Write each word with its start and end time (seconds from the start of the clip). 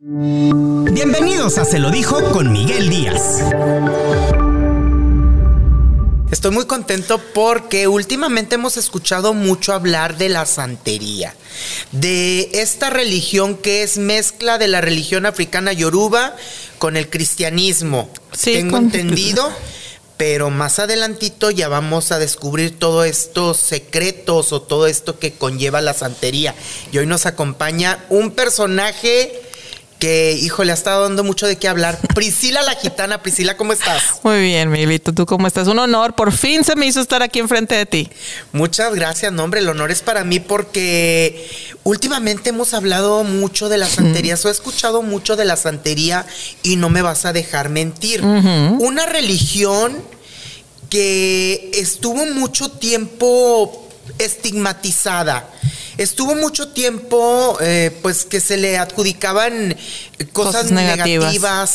Bienvenidos 0.00 1.58
a 1.58 1.64
Se 1.64 1.80
lo 1.80 1.90
dijo 1.90 2.22
con 2.30 2.52
Miguel 2.52 2.88
Díaz. 2.88 3.40
Estoy 6.30 6.52
muy 6.52 6.66
contento 6.66 7.20
porque 7.34 7.88
últimamente 7.88 8.54
hemos 8.54 8.76
escuchado 8.76 9.34
mucho 9.34 9.72
hablar 9.72 10.16
de 10.16 10.28
la 10.28 10.46
santería, 10.46 11.34
de 11.90 12.48
esta 12.52 12.90
religión 12.90 13.56
que 13.56 13.82
es 13.82 13.98
mezcla 13.98 14.56
de 14.56 14.68
la 14.68 14.80
religión 14.80 15.26
africana 15.26 15.72
yoruba 15.72 16.36
con 16.78 16.96
el 16.96 17.10
cristianismo. 17.10 18.08
Sí, 18.32 18.52
Tengo 18.52 18.76
con- 18.76 18.84
entendido, 18.84 19.50
pero 20.16 20.48
más 20.50 20.78
adelantito 20.78 21.50
ya 21.50 21.66
vamos 21.66 22.12
a 22.12 22.20
descubrir 22.20 22.78
todos 22.78 23.04
estos 23.04 23.56
secretos 23.56 24.52
o 24.52 24.62
todo 24.62 24.86
esto 24.86 25.18
que 25.18 25.32
conlleva 25.32 25.80
la 25.80 25.92
santería. 25.92 26.54
Y 26.92 26.98
hoy 26.98 27.06
nos 27.06 27.26
acompaña 27.26 28.04
un 28.10 28.30
personaje 28.30 29.42
que, 29.98 30.32
híjole, 30.32 30.70
ha 30.72 30.74
estado 30.74 31.02
dando 31.04 31.24
mucho 31.24 31.46
de 31.46 31.56
qué 31.56 31.68
hablar. 31.68 31.98
Priscila 32.14 32.62
la 32.62 32.74
gitana. 32.74 33.22
Priscila, 33.22 33.56
¿cómo 33.56 33.72
estás? 33.72 34.02
Muy 34.22 34.40
bien, 34.40 34.70
Miguelito, 34.70 35.12
¿tú 35.12 35.26
cómo 35.26 35.46
estás? 35.46 35.68
Un 35.68 35.78
honor, 35.78 36.14
por 36.14 36.32
fin 36.32 36.64
se 36.64 36.76
me 36.76 36.86
hizo 36.86 37.00
estar 37.00 37.22
aquí 37.22 37.38
enfrente 37.38 37.74
de 37.74 37.86
ti. 37.86 38.10
Muchas 38.52 38.94
gracias, 38.94 39.32
no, 39.32 39.44
hombre, 39.44 39.60
el 39.60 39.68
honor 39.68 39.90
es 39.90 40.02
para 40.02 40.24
mí 40.24 40.40
porque 40.40 41.48
últimamente 41.84 42.50
hemos 42.50 42.74
hablado 42.74 43.24
mucho 43.24 43.68
de 43.68 43.78
la 43.78 43.86
santería, 43.86 44.36
o 44.42 44.48
he 44.48 44.50
escuchado 44.50 45.02
mucho 45.02 45.36
de 45.36 45.44
la 45.44 45.56
santería 45.56 46.26
y 46.62 46.76
no 46.76 46.90
me 46.90 47.02
vas 47.02 47.24
a 47.24 47.32
dejar 47.32 47.68
mentir. 47.68 48.22
Una 48.22 49.06
religión 49.06 49.96
que 50.88 51.70
estuvo 51.74 52.24
mucho 52.26 52.70
tiempo 52.70 53.87
estigmatizada. 54.18 55.48
Estuvo 55.96 56.34
mucho 56.34 56.68
tiempo, 56.68 57.56
eh, 57.60 57.96
pues, 58.02 58.24
que 58.24 58.40
se 58.40 58.56
le 58.56 58.78
adjudicaban 58.78 59.76
cosas, 60.32 60.54
Cosas 60.64 60.70
negativas. 60.70 61.74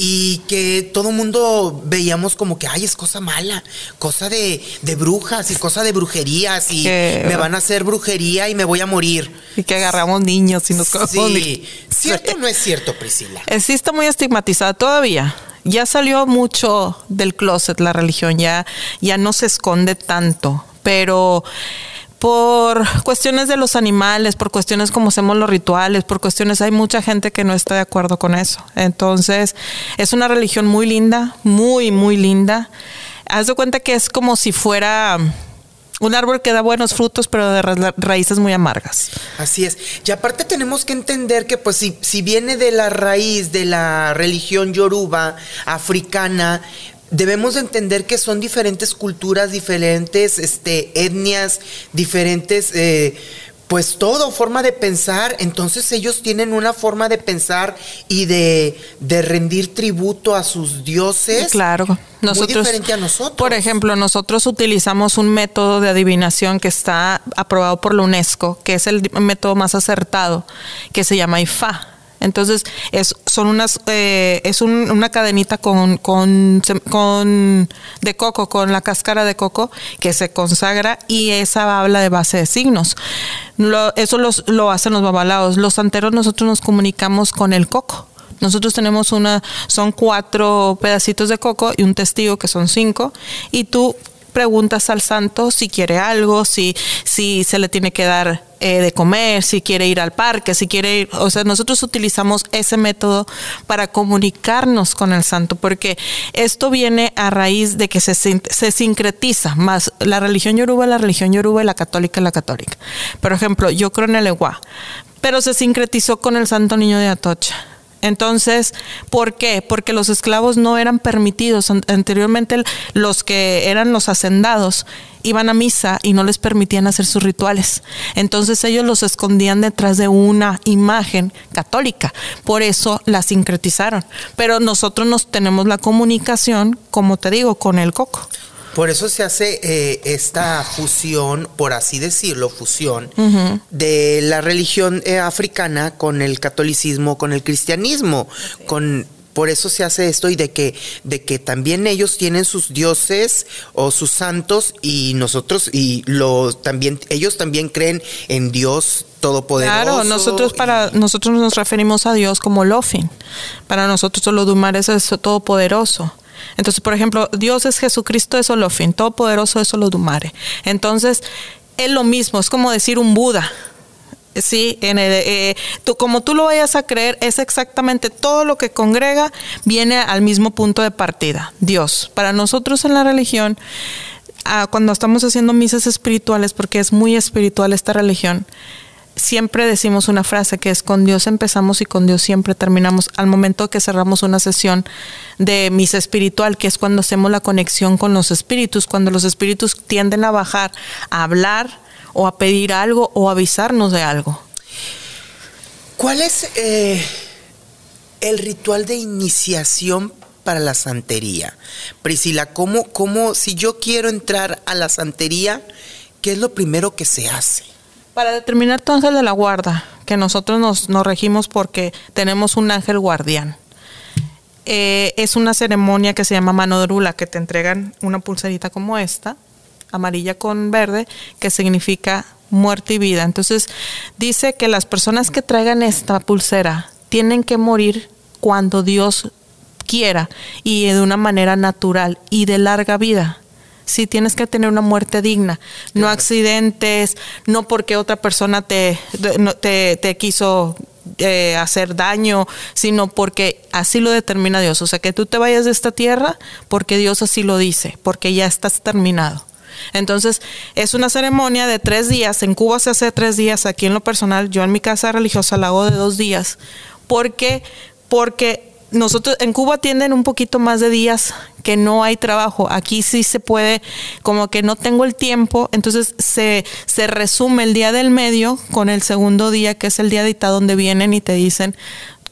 y 0.00 0.38
que 0.46 0.88
todo 0.94 1.10
mundo 1.10 1.82
veíamos 1.84 2.36
como 2.36 2.56
que, 2.56 2.68
ay, 2.68 2.84
es 2.84 2.94
cosa 2.94 3.20
mala, 3.20 3.64
cosa 3.98 4.28
de, 4.28 4.62
de 4.82 4.94
brujas 4.94 5.50
y 5.50 5.56
cosa 5.56 5.82
de 5.82 5.90
brujerías 5.90 6.66
y 6.70 6.84
Que- 6.84 7.24
me 7.26 7.34
van 7.34 7.56
a 7.56 7.58
hacer 7.58 7.82
brujería 7.82 8.48
y 8.48 8.54
me 8.54 8.64
voy 8.64 8.80
a 8.80 8.86
morir. 8.86 9.34
Y 9.56 9.64
que 9.64 9.74
agarramos 9.74 10.20
niños 10.20 10.70
y 10.70 10.74
nos 10.74 10.86
Sí, 11.10 11.64
¿cierto 11.90 12.32
o 12.34 12.38
no 12.38 12.46
es 12.46 12.56
cierto, 12.62 12.96
Priscila? 12.96 13.42
Eh, 13.46 13.58
Sí 13.58 13.72
está 13.72 13.90
muy 13.90 14.06
estigmatizada 14.06 14.72
todavía. 14.74 15.34
Ya 15.64 15.84
salió 15.84 16.26
mucho 16.26 16.96
del 17.08 17.34
closet 17.34 17.80
la 17.80 17.92
religión, 17.92 18.38
ya, 18.38 18.64
ya 19.00 19.18
no 19.18 19.32
se 19.32 19.46
esconde 19.46 19.96
tanto, 19.96 20.64
pero 20.88 21.44
por 22.18 22.82
cuestiones 23.02 23.46
de 23.46 23.58
los 23.58 23.76
animales, 23.76 24.36
por 24.36 24.50
cuestiones 24.50 24.90
como 24.90 25.08
hacemos 25.10 25.36
los 25.36 25.50
rituales, 25.50 26.02
por 26.04 26.18
cuestiones 26.18 26.62
hay 26.62 26.70
mucha 26.70 27.02
gente 27.02 27.30
que 27.30 27.44
no 27.44 27.52
está 27.52 27.74
de 27.74 27.80
acuerdo 27.82 28.18
con 28.18 28.34
eso. 28.34 28.64
Entonces, 28.74 29.54
es 29.98 30.14
una 30.14 30.28
religión 30.28 30.66
muy 30.66 30.86
linda, 30.86 31.36
muy, 31.42 31.90
muy 31.90 32.16
linda. 32.16 32.70
Haz 33.28 33.48
de 33.48 33.54
cuenta 33.54 33.80
que 33.80 33.92
es 33.94 34.08
como 34.08 34.34
si 34.36 34.50
fuera 34.52 35.18
un 36.00 36.14
árbol 36.14 36.40
que 36.40 36.54
da 36.54 36.62
buenos 36.62 36.94
frutos, 36.94 37.28
pero 37.28 37.50
de 37.50 37.60
ra- 37.60 37.94
raíces 37.98 38.38
muy 38.38 38.54
amargas. 38.54 39.10
Así 39.36 39.66
es. 39.66 39.76
Y 40.06 40.10
aparte 40.10 40.44
tenemos 40.44 40.86
que 40.86 40.94
entender 40.94 41.46
que 41.46 41.58
pues 41.58 41.76
si, 41.76 41.98
si 42.00 42.22
viene 42.22 42.56
de 42.56 42.70
la 42.72 42.88
raíz 42.88 43.52
de 43.52 43.66
la 43.66 44.14
religión 44.14 44.72
yoruba, 44.72 45.36
africana, 45.66 46.62
debemos 47.10 47.54
de 47.54 47.60
entender 47.60 48.06
que 48.06 48.18
son 48.18 48.40
diferentes 48.40 48.94
culturas, 48.94 49.50
diferentes 49.50 50.38
este, 50.38 50.92
etnias, 51.04 51.60
diferentes... 51.92 52.74
eh, 52.74 53.16
pues 53.68 53.98
todo, 53.98 54.30
forma 54.30 54.62
de 54.62 54.72
pensar, 54.72 55.36
entonces 55.40 55.92
ellos 55.92 56.22
tienen 56.22 56.54
una 56.54 56.72
forma 56.72 57.10
de 57.10 57.18
pensar 57.18 57.76
y 58.08 58.24
de, 58.24 58.80
de 58.98 59.20
rendir 59.20 59.74
tributo 59.74 60.34
a 60.34 60.42
sus 60.42 60.84
dioses. 60.84 61.52
Claro, 61.52 61.86
nosotros, 62.22 62.56
muy 62.56 62.64
diferente 62.64 62.94
a 62.94 62.96
nosotros. 62.96 63.36
Por 63.36 63.52
ejemplo, 63.52 63.94
nosotros 63.94 64.46
utilizamos 64.46 65.18
un 65.18 65.28
método 65.28 65.82
de 65.82 65.90
adivinación 65.90 66.60
que 66.60 66.68
está 66.68 67.20
aprobado 67.36 67.78
por 67.78 67.94
la 67.94 68.02
UNESCO, 68.04 68.58
que 68.64 68.72
es 68.72 68.86
el 68.86 69.02
método 69.20 69.54
más 69.54 69.74
acertado, 69.74 70.46
que 70.92 71.04
se 71.04 71.16
llama 71.18 71.42
IFA. 71.42 71.97
Entonces, 72.20 72.64
es, 72.92 73.14
son 73.26 73.46
unas, 73.46 73.80
eh, 73.86 74.40
es 74.44 74.60
un- 74.60 74.90
una 74.90 75.08
cadenita 75.10 75.58
con, 75.58 75.98
con, 75.98 76.62
con, 76.90 77.68
de 78.00 78.16
coco, 78.16 78.48
con 78.48 78.72
la 78.72 78.80
cáscara 78.80 79.24
de 79.24 79.36
coco, 79.36 79.70
que 80.00 80.12
se 80.12 80.32
consagra 80.32 80.98
y 81.08 81.30
esa 81.30 81.80
habla 81.80 82.00
de 82.00 82.08
base 82.08 82.38
de 82.38 82.46
signos. 82.46 82.96
Eso 83.96 84.18
los, 84.18 84.44
lo 84.46 84.70
hacen 84.70 84.92
los 84.92 85.02
babalaos. 85.02 85.56
Los 85.56 85.74
santeros 85.74 86.12
nosotros 86.12 86.48
nos 86.48 86.60
comunicamos 86.60 87.32
con 87.32 87.52
el 87.52 87.68
coco. 87.68 88.06
Nosotros 88.40 88.72
tenemos 88.72 89.10
una, 89.12 89.42
son 89.66 89.90
cuatro 89.90 90.78
pedacitos 90.80 91.28
de 91.28 91.38
coco 91.38 91.72
y 91.76 91.82
un 91.82 91.94
testigo 91.94 92.36
que 92.36 92.46
son 92.46 92.68
cinco, 92.68 93.12
y 93.50 93.64
tú 93.64 93.96
preguntas 94.38 94.88
al 94.88 95.00
santo 95.00 95.50
si 95.50 95.68
quiere 95.68 95.98
algo, 95.98 96.44
si, 96.44 96.76
si 97.02 97.42
se 97.42 97.58
le 97.58 97.68
tiene 97.68 97.90
que 97.90 98.04
dar 98.04 98.44
eh, 98.60 98.80
de 98.80 98.92
comer, 98.92 99.42
si 99.42 99.62
quiere 99.62 99.88
ir 99.88 99.98
al 99.98 100.12
parque, 100.12 100.54
si 100.54 100.68
quiere 100.68 101.00
ir, 101.00 101.08
o 101.14 101.28
sea, 101.28 101.42
nosotros 101.42 101.82
utilizamos 101.82 102.44
ese 102.52 102.76
método 102.76 103.26
para 103.66 103.88
comunicarnos 103.88 104.94
con 104.94 105.12
el 105.12 105.24
santo, 105.24 105.56
porque 105.56 105.98
esto 106.34 106.70
viene 106.70 107.12
a 107.16 107.30
raíz 107.30 107.78
de 107.78 107.88
que 107.88 108.00
se, 108.00 108.14
se 108.14 108.70
sincretiza 108.70 109.56
más 109.56 109.92
la 109.98 110.20
religión 110.20 110.56
yoruba, 110.56 110.86
la 110.86 110.98
religión 110.98 111.32
yoruba 111.32 111.64
y 111.64 111.66
la 111.66 111.74
católica, 111.74 112.20
la 112.20 112.30
católica. 112.30 112.78
Por 113.20 113.32
ejemplo, 113.32 113.70
yo 113.70 113.90
creo 113.90 114.06
en 114.06 114.14
el 114.14 114.28
Eguá, 114.28 114.60
pero 115.20 115.40
se 115.40 115.52
sincretizó 115.52 116.18
con 116.20 116.36
el 116.36 116.46
Santo 116.46 116.76
Niño 116.76 116.98
de 116.98 117.08
Atocha. 117.08 117.56
Entonces, 118.02 118.74
¿por 119.10 119.34
qué? 119.34 119.62
Porque 119.62 119.92
los 119.92 120.08
esclavos 120.08 120.56
no 120.56 120.78
eran 120.78 120.98
permitidos. 120.98 121.70
An- 121.70 121.82
Anteriormente 121.88 122.62
los 122.94 123.24
que 123.24 123.68
eran 123.70 123.92
los 123.92 124.08
hacendados 124.08 124.86
iban 125.24 125.48
a 125.48 125.54
misa 125.54 125.98
y 126.02 126.12
no 126.12 126.22
les 126.24 126.38
permitían 126.38 126.86
hacer 126.86 127.04
sus 127.04 127.22
rituales. 127.22 127.82
Entonces 128.14 128.62
ellos 128.64 128.84
los 128.84 129.02
escondían 129.02 129.60
detrás 129.60 129.96
de 129.96 130.08
una 130.08 130.60
imagen 130.64 131.32
católica. 131.52 132.14
Por 132.44 132.62
eso 132.62 133.00
la 133.04 133.22
sincretizaron. 133.22 134.04
Pero 134.36 134.60
nosotros 134.60 135.06
nos 135.08 135.26
tenemos 135.26 135.66
la 135.66 135.78
comunicación, 135.78 136.78
como 136.90 137.16
te 137.16 137.30
digo, 137.30 137.56
con 137.56 137.78
el 137.78 137.92
coco. 137.92 138.28
Por 138.78 138.90
eso 138.90 139.08
se 139.08 139.24
hace 139.24 139.58
eh, 139.64 140.00
esta 140.04 140.62
fusión, 140.62 141.48
por 141.56 141.72
así 141.72 141.98
decirlo, 141.98 142.48
fusión 142.48 143.10
de 143.70 144.20
la 144.22 144.40
religión 144.40 145.02
eh, 145.04 145.18
africana 145.18 145.96
con 145.96 146.22
el 146.22 146.38
catolicismo, 146.38 147.18
con 147.18 147.32
el 147.32 147.42
cristianismo, 147.42 148.28
con 148.66 149.04
por 149.32 149.48
eso 149.48 149.68
se 149.68 149.82
hace 149.82 150.08
esto 150.08 150.30
y 150.30 150.36
de 150.36 150.52
que 150.52 150.76
de 151.02 151.24
que 151.24 151.40
también 151.40 151.88
ellos 151.88 152.18
tienen 152.18 152.44
sus 152.44 152.72
dioses 152.72 153.46
o 153.72 153.90
sus 153.90 154.12
santos 154.12 154.74
y 154.80 155.14
nosotros 155.14 155.70
y 155.72 156.04
lo 156.06 156.52
también 156.52 157.00
ellos 157.08 157.36
también 157.36 157.70
creen 157.70 158.00
en 158.28 158.52
Dios 158.52 159.06
todopoderoso. 159.18 159.82
Claro, 159.82 160.04
nosotros 160.04 160.52
para 160.52 160.92
y- 160.94 160.98
nosotros 160.98 161.34
nos 161.36 161.56
referimos 161.56 162.06
a 162.06 162.12
Dios 162.12 162.38
como 162.38 162.64
Lofin. 162.64 163.10
Para 163.66 163.88
nosotros 163.88 164.24
Olodumare 164.28 164.78
es 164.78 164.88
eso 164.88 165.18
todopoderoso. 165.18 166.12
Entonces, 166.56 166.80
por 166.80 166.94
ejemplo, 166.94 167.28
Dios 167.36 167.66
es 167.66 167.78
Jesucristo 167.78 168.38
es 168.38 168.50
Olofin, 168.50 168.92
todopoderoso 168.92 169.60
es 169.60 169.72
Olodumare. 169.74 170.32
Entonces, 170.64 171.22
es 171.76 171.90
lo 171.90 172.04
mismo, 172.04 172.40
es 172.40 172.50
como 172.50 172.70
decir 172.70 172.98
un 172.98 173.14
Buda. 173.14 173.50
Sí, 174.34 174.78
eh, 174.82 175.54
tú, 175.84 175.96
como 175.96 176.20
tú 176.22 176.34
lo 176.34 176.44
vayas 176.44 176.76
a 176.76 176.84
creer, 176.84 177.18
es 177.20 177.38
exactamente 177.38 178.10
todo 178.10 178.44
lo 178.44 178.56
que 178.56 178.70
congrega 178.70 179.32
viene 179.64 179.98
al 179.98 180.22
mismo 180.22 180.50
punto 180.50 180.82
de 180.82 180.90
partida, 180.90 181.52
Dios. 181.60 182.10
Para 182.14 182.32
nosotros 182.32 182.84
en 182.84 182.94
la 182.94 183.04
religión, 183.04 183.58
ah, 184.44 184.68
cuando 184.70 184.92
estamos 184.92 185.24
haciendo 185.24 185.52
misas 185.52 185.86
espirituales, 185.86 186.52
porque 186.52 186.78
es 186.78 186.92
muy 186.92 187.16
espiritual 187.16 187.72
esta 187.72 187.92
religión, 187.92 188.46
siempre 189.18 189.66
decimos 189.66 190.08
una 190.08 190.24
frase 190.24 190.58
que 190.58 190.70
es 190.70 190.82
con 190.82 191.04
Dios 191.04 191.26
empezamos 191.26 191.80
y 191.80 191.84
con 191.84 192.06
Dios 192.06 192.22
siempre 192.22 192.54
terminamos. 192.54 193.10
Al 193.16 193.26
momento 193.26 193.70
que 193.70 193.80
cerramos 193.80 194.22
una 194.22 194.40
sesión 194.40 194.84
de 195.38 195.70
misa 195.70 195.98
espiritual, 195.98 196.56
que 196.56 196.66
es 196.66 196.78
cuando 196.78 197.00
hacemos 197.00 197.30
la 197.30 197.40
conexión 197.40 197.98
con 197.98 198.14
los 198.14 198.30
espíritus, 198.30 198.86
cuando 198.86 199.10
los 199.10 199.24
espíritus 199.24 199.76
tienden 199.86 200.24
a 200.24 200.30
bajar, 200.30 200.72
a 201.10 201.24
hablar 201.24 201.80
o 202.12 202.26
a 202.26 202.38
pedir 202.38 202.72
algo 202.72 203.10
o 203.14 203.30
avisarnos 203.30 203.92
de 203.92 204.02
algo. 204.02 204.40
¿Cuál 205.96 206.22
es 206.22 206.48
eh, 206.54 207.04
el 208.20 208.38
ritual 208.38 208.86
de 208.86 208.94
iniciación 208.94 210.12
para 210.44 210.60
la 210.60 210.74
santería? 210.74 211.56
Priscila, 212.02 212.46
¿cómo, 212.46 212.84
¿cómo, 212.84 213.34
si 213.34 213.54
yo 213.54 213.80
quiero 213.80 214.08
entrar 214.08 214.62
a 214.66 214.74
la 214.74 214.88
santería, 214.88 215.66
qué 216.22 216.32
es 216.32 216.38
lo 216.38 216.54
primero 216.54 216.94
que 216.94 217.04
se 217.04 217.28
hace? 217.28 217.64
Para 218.18 218.32
determinar 218.32 218.80
tu 218.80 218.90
ángel 218.90 219.14
de 219.14 219.22
la 219.22 219.30
guarda, 219.30 219.84
que 220.04 220.16
nosotros 220.16 220.58
nos, 220.58 220.88
nos 220.88 221.06
regimos 221.06 221.46
porque 221.46 221.92
tenemos 222.14 222.56
un 222.56 222.68
ángel 222.72 222.98
guardián. 222.98 223.56
Eh, 224.66 225.14
es 225.16 225.36
una 225.36 225.54
ceremonia 225.54 226.14
que 226.14 226.24
se 226.24 226.34
llama 226.34 226.52
mano 226.52 226.80
de 226.80 226.88
rula, 226.88 227.12
que 227.12 227.28
te 227.28 227.38
entregan 227.38 227.94
una 228.02 228.18
pulserita 228.18 228.70
como 228.70 228.98
esta, 228.98 229.36
amarilla 229.92 230.36
con 230.36 230.72
verde, 230.72 231.06
que 231.38 231.48
significa 231.48 232.24
muerte 232.50 232.94
y 232.94 232.98
vida. 232.98 233.22
Entonces, 233.22 233.68
dice 234.16 234.54
que 234.54 234.66
las 234.66 234.84
personas 234.84 235.30
que 235.30 235.40
traigan 235.40 235.84
esta 235.84 236.18
pulsera 236.18 236.90
tienen 237.10 237.44
que 237.44 237.56
morir 237.56 238.10
cuando 238.40 238.82
Dios 238.82 239.30
quiera 239.86 240.28
y 240.64 240.86
de 240.86 241.00
una 241.00 241.16
manera 241.16 241.54
natural 241.54 242.18
y 242.30 242.46
de 242.46 242.58
larga 242.58 242.98
vida. 242.98 243.38
Sí, 243.88 244.06
tienes 244.06 244.34
que 244.36 244.46
tener 244.46 244.68
una 244.68 244.82
muerte 244.82 245.22
digna, 245.22 245.58
no 245.94 246.08
accidentes, 246.08 247.16
no 247.46 247.66
porque 247.66 247.96
otra 247.96 248.16
persona 248.16 248.60
te, 248.60 248.98
te, 249.60 249.96
te 249.96 250.16
quiso 250.18 250.76
eh, 251.16 251.56
hacer 251.56 251.96
daño, 251.96 252.46
sino 252.74 253.08
porque 253.08 253.62
así 253.72 253.98
lo 253.98 254.10
determina 254.10 254.60
Dios. 254.60 254.82
O 254.82 254.86
sea, 254.86 254.98
que 254.98 255.14
tú 255.14 255.24
te 255.24 255.38
vayas 255.38 255.64
de 255.64 255.70
esta 255.70 255.90
tierra 255.90 256.38
porque 256.68 256.98
Dios 256.98 257.22
así 257.22 257.42
lo 257.42 257.56
dice, 257.56 257.96
porque 258.02 258.34
ya 258.34 258.44
estás 258.44 258.82
terminado. 258.82 259.46
Entonces, 259.94 260.42
es 260.74 260.92
una 260.92 261.08
ceremonia 261.08 261.66
de 261.66 261.78
tres 261.78 262.10
días. 262.10 262.42
En 262.42 262.54
Cuba 262.54 262.78
se 262.78 262.90
hace 262.90 263.10
tres 263.10 263.36
días. 263.36 263.64
Aquí 263.64 263.86
en 263.86 263.94
lo 263.94 264.00
personal, 264.00 264.50
yo 264.50 264.62
en 264.64 264.72
mi 264.72 264.80
casa 264.80 265.12
religiosa 265.12 265.56
la 265.56 265.68
hago 265.68 265.90
de 265.90 265.96
dos 265.96 266.18
días. 266.18 266.58
porque 267.06 267.62
Porque 268.08 268.67
nosotros 268.90 269.36
en 269.40 269.52
Cuba 269.52 269.78
tienden 269.78 270.12
un 270.12 270.24
poquito 270.24 270.58
más 270.58 270.80
de 270.80 270.88
días 270.88 271.34
que 271.62 271.76
no 271.76 272.04
hay 272.04 272.16
trabajo. 272.16 272.68
Aquí 272.70 273.02
sí 273.02 273.22
se 273.22 273.40
puede, 273.40 273.82
como 274.22 274.48
que 274.48 274.62
no 274.62 274.76
tengo 274.76 275.04
el 275.04 275.14
tiempo, 275.14 275.68
entonces 275.72 276.14
se, 276.18 276.64
se 276.86 277.06
resume 277.06 277.64
el 277.64 277.74
día 277.74 277.92
del 277.92 278.10
medio 278.10 278.58
con 278.70 278.88
el 278.88 279.02
segundo 279.02 279.50
día, 279.50 279.74
que 279.74 279.88
es 279.88 279.98
el 279.98 280.10
día 280.10 280.22
de 280.22 280.30
Ita, 280.30 280.48
donde 280.48 280.74
vienen 280.74 281.12
y 281.12 281.20
te 281.20 281.34
dicen 281.34 281.76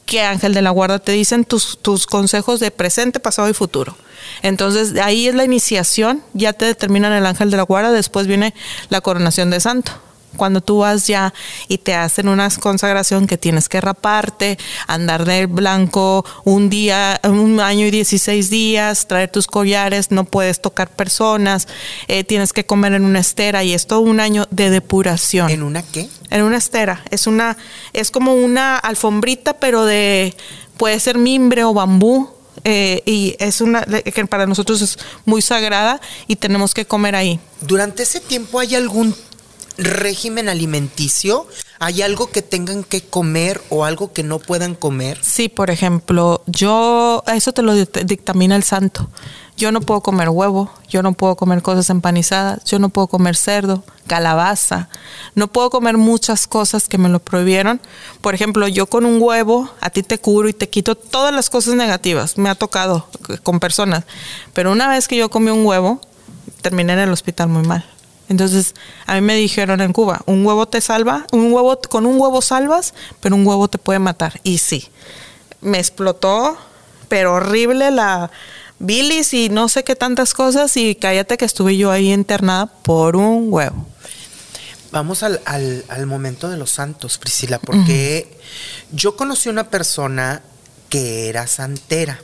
que 0.05 0.21
ángel 0.21 0.53
de 0.53 0.61
la 0.61 0.69
guarda 0.69 0.99
te 0.99 1.11
dicen 1.11 1.43
tus, 1.43 1.79
tus 1.81 2.07
consejos 2.07 2.61
de 2.61 2.71
presente, 2.71 3.19
pasado 3.19 3.49
y 3.49 3.53
futuro. 3.53 3.97
Entonces, 4.41 4.97
ahí 5.01 5.27
es 5.27 5.35
la 5.35 5.43
iniciación, 5.43 6.23
ya 6.33 6.53
te 6.53 6.65
determinan 6.65 7.11
el 7.11 7.25
ángel 7.25 7.51
de 7.51 7.57
la 7.57 7.63
guarda, 7.63 7.91
después 7.91 8.25
viene 8.25 8.53
la 8.89 9.01
coronación 9.01 9.49
de 9.49 9.59
santo 9.59 9.91
cuando 10.37 10.61
tú 10.61 10.79
vas 10.79 11.07
ya 11.07 11.33
y 11.67 11.79
te 11.79 11.93
hacen 11.93 12.29
una 12.29 12.49
consagración 12.49 13.27
que 13.27 13.37
tienes 13.37 13.67
que 13.67 13.81
raparte, 13.81 14.57
andar 14.87 15.25
de 15.25 15.45
blanco 15.47 16.25
un 16.43 16.69
día, 16.69 17.19
un 17.23 17.59
año 17.59 17.85
y 17.85 17.91
16 17.91 18.49
días, 18.49 19.07
traer 19.07 19.29
tus 19.29 19.47
collares, 19.47 20.11
no 20.11 20.23
puedes 20.23 20.61
tocar 20.61 20.89
personas, 20.89 21.67
eh, 22.07 22.23
tienes 22.23 22.53
que 22.53 22.65
comer 22.65 22.93
en 22.93 23.03
una 23.03 23.19
estera 23.19 23.63
y 23.63 23.73
es 23.73 23.87
todo 23.87 23.99
un 23.99 24.19
año 24.19 24.47
de 24.51 24.69
depuración. 24.69 25.49
¿En 25.49 25.63
una 25.63 25.83
qué? 25.83 26.09
En 26.29 26.43
una 26.43 26.57
estera. 26.57 27.03
Es 27.09 27.27
una, 27.27 27.57
es 27.93 28.11
como 28.11 28.33
una 28.33 28.77
alfombrita, 28.77 29.53
pero 29.59 29.85
de, 29.85 30.35
puede 30.77 30.99
ser 30.99 31.17
mimbre 31.17 31.63
o 31.63 31.73
bambú. 31.73 32.29
Eh, 32.63 33.03
y 33.05 33.35
es 33.39 33.61
una 33.61 33.83
que 33.83 34.25
para 34.25 34.47
nosotros 34.47 34.81
es 34.81 34.97
muy 35.25 35.41
sagrada 35.41 36.01
y 36.27 36.37
tenemos 36.37 36.73
que 36.73 36.85
comer 36.85 37.15
ahí. 37.15 37.39
Durante 37.61 38.03
ese 38.03 38.19
tiempo 38.19 38.59
hay 38.59 38.75
algún 38.75 39.15
régimen 39.77 40.49
alimenticio? 40.49 41.47
¿Hay 41.79 42.01
algo 42.01 42.27
que 42.27 42.41
tengan 42.41 42.83
que 42.83 43.01
comer 43.01 43.61
o 43.69 43.85
algo 43.85 44.11
que 44.11 44.23
no 44.23 44.39
puedan 44.39 44.73
comer? 44.73 45.19
Sí, 45.21 45.47
por 45.47 45.69
ejemplo, 45.69 46.41
yo, 46.47 47.23
eso 47.27 47.53
te 47.53 47.61
lo 47.61 47.75
dictamina 47.75 48.55
el 48.55 48.63
santo. 48.63 49.09
Yo 49.57 49.71
no 49.71 49.81
puedo 49.81 50.01
comer 50.01 50.29
huevo, 50.29 50.71
yo 50.87 51.01
no 51.01 51.13
puedo 51.13 51.35
comer 51.35 51.63
cosas 51.63 51.89
empanizadas, 51.89 52.63
yo 52.65 52.77
no 52.77 52.89
puedo 52.89 53.07
comer 53.07 53.35
cerdo, 53.35 53.83
calabaza, 54.05 54.87
no 55.33 55.47
puedo 55.47 55.71
comer 55.71 55.97
muchas 55.97 56.45
cosas 56.45 56.87
que 56.87 56.99
me 56.99 57.09
lo 57.09 57.19
prohibieron. 57.19 57.81
Por 58.21 58.35
ejemplo, 58.35 58.67
yo 58.67 58.85
con 58.85 59.05
un 59.05 59.19
huevo 59.19 59.71
a 59.81 59.89
ti 59.89 60.03
te 60.03 60.19
curo 60.19 60.47
y 60.47 60.53
te 60.53 60.69
quito 60.69 60.93
todas 60.95 61.33
las 61.33 61.49
cosas 61.49 61.73
negativas. 61.73 62.37
Me 62.37 62.49
ha 62.49 62.55
tocado 62.55 63.07
con 63.41 63.59
personas. 63.59 64.03
Pero 64.53 64.71
una 64.71 64.87
vez 64.87 65.07
que 65.07 65.17
yo 65.17 65.29
comí 65.29 65.49
un 65.49 65.65
huevo, 65.65 66.01
terminé 66.61 66.93
en 66.93 66.99
el 66.99 67.11
hospital 67.11 67.49
muy 67.49 67.63
mal. 67.63 67.83
Entonces, 68.29 68.75
a 69.05 69.15
mí 69.15 69.21
me 69.21 69.35
dijeron 69.35 69.79
en 69.81 69.93
Cuba, 69.93 70.21
un 70.25 70.45
huevo 70.45 70.67
te 70.67 70.81
salva, 70.81 71.25
un 71.31 71.51
huevo 71.51 71.79
con 71.89 72.05
un 72.05 72.19
huevo 72.19 72.41
salvas, 72.41 72.93
pero 73.21 73.35
un 73.35 73.47
huevo 73.47 73.67
te 73.69 73.77
puede 73.77 73.99
matar. 73.99 74.39
Y 74.43 74.57
sí, 74.57 74.89
me 75.61 75.79
explotó, 75.79 76.57
pero 77.07 77.33
horrible 77.35 77.91
la 77.91 78.31
bilis 78.79 79.33
y 79.33 79.49
no 79.49 79.69
sé 79.69 79.83
qué 79.83 79.95
tantas 79.95 80.33
cosas 80.33 80.75
y 80.77 80.95
cállate 80.95 81.37
que 81.37 81.45
estuve 81.45 81.77
yo 81.77 81.89
ahí 81.89 82.11
internada 82.11 82.67
por 82.67 83.15
un 83.15 83.51
huevo. 83.51 83.85
Vamos 84.91 85.23
al, 85.23 86.05
momento 86.05 86.49
de 86.49 86.57
los 86.57 86.71
santos, 86.71 87.17
Priscila, 87.17 87.59
porque 87.59 88.37
yo 88.91 89.15
conocí 89.15 89.49
una 89.49 89.69
persona 89.69 90.41
que 90.89 91.29
era 91.29 91.47
santera. 91.47 92.19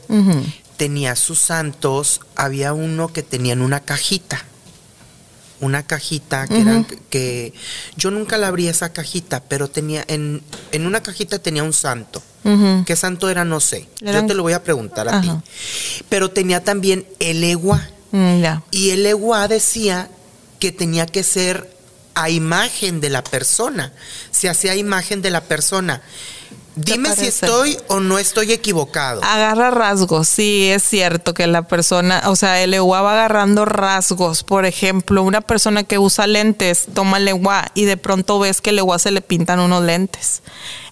Tenía 0.76 1.14
sus 1.14 1.38
santos, 1.38 2.20
había 2.34 2.72
uno 2.72 3.12
que 3.12 3.22
tenía 3.22 3.52
en 3.52 3.62
una 3.62 3.80
cajita 3.80 4.44
una 5.60 5.84
cajita 5.84 6.46
que, 6.46 6.60
eran, 6.60 6.86
que 7.10 7.54
yo 7.96 8.10
nunca 8.10 8.38
la 8.38 8.48
abrí 8.48 8.68
esa 8.68 8.92
cajita, 8.92 9.42
pero 9.44 9.68
tenía 9.68 10.04
en, 10.08 10.42
en 10.72 10.86
una 10.86 11.02
cajita 11.02 11.38
tenía 11.38 11.62
un 11.62 11.72
santo. 11.72 12.22
¿Qué 12.84 12.94
santo 12.94 13.30
era? 13.30 13.44
No 13.44 13.58
sé. 13.58 13.88
Yo 14.00 14.26
te 14.26 14.34
lo 14.34 14.42
voy 14.42 14.52
a 14.52 14.62
preguntar 14.62 15.08
a 15.08 15.20
ti. 15.22 15.30
Pero 16.10 16.30
tenía 16.30 16.62
también 16.62 17.06
el 17.18 17.42
egua. 17.42 17.88
Mm, 18.10 18.44
y 18.70 18.90
el 18.90 19.06
egua 19.06 19.48
decía 19.48 20.10
que 20.60 20.70
tenía 20.70 21.06
que 21.06 21.22
ser 21.22 21.74
a 22.14 22.30
imagen 22.30 23.00
de 23.00 23.10
la 23.10 23.24
persona. 23.24 23.92
Se 24.30 24.48
hacía 24.48 24.76
imagen 24.76 25.22
de 25.22 25.30
la 25.30 25.42
persona. 25.42 26.02
Dime 26.76 27.14
si 27.14 27.26
estoy 27.26 27.78
o 27.86 28.00
no 28.00 28.18
estoy 28.18 28.50
equivocado. 28.52 29.22
Agarra 29.22 29.70
rasgos, 29.70 30.28
sí, 30.28 30.66
es 30.66 30.82
cierto 30.82 31.32
que 31.32 31.46
la 31.46 31.62
persona, 31.62 32.22
o 32.26 32.34
sea, 32.34 32.62
el 32.62 32.74
EWA 32.74 33.00
va 33.00 33.12
agarrando 33.12 33.64
rasgos. 33.64 34.42
Por 34.42 34.66
ejemplo, 34.66 35.22
una 35.22 35.40
persona 35.40 35.84
que 35.84 35.98
usa 35.98 36.26
lentes 36.26 36.86
toma 36.92 37.18
el 37.18 37.28
EWA 37.28 37.70
y 37.74 37.84
de 37.84 37.96
pronto 37.96 38.40
ves 38.40 38.60
que 38.60 38.70
el 38.70 38.80
EWA 38.80 38.98
se 38.98 39.12
le 39.12 39.20
pintan 39.20 39.60
unos 39.60 39.84
lentes. 39.84 40.42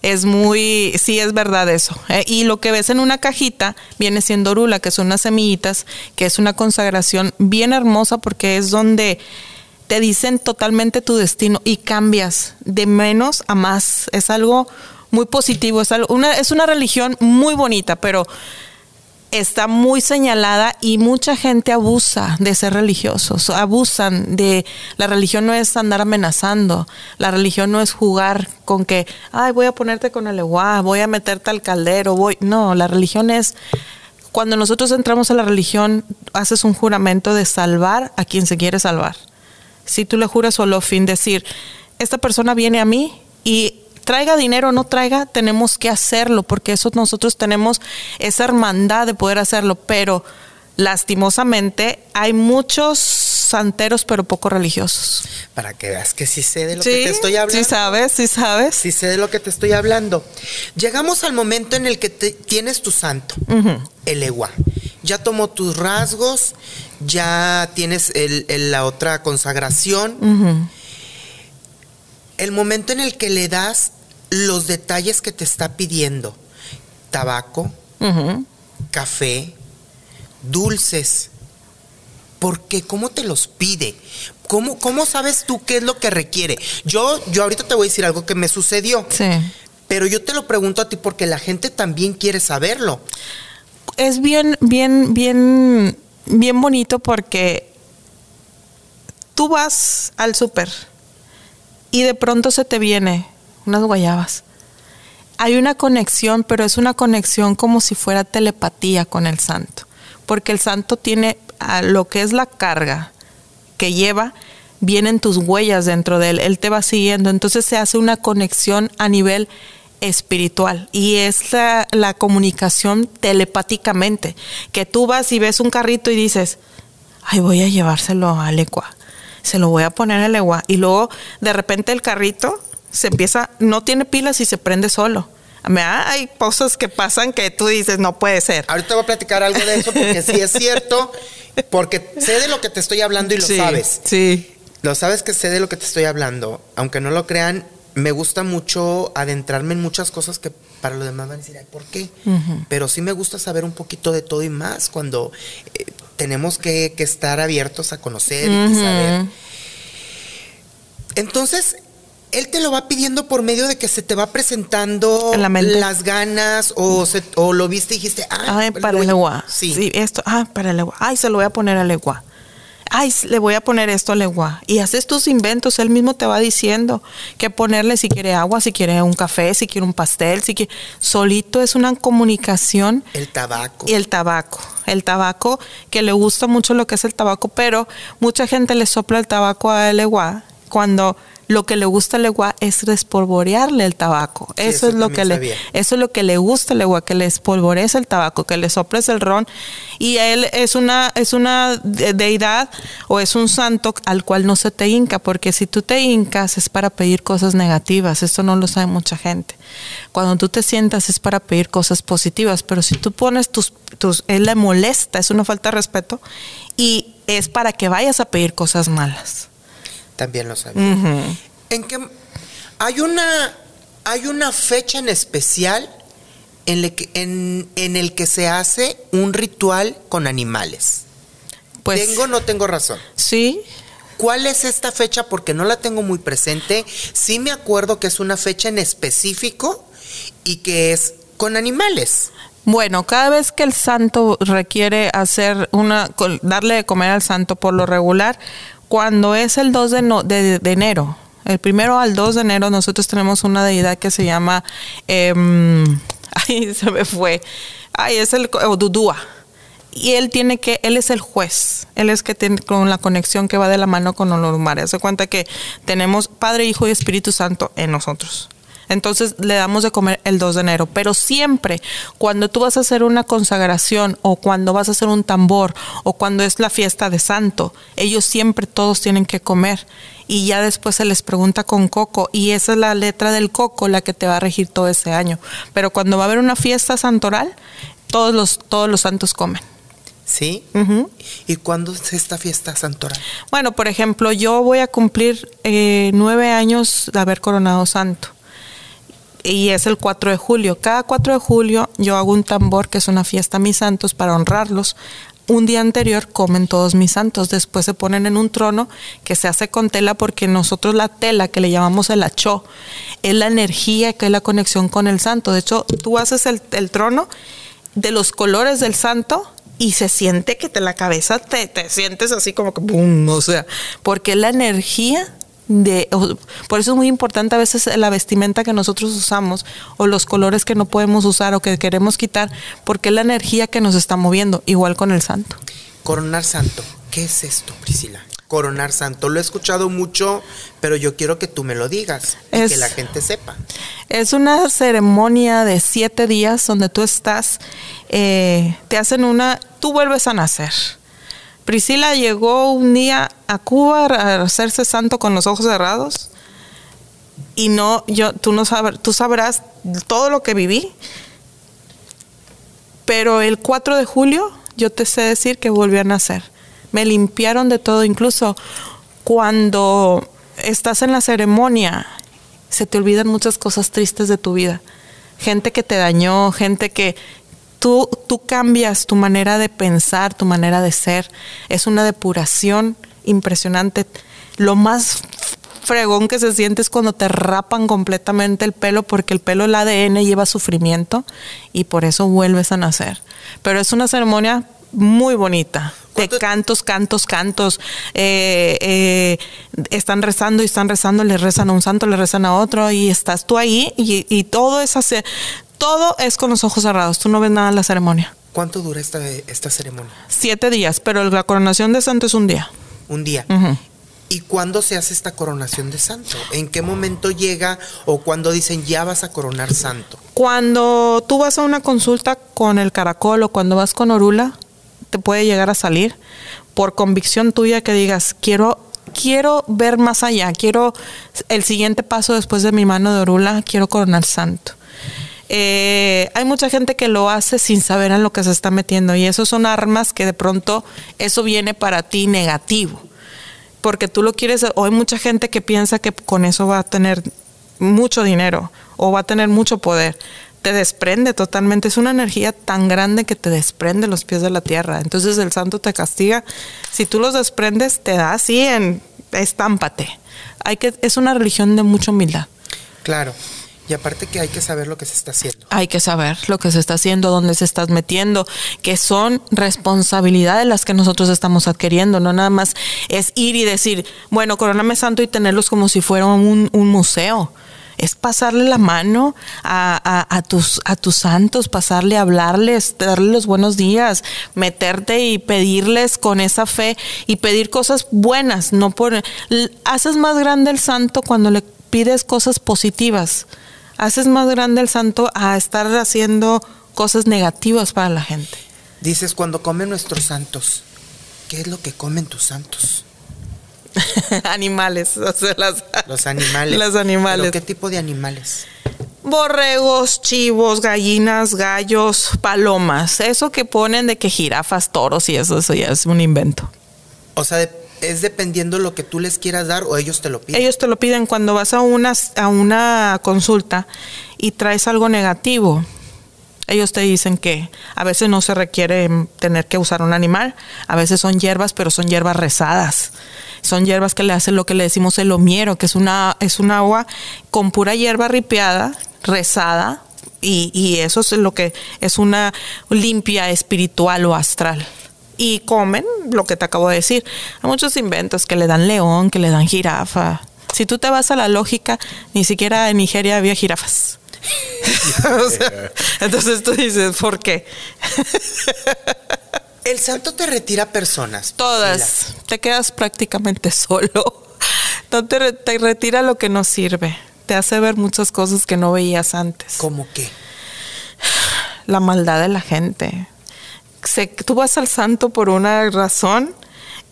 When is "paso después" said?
432.01-432.63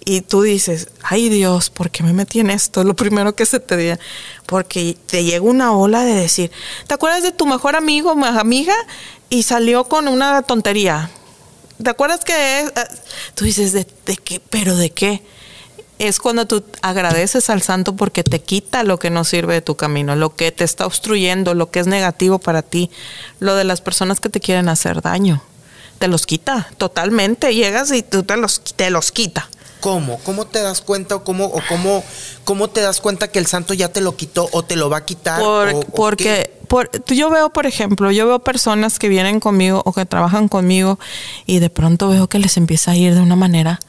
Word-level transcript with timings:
y 0.04 0.22
tú 0.22 0.42
dices, 0.42 0.90
ay 1.04 1.30
Dios, 1.30 1.70
¿por 1.70 1.92
qué 1.92 2.04
me 2.04 2.14
metí 2.14 2.40
en 2.40 2.50
esto? 2.50 2.84
Lo 2.84 2.96
primero 2.96 3.36
que 3.36 3.46
se 3.46 3.60
te 3.60 3.78
diga, 3.78 4.00
porque 4.48 4.98
te 5.06 5.24
llega 5.24 5.42
una 5.42 5.74
ola 5.74 6.04
de 6.04 6.16
decir, 6.16 6.52
¿te 6.88 6.94
acuerdas 6.94 7.24
de 7.24 7.32
tu 7.32 7.46
mejor 7.46 7.76
amigo 7.76 8.12
o 8.12 8.26
amiga? 8.26 8.74
Y 9.30 9.44
salió 9.44 9.86
con 9.86 10.08
una 10.08 10.42
tontería. 10.42 11.10
¿Te 11.84 11.90
acuerdas 11.90 12.24
que 12.24 12.62
es? 12.62 12.74
Tú 13.36 13.46
dices, 13.46 13.74
¿de, 13.74 13.88
¿de 14.06 14.18
qué? 14.18 14.42
¿Pero 14.50 14.76
de 14.76 14.92
qué? 14.92 15.24
Es 16.00 16.20
cuando 16.20 16.48
tú 16.48 16.64
agradeces 16.82 17.50
al 17.50 17.62
santo 17.62 17.96
porque 17.96 18.24
te 18.24 18.42
quita 18.42 18.84
lo 18.84 18.98
que 18.98 19.10
no 19.10 19.24
sirve 19.24 19.54
de 19.56 19.62
tu 19.62 19.76
camino, 19.76 20.16
lo 20.16 20.36
que 20.36 20.52
te 20.52 20.64
está 20.64 20.86
obstruyendo, 20.86 21.54
lo 21.54 21.70
que 21.70 21.80
es 21.80 21.88
negativo 21.88 22.40
para 22.40 22.64
ti, 22.64 22.90
lo 23.40 23.56
de 23.56 23.64
las 23.64 23.82
personas 23.82 24.20
que 24.20 24.30
te 24.30 24.40
quieren 24.40 24.68
hacer 24.70 25.02
daño 25.02 25.44
te 26.02 26.08
los 26.08 26.26
quita 26.26 26.68
totalmente. 26.78 27.54
Llegas 27.54 27.92
y 27.92 28.02
tú 28.02 28.24
te 28.24 28.36
los, 28.36 28.62
te 28.76 28.90
los 28.90 29.12
quita. 29.12 29.48
¿Cómo? 29.82 30.20
¿Cómo 30.20 30.46
te 30.46 30.62
das 30.62 30.82
cuenta 30.82 31.16
o 31.16 31.24
cómo, 31.24 31.46
o 31.46 31.60
cómo, 31.68 32.04
cómo 32.44 32.70
te 32.70 32.82
das 32.82 33.02
cuenta 33.02 33.30
que 33.30 33.40
el 33.40 33.48
santo 33.48 33.74
ya 33.74 33.90
te 33.90 34.00
lo 34.00 34.16
quitó 34.16 34.48
o 34.52 34.64
te 34.64 34.76
lo 34.76 34.90
va 34.90 34.98
a 34.98 35.06
quitar? 35.06 35.42
porque 35.96 36.58
por, 36.68 36.90
yo 37.08 37.30
veo, 37.30 37.50
por 37.50 37.66
ejemplo, 37.66 38.12
yo 38.12 38.28
veo 38.28 38.40
personas 38.40 39.00
que 39.00 39.10
vienen 39.10 39.40
conmigo 39.40 39.82
o 39.84 39.92
que 39.92 40.06
trabajan 40.06 40.48
conmigo 40.48 41.00
y 41.46 41.60
de 41.60 41.70
pronto 41.70 42.08
veo 42.08 42.30
que 42.30 42.40
les 42.40 42.56
empieza 42.58 42.92
a 42.92 42.96
ir 42.96 43.14
de 43.14 43.22
una 43.22 43.36
manera 43.36 43.80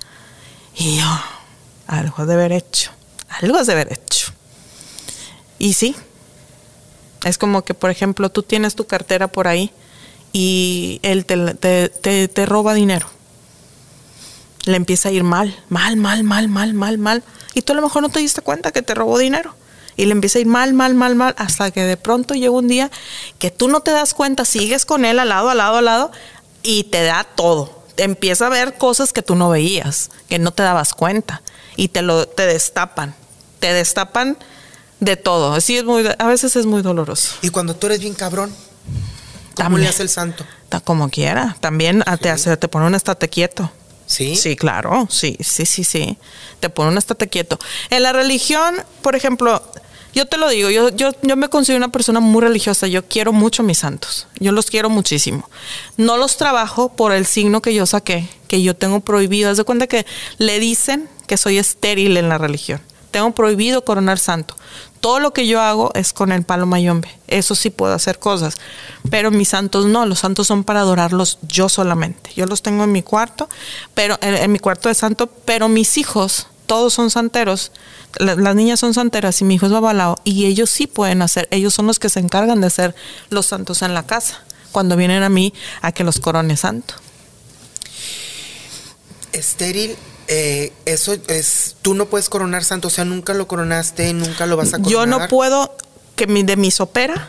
y 0.75 0.97
yo, 0.97 1.21
algo 1.87 2.27
de 2.27 2.35
haber 2.35 2.53
hecho, 2.53 2.91
algo 3.29 3.63
de 3.63 3.73
haber 3.73 3.93
hecho. 3.93 4.33
Y 5.59 5.75
sí, 5.75 5.95
es 7.25 7.39
como 7.39 7.63
que, 7.63 7.75
por 7.75 7.91
ejemplo, 7.91 8.31
tú 8.31 8.43
tienes 8.43 8.75
tu 8.75 8.87
cartera 8.87 9.29
por 9.29 9.47
ahí 9.47 9.71
y 10.33 10.99
él 11.03 11.25
te, 11.27 11.89
te, 12.29 12.47
roba 12.47 12.75
dinero. 12.75 13.07
Le 14.65 14.77
empieza 14.77 15.09
a 15.09 15.13
ir 15.13 15.25
mal, 15.25 15.59
mal, 15.69 15.97
mal, 15.97 16.23
mal, 16.23 16.49
mal, 16.49 16.75
mal, 16.75 16.99
mal. 16.99 17.23
Y 17.55 17.63
tú 17.63 17.73
a 17.73 17.77
lo 17.77 17.83
mejor 17.83 18.03
no 18.03 18.09
te 18.09 18.21
diste 18.21 18.41
cuenta 18.41 18.73
que 18.73 18.83
te 18.83 18.95
robó 18.95 19.19
dinero. 19.19 19.55
Y 19.97 20.07
le 20.07 20.13
empieza 20.13 20.39
a 20.39 20.41
ir 20.41 20.47
mal, 20.47 20.73
mal, 20.73 20.95
mal, 20.95 21.15
mal, 21.15 21.35
hasta 21.37 21.71
que 21.71 21.83
de 21.83 21.97
pronto 21.97 22.35
llega 22.35 22.51
un 22.51 22.69
día 22.69 22.91
que 23.39 23.51
tú 23.51 23.69
no 23.69 23.81
te 23.81 23.91
das 23.91 24.15
cuenta, 24.15 24.45
sigues 24.45 24.87
con 24.87 25.05
él 25.05 25.19
al 25.19 25.29
lado, 25.29 25.51
al 25.51 25.59
lado, 25.59 25.77
al 25.77 25.85
lado, 25.85 26.13
y 26.63 26.85
te 26.85 27.03
da 27.03 27.25
todo. 27.25 27.83
Te 27.95 28.05
empieza 28.05 28.47
a 28.47 28.49
ver 28.49 28.79
cosas 28.79 29.13
que 29.13 29.21
tú 29.21 29.35
no 29.35 29.51
veías, 29.51 30.11
que 30.29 30.39
no 30.39 30.53
te 30.53 30.63
dabas 30.63 30.95
cuenta. 30.95 31.43
Y 31.77 31.89
te 31.89 32.03
lo 32.03 32.27
te 32.27 32.47
destapan. 32.47 33.15
Te 33.61 33.73
destapan 33.73 34.39
de 35.01 35.17
todo. 35.17 35.53
Así 35.53 35.77
es 35.77 35.85
muy, 35.85 36.09
a 36.19 36.27
veces 36.27 36.57
es 36.57 36.65
muy 36.65 36.81
doloroso. 36.81 37.35
Y 37.43 37.51
cuando 37.51 37.77
tú 37.77 37.87
eres 37.87 38.01
bien 38.01 38.15
cabrón, 38.15 38.55
¿Cómo 39.55 39.79
le 39.79 39.89
hace 39.89 40.03
el 40.03 40.09
santo? 40.09 40.45
Como 40.85 41.11
quiera. 41.11 41.57
También 41.61 42.03
te, 42.21 42.31
hace, 42.31 42.57
te 42.57 42.69
pone 42.69 42.87
un 42.87 42.95
estate 42.95 43.29
quieto. 43.29 43.71
¿Sí? 44.13 44.37
Sí, 44.37 44.57
claro. 44.57 45.07
Sí, 45.09 45.39
sí, 45.41 45.65
sí, 45.65 45.85
sí. 45.85 46.19
Te 46.61 46.69
pone 46.69 46.91
un 46.91 46.99
estate 46.99 47.29
quieto. 47.29 47.59
En 47.89 48.03
la 48.03 48.13
religión, 48.13 48.75
por 49.01 49.17
ejemplo, 49.17 49.63
yo 50.15 50.27
te 50.27 50.37
lo 50.37 50.51
digo, 50.51 50.69
yo, 50.69 50.91
yo, 50.91 51.13
yo 51.23 51.37
me 51.37 51.49
considero 51.49 51.79
una 51.79 51.91
persona 51.91 52.21
muy 52.21 52.43
religiosa. 52.43 52.87
Yo 52.87 53.07
quiero 53.09 53.33
mucho 53.33 53.63
a 53.63 53.65
mis 53.65 53.79
santos. 53.79 54.27
Yo 54.39 54.53
los 54.53 54.67
quiero 54.67 54.91
muchísimo. 54.91 55.49
No 55.97 56.19
los 56.19 56.37
trabajo 56.37 56.91
por 56.91 57.13
el 57.13 57.25
signo 57.25 57.63
que 57.63 57.73
yo 57.73 57.87
saqué, 57.87 58.29
que 58.49 58.63
yo 58.63 58.77
tengo 58.77 59.01
prohibido. 59.01 59.51
Haz 59.51 59.57
de 59.57 59.65
cuenta 59.65 59.87
que 59.87 60.05
le 60.37 60.59
dicen 60.59 61.09
que 61.27 61.39
soy 61.39 61.57
estéril 61.57 62.19
en 62.19 62.29
la 62.29 62.37
religión 62.37 62.83
Tengo 63.11 63.35
prohibido 63.35 63.85
coronar 63.87 64.19
santo. 64.19 64.55
Todo 65.03 65.19
lo 65.19 65.33
que 65.33 65.49
yo 65.49 65.61
hago 65.61 65.91
es 65.95 66.13
con 66.13 66.31
el 66.31 66.45
palo 66.45 66.65
mayombe. 66.65 67.09
Eso 67.27 67.57
sí 67.57 67.71
puedo 67.71 67.93
hacer 67.93 68.21
cosas. 68.21 68.55
Pero 69.11 69.33
mis 69.33 69.49
santos 69.49 69.85
no. 69.85 70.07
Los 70.07 70.21
santos 70.21 70.47
son 70.47 70.63
para 70.63 70.79
adorarlos 70.81 71.39
yo 71.43 71.69
solamente. 71.69 72.31
Yo 72.37 72.47
los 72.47 72.63
tengo 72.63 72.85
en 72.85 72.93
mi 72.93 73.03
cuarto, 73.03 73.49
pero 73.95 74.17
en, 74.23 74.51
mi 74.53 74.61
cuarto 74.61 74.89
de 74.89 74.95
santo, 74.95 75.27
pero 75.27 75.69
mis 75.69 75.99
hijos, 75.99 76.47
todos 76.67 76.95
son 76.95 77.11
santeros. 77.11 77.73
La- 78.19 78.37
las 78.37 78.55
niñas 78.55 78.79
son 78.79 78.95
santeras 78.95 79.41
y 79.41 79.45
mi 79.45 79.57
hijo 79.57 79.67
es 79.67 79.73
babalao. 79.73 80.19
Y 80.23 80.47
ellos 80.47 80.71
sí 80.71 80.87
pueden 80.87 81.21
hacer. 81.21 81.49
Ellos 81.51 81.75
son 81.75 81.89
los 81.89 81.99
que 81.99 82.09
se 82.09 82.21
encargan 82.21 82.61
de 82.61 82.71
ser 82.71 82.95
los 83.29 83.47
santos 83.47 83.83
en 83.83 83.95
la 83.95 84.07
casa. 84.07 84.45
Cuando 84.71 84.97
vienen 84.97 85.25
a 85.25 85.29
mí 85.29 85.53
a 85.81 85.91
que 85.91 86.05
los 86.05 86.21
corone 86.21 86.57
santo. 86.57 86.95
Estéril, 89.33 89.97
eh, 90.29 90.73
eso 90.85 91.15
es, 91.29 91.77
tú 91.83 91.95
no 91.95 92.07
puedes 92.07 92.29
coronar 92.29 92.65
santo, 92.65 92.89
o 92.89 92.91
sea, 92.91 93.05
nunca 93.05 93.35
lo 93.35 93.47
coronaste, 93.49 94.13
nunca 94.13 94.47
lo 94.47 94.57
vas 94.57 94.69
a 94.75 94.79
coronar. 94.79 94.91
Yo 94.93 95.07
no 95.07 95.29
puedo 95.29 95.75
que 96.17 96.27
mi, 96.27 96.43
de 96.43 96.57
mi 96.57 96.71
sopera 96.71 97.29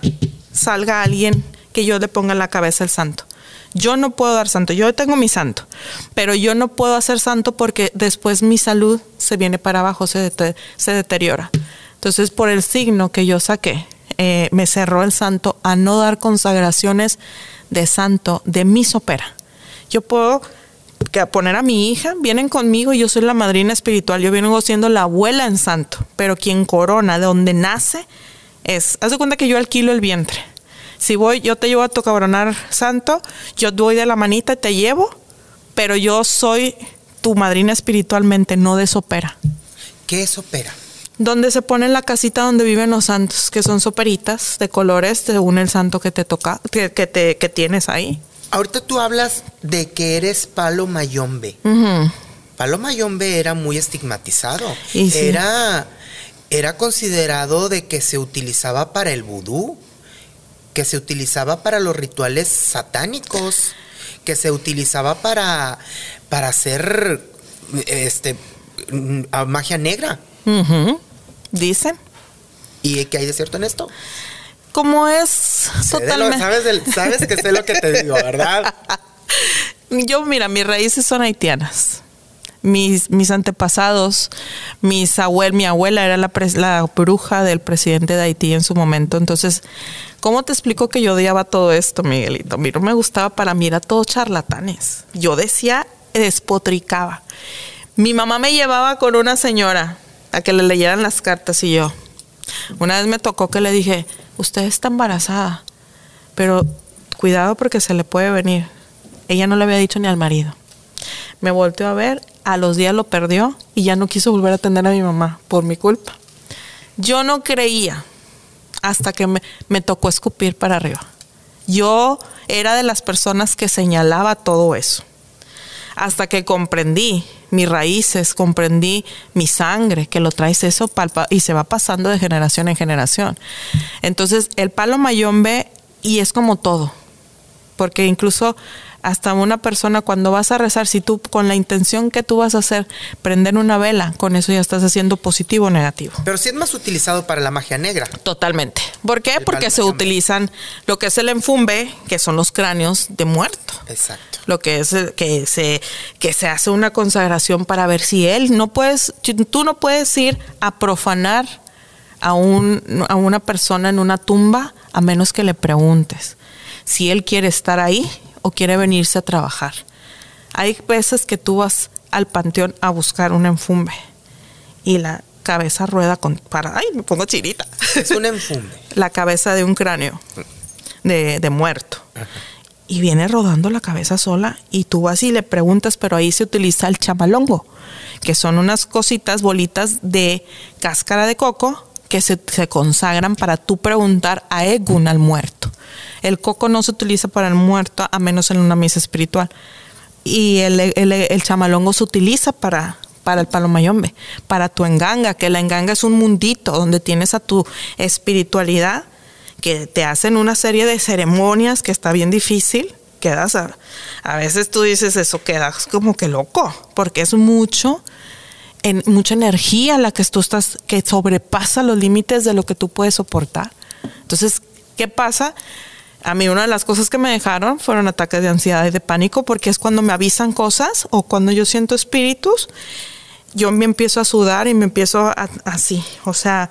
salga 0.52 1.02
alguien 1.04 1.44
que 1.72 1.86
yo 1.86 2.00
le 2.00 2.08
ponga 2.08 2.34
en 2.34 2.40
la 2.40 2.50
cabeza 2.50 2.84
el 2.84 2.90
santo. 2.90 3.26
Yo 3.74 3.98
no 3.98 4.12
puedo 4.12 4.36
dar 4.36 4.48
santo, 4.50 4.72
yo 4.74 4.94
tengo 4.94 5.16
mi 5.16 5.28
santo, 5.28 5.66
pero 6.14 6.36
yo 6.36 6.54
no 6.54 6.68
puedo 6.68 6.96
hacer 6.96 7.20
santo 7.20 7.54
porque 7.54 7.92
después 7.96 8.44
mi 8.44 8.60
salud 8.60 9.02
se 9.18 9.36
viene 9.36 9.58
para 9.58 9.80
abajo, 9.80 10.06
se, 10.06 10.20
dete- 10.32 10.56
se 10.78 10.92
deteriora. 10.92 11.50
Entonces, 11.96 12.30
por 12.30 12.50
el 12.50 12.62
signo 12.62 13.12
que 13.12 13.26
yo 13.26 13.40
saqué, 13.40 13.88
eh, 14.20 14.48
me 14.52 14.68
cerró 14.68 15.02
el 15.04 15.12
santo 15.12 15.58
a 15.64 15.76
no 15.76 15.98
dar 15.98 16.20
consagraciones 16.20 17.18
de 17.72 17.88
santo 17.88 18.44
de 18.46 18.64
mi 18.64 18.84
sopera. 18.84 19.26
Yo 19.90 20.02
puedo 20.02 20.44
que 21.12 21.26
poner 21.28 21.56
a 21.56 21.62
mi 21.62 21.92
hija, 21.92 22.14
vienen 22.20 22.50
conmigo 22.50 22.94
y 22.94 23.00
yo 23.00 23.10
soy 23.10 23.24
la 23.24 23.34
madrina 23.34 23.74
espiritual, 23.74 24.22
yo 24.22 24.32
vengo 24.32 24.60
siendo 24.62 24.90
la 24.90 25.04
abuela 25.04 25.46
en 25.46 25.58
santo, 25.58 26.06
pero 26.16 26.36
quien 26.36 26.66
corona, 26.66 27.20
de 27.20 27.26
donde 27.26 27.54
nace, 27.54 28.06
es, 28.64 28.98
haz 29.02 29.12
de 29.12 29.18
cuenta 29.18 29.38
que 29.38 29.48
yo 29.48 29.58
alquilo 29.58 29.92
el 29.92 30.02
vientre. 30.02 30.40
Si 30.98 31.16
voy, 31.16 31.42
yo 31.42 31.56
te 31.58 31.68
llevo 31.68 31.82
a 31.82 31.90
tu 31.90 32.02
cabronar 32.02 32.56
santo, 32.70 33.22
yo 33.58 33.72
doy 33.72 33.96
de 33.96 34.06
la 34.06 34.16
manita 34.16 34.54
y 34.54 34.58
te 34.58 34.74
llevo, 34.74 35.10
pero 35.76 35.96
yo 35.96 36.24
soy 36.24 36.76
tu 37.22 37.36
madrina 37.36 37.74
espiritualmente, 37.74 38.56
no 38.58 38.76
de 38.76 38.88
sopera. 38.88 39.38
¿Qué 40.08 40.24
es 40.24 40.38
opera? 40.38 40.74
Donde 41.18 41.52
se 41.52 41.62
pone 41.62 41.88
la 41.90 42.02
casita 42.02 42.44
donde 42.44 42.64
viven 42.64 42.90
los 42.90 43.06
santos, 43.06 43.52
que 43.52 43.64
son 43.64 43.80
soperitas 43.80 44.58
de 44.60 44.70
colores 44.70 45.20
según 45.20 45.58
el 45.58 45.70
santo 45.70 46.00
que 46.00 46.12
te 46.12 46.26
toca, 46.26 46.62
que, 46.72 46.92
que 46.92 47.08
te, 47.08 47.38
que 47.38 47.50
tienes 47.50 47.90
ahí. 47.90 48.22
Ahorita 48.54 48.82
tú 48.82 49.00
hablas 49.00 49.44
de 49.64 49.90
que 49.90 50.16
eres 50.16 50.46
palo 50.46 50.86
mayombe. 50.86 51.58
Palo 52.56 52.78
mayombe 52.78 53.40
era 53.40 53.56
muy 53.56 53.80
estigmatizado. 53.80 54.78
Y 54.94 55.10
sí. 55.10 55.18
Era, 55.18 55.88
era 56.52 56.78
considerado 56.78 57.68
de 57.68 57.88
que 57.88 58.00
se 58.00 58.20
utilizaba 58.20 58.94
para 58.94 59.12
el 59.12 59.24
vudú, 59.24 59.80
que 60.76 60.86
se 60.86 60.98
utilizaba 60.98 61.64
para 61.64 61.80
los 61.80 61.96
rituales 61.96 62.48
satánicos, 62.48 63.72
que 64.24 64.36
se 64.36 64.52
utilizaba 64.52 65.16
para, 65.16 65.80
para 66.30 66.50
hacer 66.50 67.28
este, 67.88 68.36
mm, 68.92 69.24
magia 69.48 69.80
negra. 69.80 70.20
Dicen. 71.52 71.98
¿Y 72.84 73.04
qué 73.06 73.18
hay 73.18 73.26
de 73.26 73.34
cierto 73.34 73.58
en 73.58 73.64
esto? 73.64 73.88
Como 74.74 75.08
es 75.08 75.70
de 75.92 76.00
lo- 76.00 76.30
totalmente. 76.30 76.40
sabes, 76.40 76.82
sabes 76.94 77.28
que 77.28 77.38
sé 77.38 77.52
lo 77.54 77.64
que 77.64 77.76
te 77.76 78.04
digo, 78.04 78.16
¿verdad? 78.16 78.74
Yo, 79.90 80.26
mira, 80.26 80.48
mis 80.48 80.66
raíces 80.68 81.06
son 81.06 81.22
haitianas. 81.22 82.02
Mis, 82.64 83.10
mis 83.10 83.30
antepasados, 83.30 84.30
mis 84.82 85.20
abuel, 85.20 85.52
mi 85.54 85.66
abuela 85.66 86.06
era 86.06 86.16
la, 86.18 86.32
pres- 86.32 86.56
la 86.56 86.90
bruja 86.96 87.44
del 87.44 87.60
presidente 87.60 88.16
de 88.16 88.22
Haití 88.22 88.54
en 88.54 88.64
su 88.64 88.74
momento. 88.74 89.18
Entonces, 89.18 89.64
¿cómo 90.22 90.44
te 90.44 90.54
explico 90.54 90.88
que 90.88 91.02
yo 91.02 91.14
odiaba 91.14 91.44
todo 91.44 91.74
esto, 91.74 92.04
Miguelito? 92.04 92.56
A 92.56 92.58
mí 92.58 92.72
no 92.72 92.80
me 92.80 92.94
gustaba, 92.94 93.30
para 93.32 93.54
mí 93.54 93.68
era 93.68 93.82
todo 93.82 94.06
charlatanes. 94.06 95.04
Yo 95.14 95.36
decía, 95.36 95.86
despotricaba. 96.14 97.22
Mi 97.98 98.14
mamá 98.14 98.40
me 98.40 98.54
llevaba 98.54 98.98
con 98.98 99.16
una 99.18 99.36
señora 99.36 99.98
a 100.32 100.40
que 100.42 100.54
le 100.54 100.64
leyeran 100.64 101.04
las 101.04 101.22
cartas 101.22 101.62
y 101.64 101.74
yo. 101.74 101.92
Una 102.80 102.98
vez 102.98 103.08
me 103.08 103.20
tocó 103.20 103.50
que 103.50 103.60
le 103.60 103.72
dije, 103.72 104.06
usted 104.38 104.64
está 104.64 104.88
embarazada, 104.88 105.64
pero 106.36 106.66
cuidado 107.18 107.56
porque 107.56 107.80
se 107.80 107.94
le 107.94 108.04
puede 108.04 108.32
venir. 108.32 108.68
Ella 109.28 109.48
no 109.48 109.56
le 109.56 109.64
había 109.64 109.78
dicho 109.78 110.00
ni 110.00 110.08
al 110.08 110.18
marido. 110.18 110.54
Me 111.42 111.52
volteó 111.52 111.88
a 111.88 111.94
ver, 111.94 112.22
a 112.44 112.58
los 112.58 112.78
días 112.78 112.94
lo 112.94 113.06
perdió 113.06 113.56
y 113.76 113.84
ya 113.84 113.96
no 113.96 114.08
quiso 114.08 114.32
volver 114.32 114.52
a 114.52 114.56
atender 114.56 114.86
a 114.88 114.92
mi 114.92 115.02
mamá 115.02 115.40
por 115.48 115.64
mi 115.64 115.78
culpa. 115.78 116.14
Yo 116.98 117.24
no 117.24 117.44
creía 117.44 118.04
hasta 118.82 119.14
que 119.14 119.28
me, 119.28 119.42
me 119.68 119.82
tocó 119.82 120.10
escupir 120.10 120.56
para 120.58 120.76
arriba. 120.76 121.02
Yo 121.68 122.20
era 122.48 122.76
de 122.76 122.84
las 122.84 123.02
personas 123.02 123.56
que 123.56 123.70
señalaba 123.70 124.36
todo 124.36 124.76
eso. 124.76 125.04
Hasta 125.96 126.28
que 126.28 126.44
comprendí 126.44 127.24
mis 127.54 127.70
raíces, 127.70 128.34
comprendí 128.34 129.06
mi 129.34 129.46
sangre, 129.46 130.08
que 130.08 130.20
lo 130.20 130.32
traes 130.32 130.64
eso 130.64 130.88
palpa 130.88 131.28
y 131.30 131.42
se 131.42 131.54
va 131.54 131.64
pasando 131.64 132.10
de 132.10 132.18
generación 132.18 132.68
en 132.68 132.76
generación. 132.76 133.38
Entonces, 134.02 134.50
el 134.56 134.72
palo 134.72 134.98
mayombe, 134.98 135.68
y 136.02 136.20
es 136.20 136.34
como 136.34 136.56
todo, 136.56 136.92
porque 137.76 138.06
incluso 138.08 138.56
hasta 139.04 139.34
una 139.34 139.58
persona 139.58 140.02
cuando 140.02 140.32
vas 140.32 140.52
a 140.52 140.58
rezar, 140.58 140.88
si 140.88 141.02
tú 141.02 141.20
con 141.20 141.48
la 141.50 141.56
intención 141.56 142.10
que 142.10 142.24
tú 142.24 142.38
vas 142.38 142.56
a 142.56 142.60
hacer, 142.60 142.88
prender 143.22 143.58
una 143.58 143.78
vela, 143.78 144.14
con 144.18 144.36
eso 144.38 144.54
ya 144.54 144.62
estás 144.62 144.82
haciendo 144.82 145.18
positivo 145.18 145.68
o 145.68 145.70
negativo. 145.70 146.14
Pero 146.24 146.38
sí 146.38 146.50
es 146.50 146.56
más 146.56 146.74
utilizado 146.74 147.28
para 147.28 147.42
la 147.42 147.52
magia 147.52 147.78
negra. 147.78 148.08
Totalmente. 148.24 148.82
¿Por 149.06 149.22
qué? 149.22 149.36
El 149.36 149.44
Porque 149.44 149.70
se 149.70 149.84
utilizan 149.84 150.50
lo 150.88 150.98
que 150.98 151.08
es 151.08 151.18
el 151.18 151.28
enfumbe, 151.30 151.94
que 152.08 152.18
son 152.18 152.38
los 152.38 152.54
cráneos 152.54 153.08
de 153.10 153.26
muerto. 153.26 153.74
Exacto. 153.88 154.40
Lo 154.46 154.60
que 154.60 154.80
es 154.80 154.94
eh, 154.94 155.14
que 155.16 155.46
se 155.46 155.82
que 156.20 156.32
se 156.32 156.48
hace 156.48 156.70
una 156.70 156.92
consagración 156.92 157.66
para 157.66 157.86
ver 157.88 158.02
si 158.02 158.26
él 158.26 158.56
no 158.58 158.68
puedes 158.68 159.14
tú 159.50 159.64
no 159.64 159.80
puedes 159.80 160.18
ir 160.18 160.38
a 160.60 160.80
profanar 160.80 161.62
a 162.22 162.34
un 162.34 163.06
a 163.10 163.16
una 163.16 163.40
persona 163.40 163.90
en 163.90 164.00
una 164.00 164.18
tumba 164.18 164.74
a 164.92 165.02
menos 165.02 165.34
que 165.34 165.44
le 165.44 165.54
preguntes 165.54 166.38
si 166.84 167.10
él 167.10 167.24
quiere 167.24 167.48
estar 167.48 167.80
ahí 167.80 168.10
o 168.44 168.52
quiere 168.52 168.78
venirse 168.78 169.18
a 169.18 169.24
trabajar. 169.24 169.74
Hay 170.54 170.78
veces 170.88 171.26
que 171.26 171.40
tú 171.40 171.58
vas 171.58 171.90
al 172.12 172.28
panteón 172.28 172.76
a 172.80 172.92
buscar 172.92 173.32
un 173.32 173.48
enfumbe 173.48 173.94
y 174.84 175.00
la 175.00 175.24
cabeza 175.42 175.86
rueda 175.86 176.16
con 176.16 176.36
para 176.38 176.78
ay 176.78 176.86
me 176.94 177.04
pongo 177.04 177.26
chirita 177.26 177.68
Es 177.96 178.12
un 178.12 178.26
enfumbe. 178.26 178.70
la 178.96 179.10
cabeza 179.10 179.56
de 179.56 179.64
un 179.64 179.76
cráneo 179.76 180.22
de, 181.04 181.40
de 181.40 181.50
muerto. 181.50 181.98
Y 182.88 183.02
viene 183.02 183.28
rodando 183.28 183.70
la 183.70 183.80
cabeza 183.80 184.18
sola 184.18 184.60
y 184.70 184.84
tú 184.84 185.02
vas 185.02 185.24
y 185.24 185.32
le 185.32 185.42
preguntas, 185.42 185.98
pero 185.98 186.16
ahí 186.16 186.32
se 186.32 186.44
utiliza 186.44 186.88
el 186.88 186.98
chamalongo, 186.98 187.66
que 188.22 188.36
son 188.36 188.58
unas 188.58 188.86
cositas, 188.86 189.42
bolitas 189.42 190.00
de 190.02 190.46
cáscara 190.80 191.26
de 191.26 191.36
coco 191.36 191.88
que 192.10 192.22
se, 192.22 192.40
se 192.46 192.68
consagran 192.68 193.36
para 193.36 193.58
tú 193.58 193.78
preguntar 193.78 194.46
a 194.50 194.66
Egun, 194.66 195.08
al 195.08 195.18
muerto. 195.18 195.63
El 196.24 196.40
coco 196.40 196.70
no 196.70 196.82
se 196.82 196.92
utiliza 196.92 197.28
para 197.28 197.48
el 197.48 197.54
muerto 197.54 198.08
a 198.10 198.20
menos 198.20 198.50
en 198.50 198.58
una 198.58 198.76
misa 198.76 198.98
espiritual. 198.98 199.50
Y 200.24 200.60
el, 200.60 200.80
el, 200.80 201.12
el 201.12 201.44
chamalongo 201.44 201.94
se 201.94 202.04
utiliza 202.04 202.54
para, 202.54 202.98
para 203.24 203.42
el 203.42 203.48
palomayombe, 203.48 204.14
para 204.48 204.70
tu 204.70 204.86
enganga, 204.86 205.34
que 205.34 205.50
la 205.50 205.60
enganga 205.60 205.94
es 205.94 206.04
un 206.04 206.14
mundito 206.14 206.72
donde 206.72 207.00
tienes 207.00 207.34
a 207.34 207.40
tu 207.40 207.66
espiritualidad, 207.98 209.04
que 209.62 209.88
te 209.88 210.04
hacen 210.04 210.38
una 210.38 210.56
serie 210.56 210.86
de 210.86 211.00
ceremonias 211.00 211.84
que 211.84 211.92
está 211.92 212.12
bien 212.12 212.30
difícil. 212.30 212.94
Quedas 213.20 213.56
a, 213.56 213.78
a 214.24 214.36
veces 214.36 214.70
tú 214.70 214.82
dices 214.82 215.16
eso, 215.16 215.42
quedas 215.44 215.88
como 215.88 216.14
que 216.14 216.28
loco, 216.28 216.74
porque 216.94 217.22
es 217.22 217.34
mucho, 217.34 218.04
en, 218.84 219.02
mucha 219.06 219.34
energía 219.34 219.98
la 219.98 220.12
que 220.12 220.26
tú 220.26 220.42
estás, 220.42 220.78
que 220.88 221.02
sobrepasa 221.02 221.84
los 221.84 221.98
límites 221.98 222.44
de 222.44 222.54
lo 222.54 222.64
que 222.64 222.76
tú 222.76 222.90
puedes 222.90 223.16
soportar. 223.16 223.72
Entonces, 224.22 224.62
¿qué 224.98 225.08
pasa? 225.08 225.56
A 226.24 226.36
mí 226.36 226.48
una 226.48 226.62
de 226.62 226.68
las 226.68 226.86
cosas 226.86 227.10
que 227.10 227.18
me 227.18 227.32
dejaron 227.32 227.80
fueron 227.80 228.08
ataques 228.08 228.42
de 228.42 228.48
ansiedad 228.48 228.86
y 228.86 228.92
de 228.92 229.00
pánico 229.00 229.44
porque 229.44 229.70
es 229.70 229.78
cuando 229.78 230.02
me 230.02 230.14
avisan 230.14 230.54
cosas 230.54 231.08
o 231.12 231.24
cuando 231.24 231.52
yo 231.52 231.66
siento 231.66 231.96
espíritus, 231.96 232.70
yo 233.54 233.72
me 233.72 233.86
empiezo 233.86 234.20
a 234.20 234.26
sudar 234.26 234.68
y 234.68 234.74
me 234.74 234.86
empiezo 234.86 235.28
a, 235.28 235.50
así, 235.66 236.04
o 236.26 236.34
sea, 236.34 236.70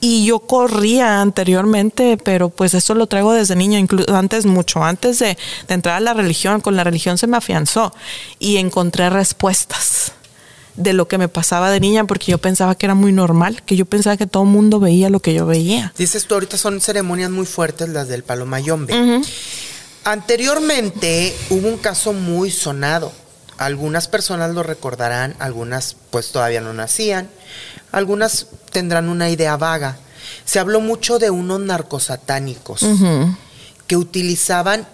y 0.00 0.26
yo 0.26 0.40
corría 0.40 1.20
anteriormente, 1.20 2.16
pero 2.16 2.50
pues 2.50 2.74
eso 2.74 2.94
lo 2.94 3.06
traigo 3.06 3.32
desde 3.32 3.56
niña, 3.56 3.78
incluso 3.78 4.14
antes 4.16 4.44
mucho, 4.44 4.82
antes 4.82 5.18
de, 5.18 5.38
de 5.68 5.74
entrar 5.74 5.96
a 5.96 6.00
la 6.00 6.14
religión, 6.14 6.60
con 6.60 6.76
la 6.76 6.84
religión 6.84 7.16
se 7.18 7.26
me 7.26 7.36
afianzó 7.36 7.94
y 8.38 8.56
encontré 8.56 9.10
respuestas 9.10 10.12
de 10.76 10.92
lo 10.92 11.06
que 11.06 11.18
me 11.18 11.28
pasaba 11.28 11.70
de 11.70 11.80
niña 11.80 12.04
porque 12.04 12.32
yo 12.32 12.38
pensaba 12.38 12.74
que 12.74 12.86
era 12.86 12.94
muy 12.94 13.12
normal, 13.12 13.62
que 13.62 13.76
yo 13.76 13.86
pensaba 13.86 14.16
que 14.16 14.26
todo 14.26 14.42
el 14.42 14.48
mundo 14.48 14.80
veía 14.80 15.10
lo 15.10 15.20
que 15.20 15.34
yo 15.34 15.46
veía. 15.46 15.92
Dices 15.96 16.26
tú, 16.26 16.34
ahorita 16.34 16.56
son 16.56 16.80
ceremonias 16.80 17.30
muy 17.30 17.46
fuertes 17.46 17.88
las 17.88 18.08
del 18.08 18.24
palomayombe. 18.24 19.22
Anteriormente 20.04 21.34
hubo 21.50 21.68
un 21.68 21.78
caso 21.78 22.12
muy 22.12 22.50
sonado. 22.50 23.12
Algunas 23.56 24.08
personas 24.08 24.52
lo 24.52 24.64
recordarán, 24.64 25.36
algunas 25.38 25.96
pues 26.10 26.32
todavía 26.32 26.60
no 26.60 26.72
nacían. 26.72 27.28
algunas 27.92 28.48
tendrán 28.72 29.08
una 29.08 29.30
idea 29.30 29.56
vaga. 29.56 29.96
Se 30.44 30.58
habló 30.58 30.80
mucho 30.80 31.18
de 31.20 31.30
unos 31.30 31.60
narcosatánicos 31.60 32.84
que 33.86 33.96
utilizaban 33.96 34.88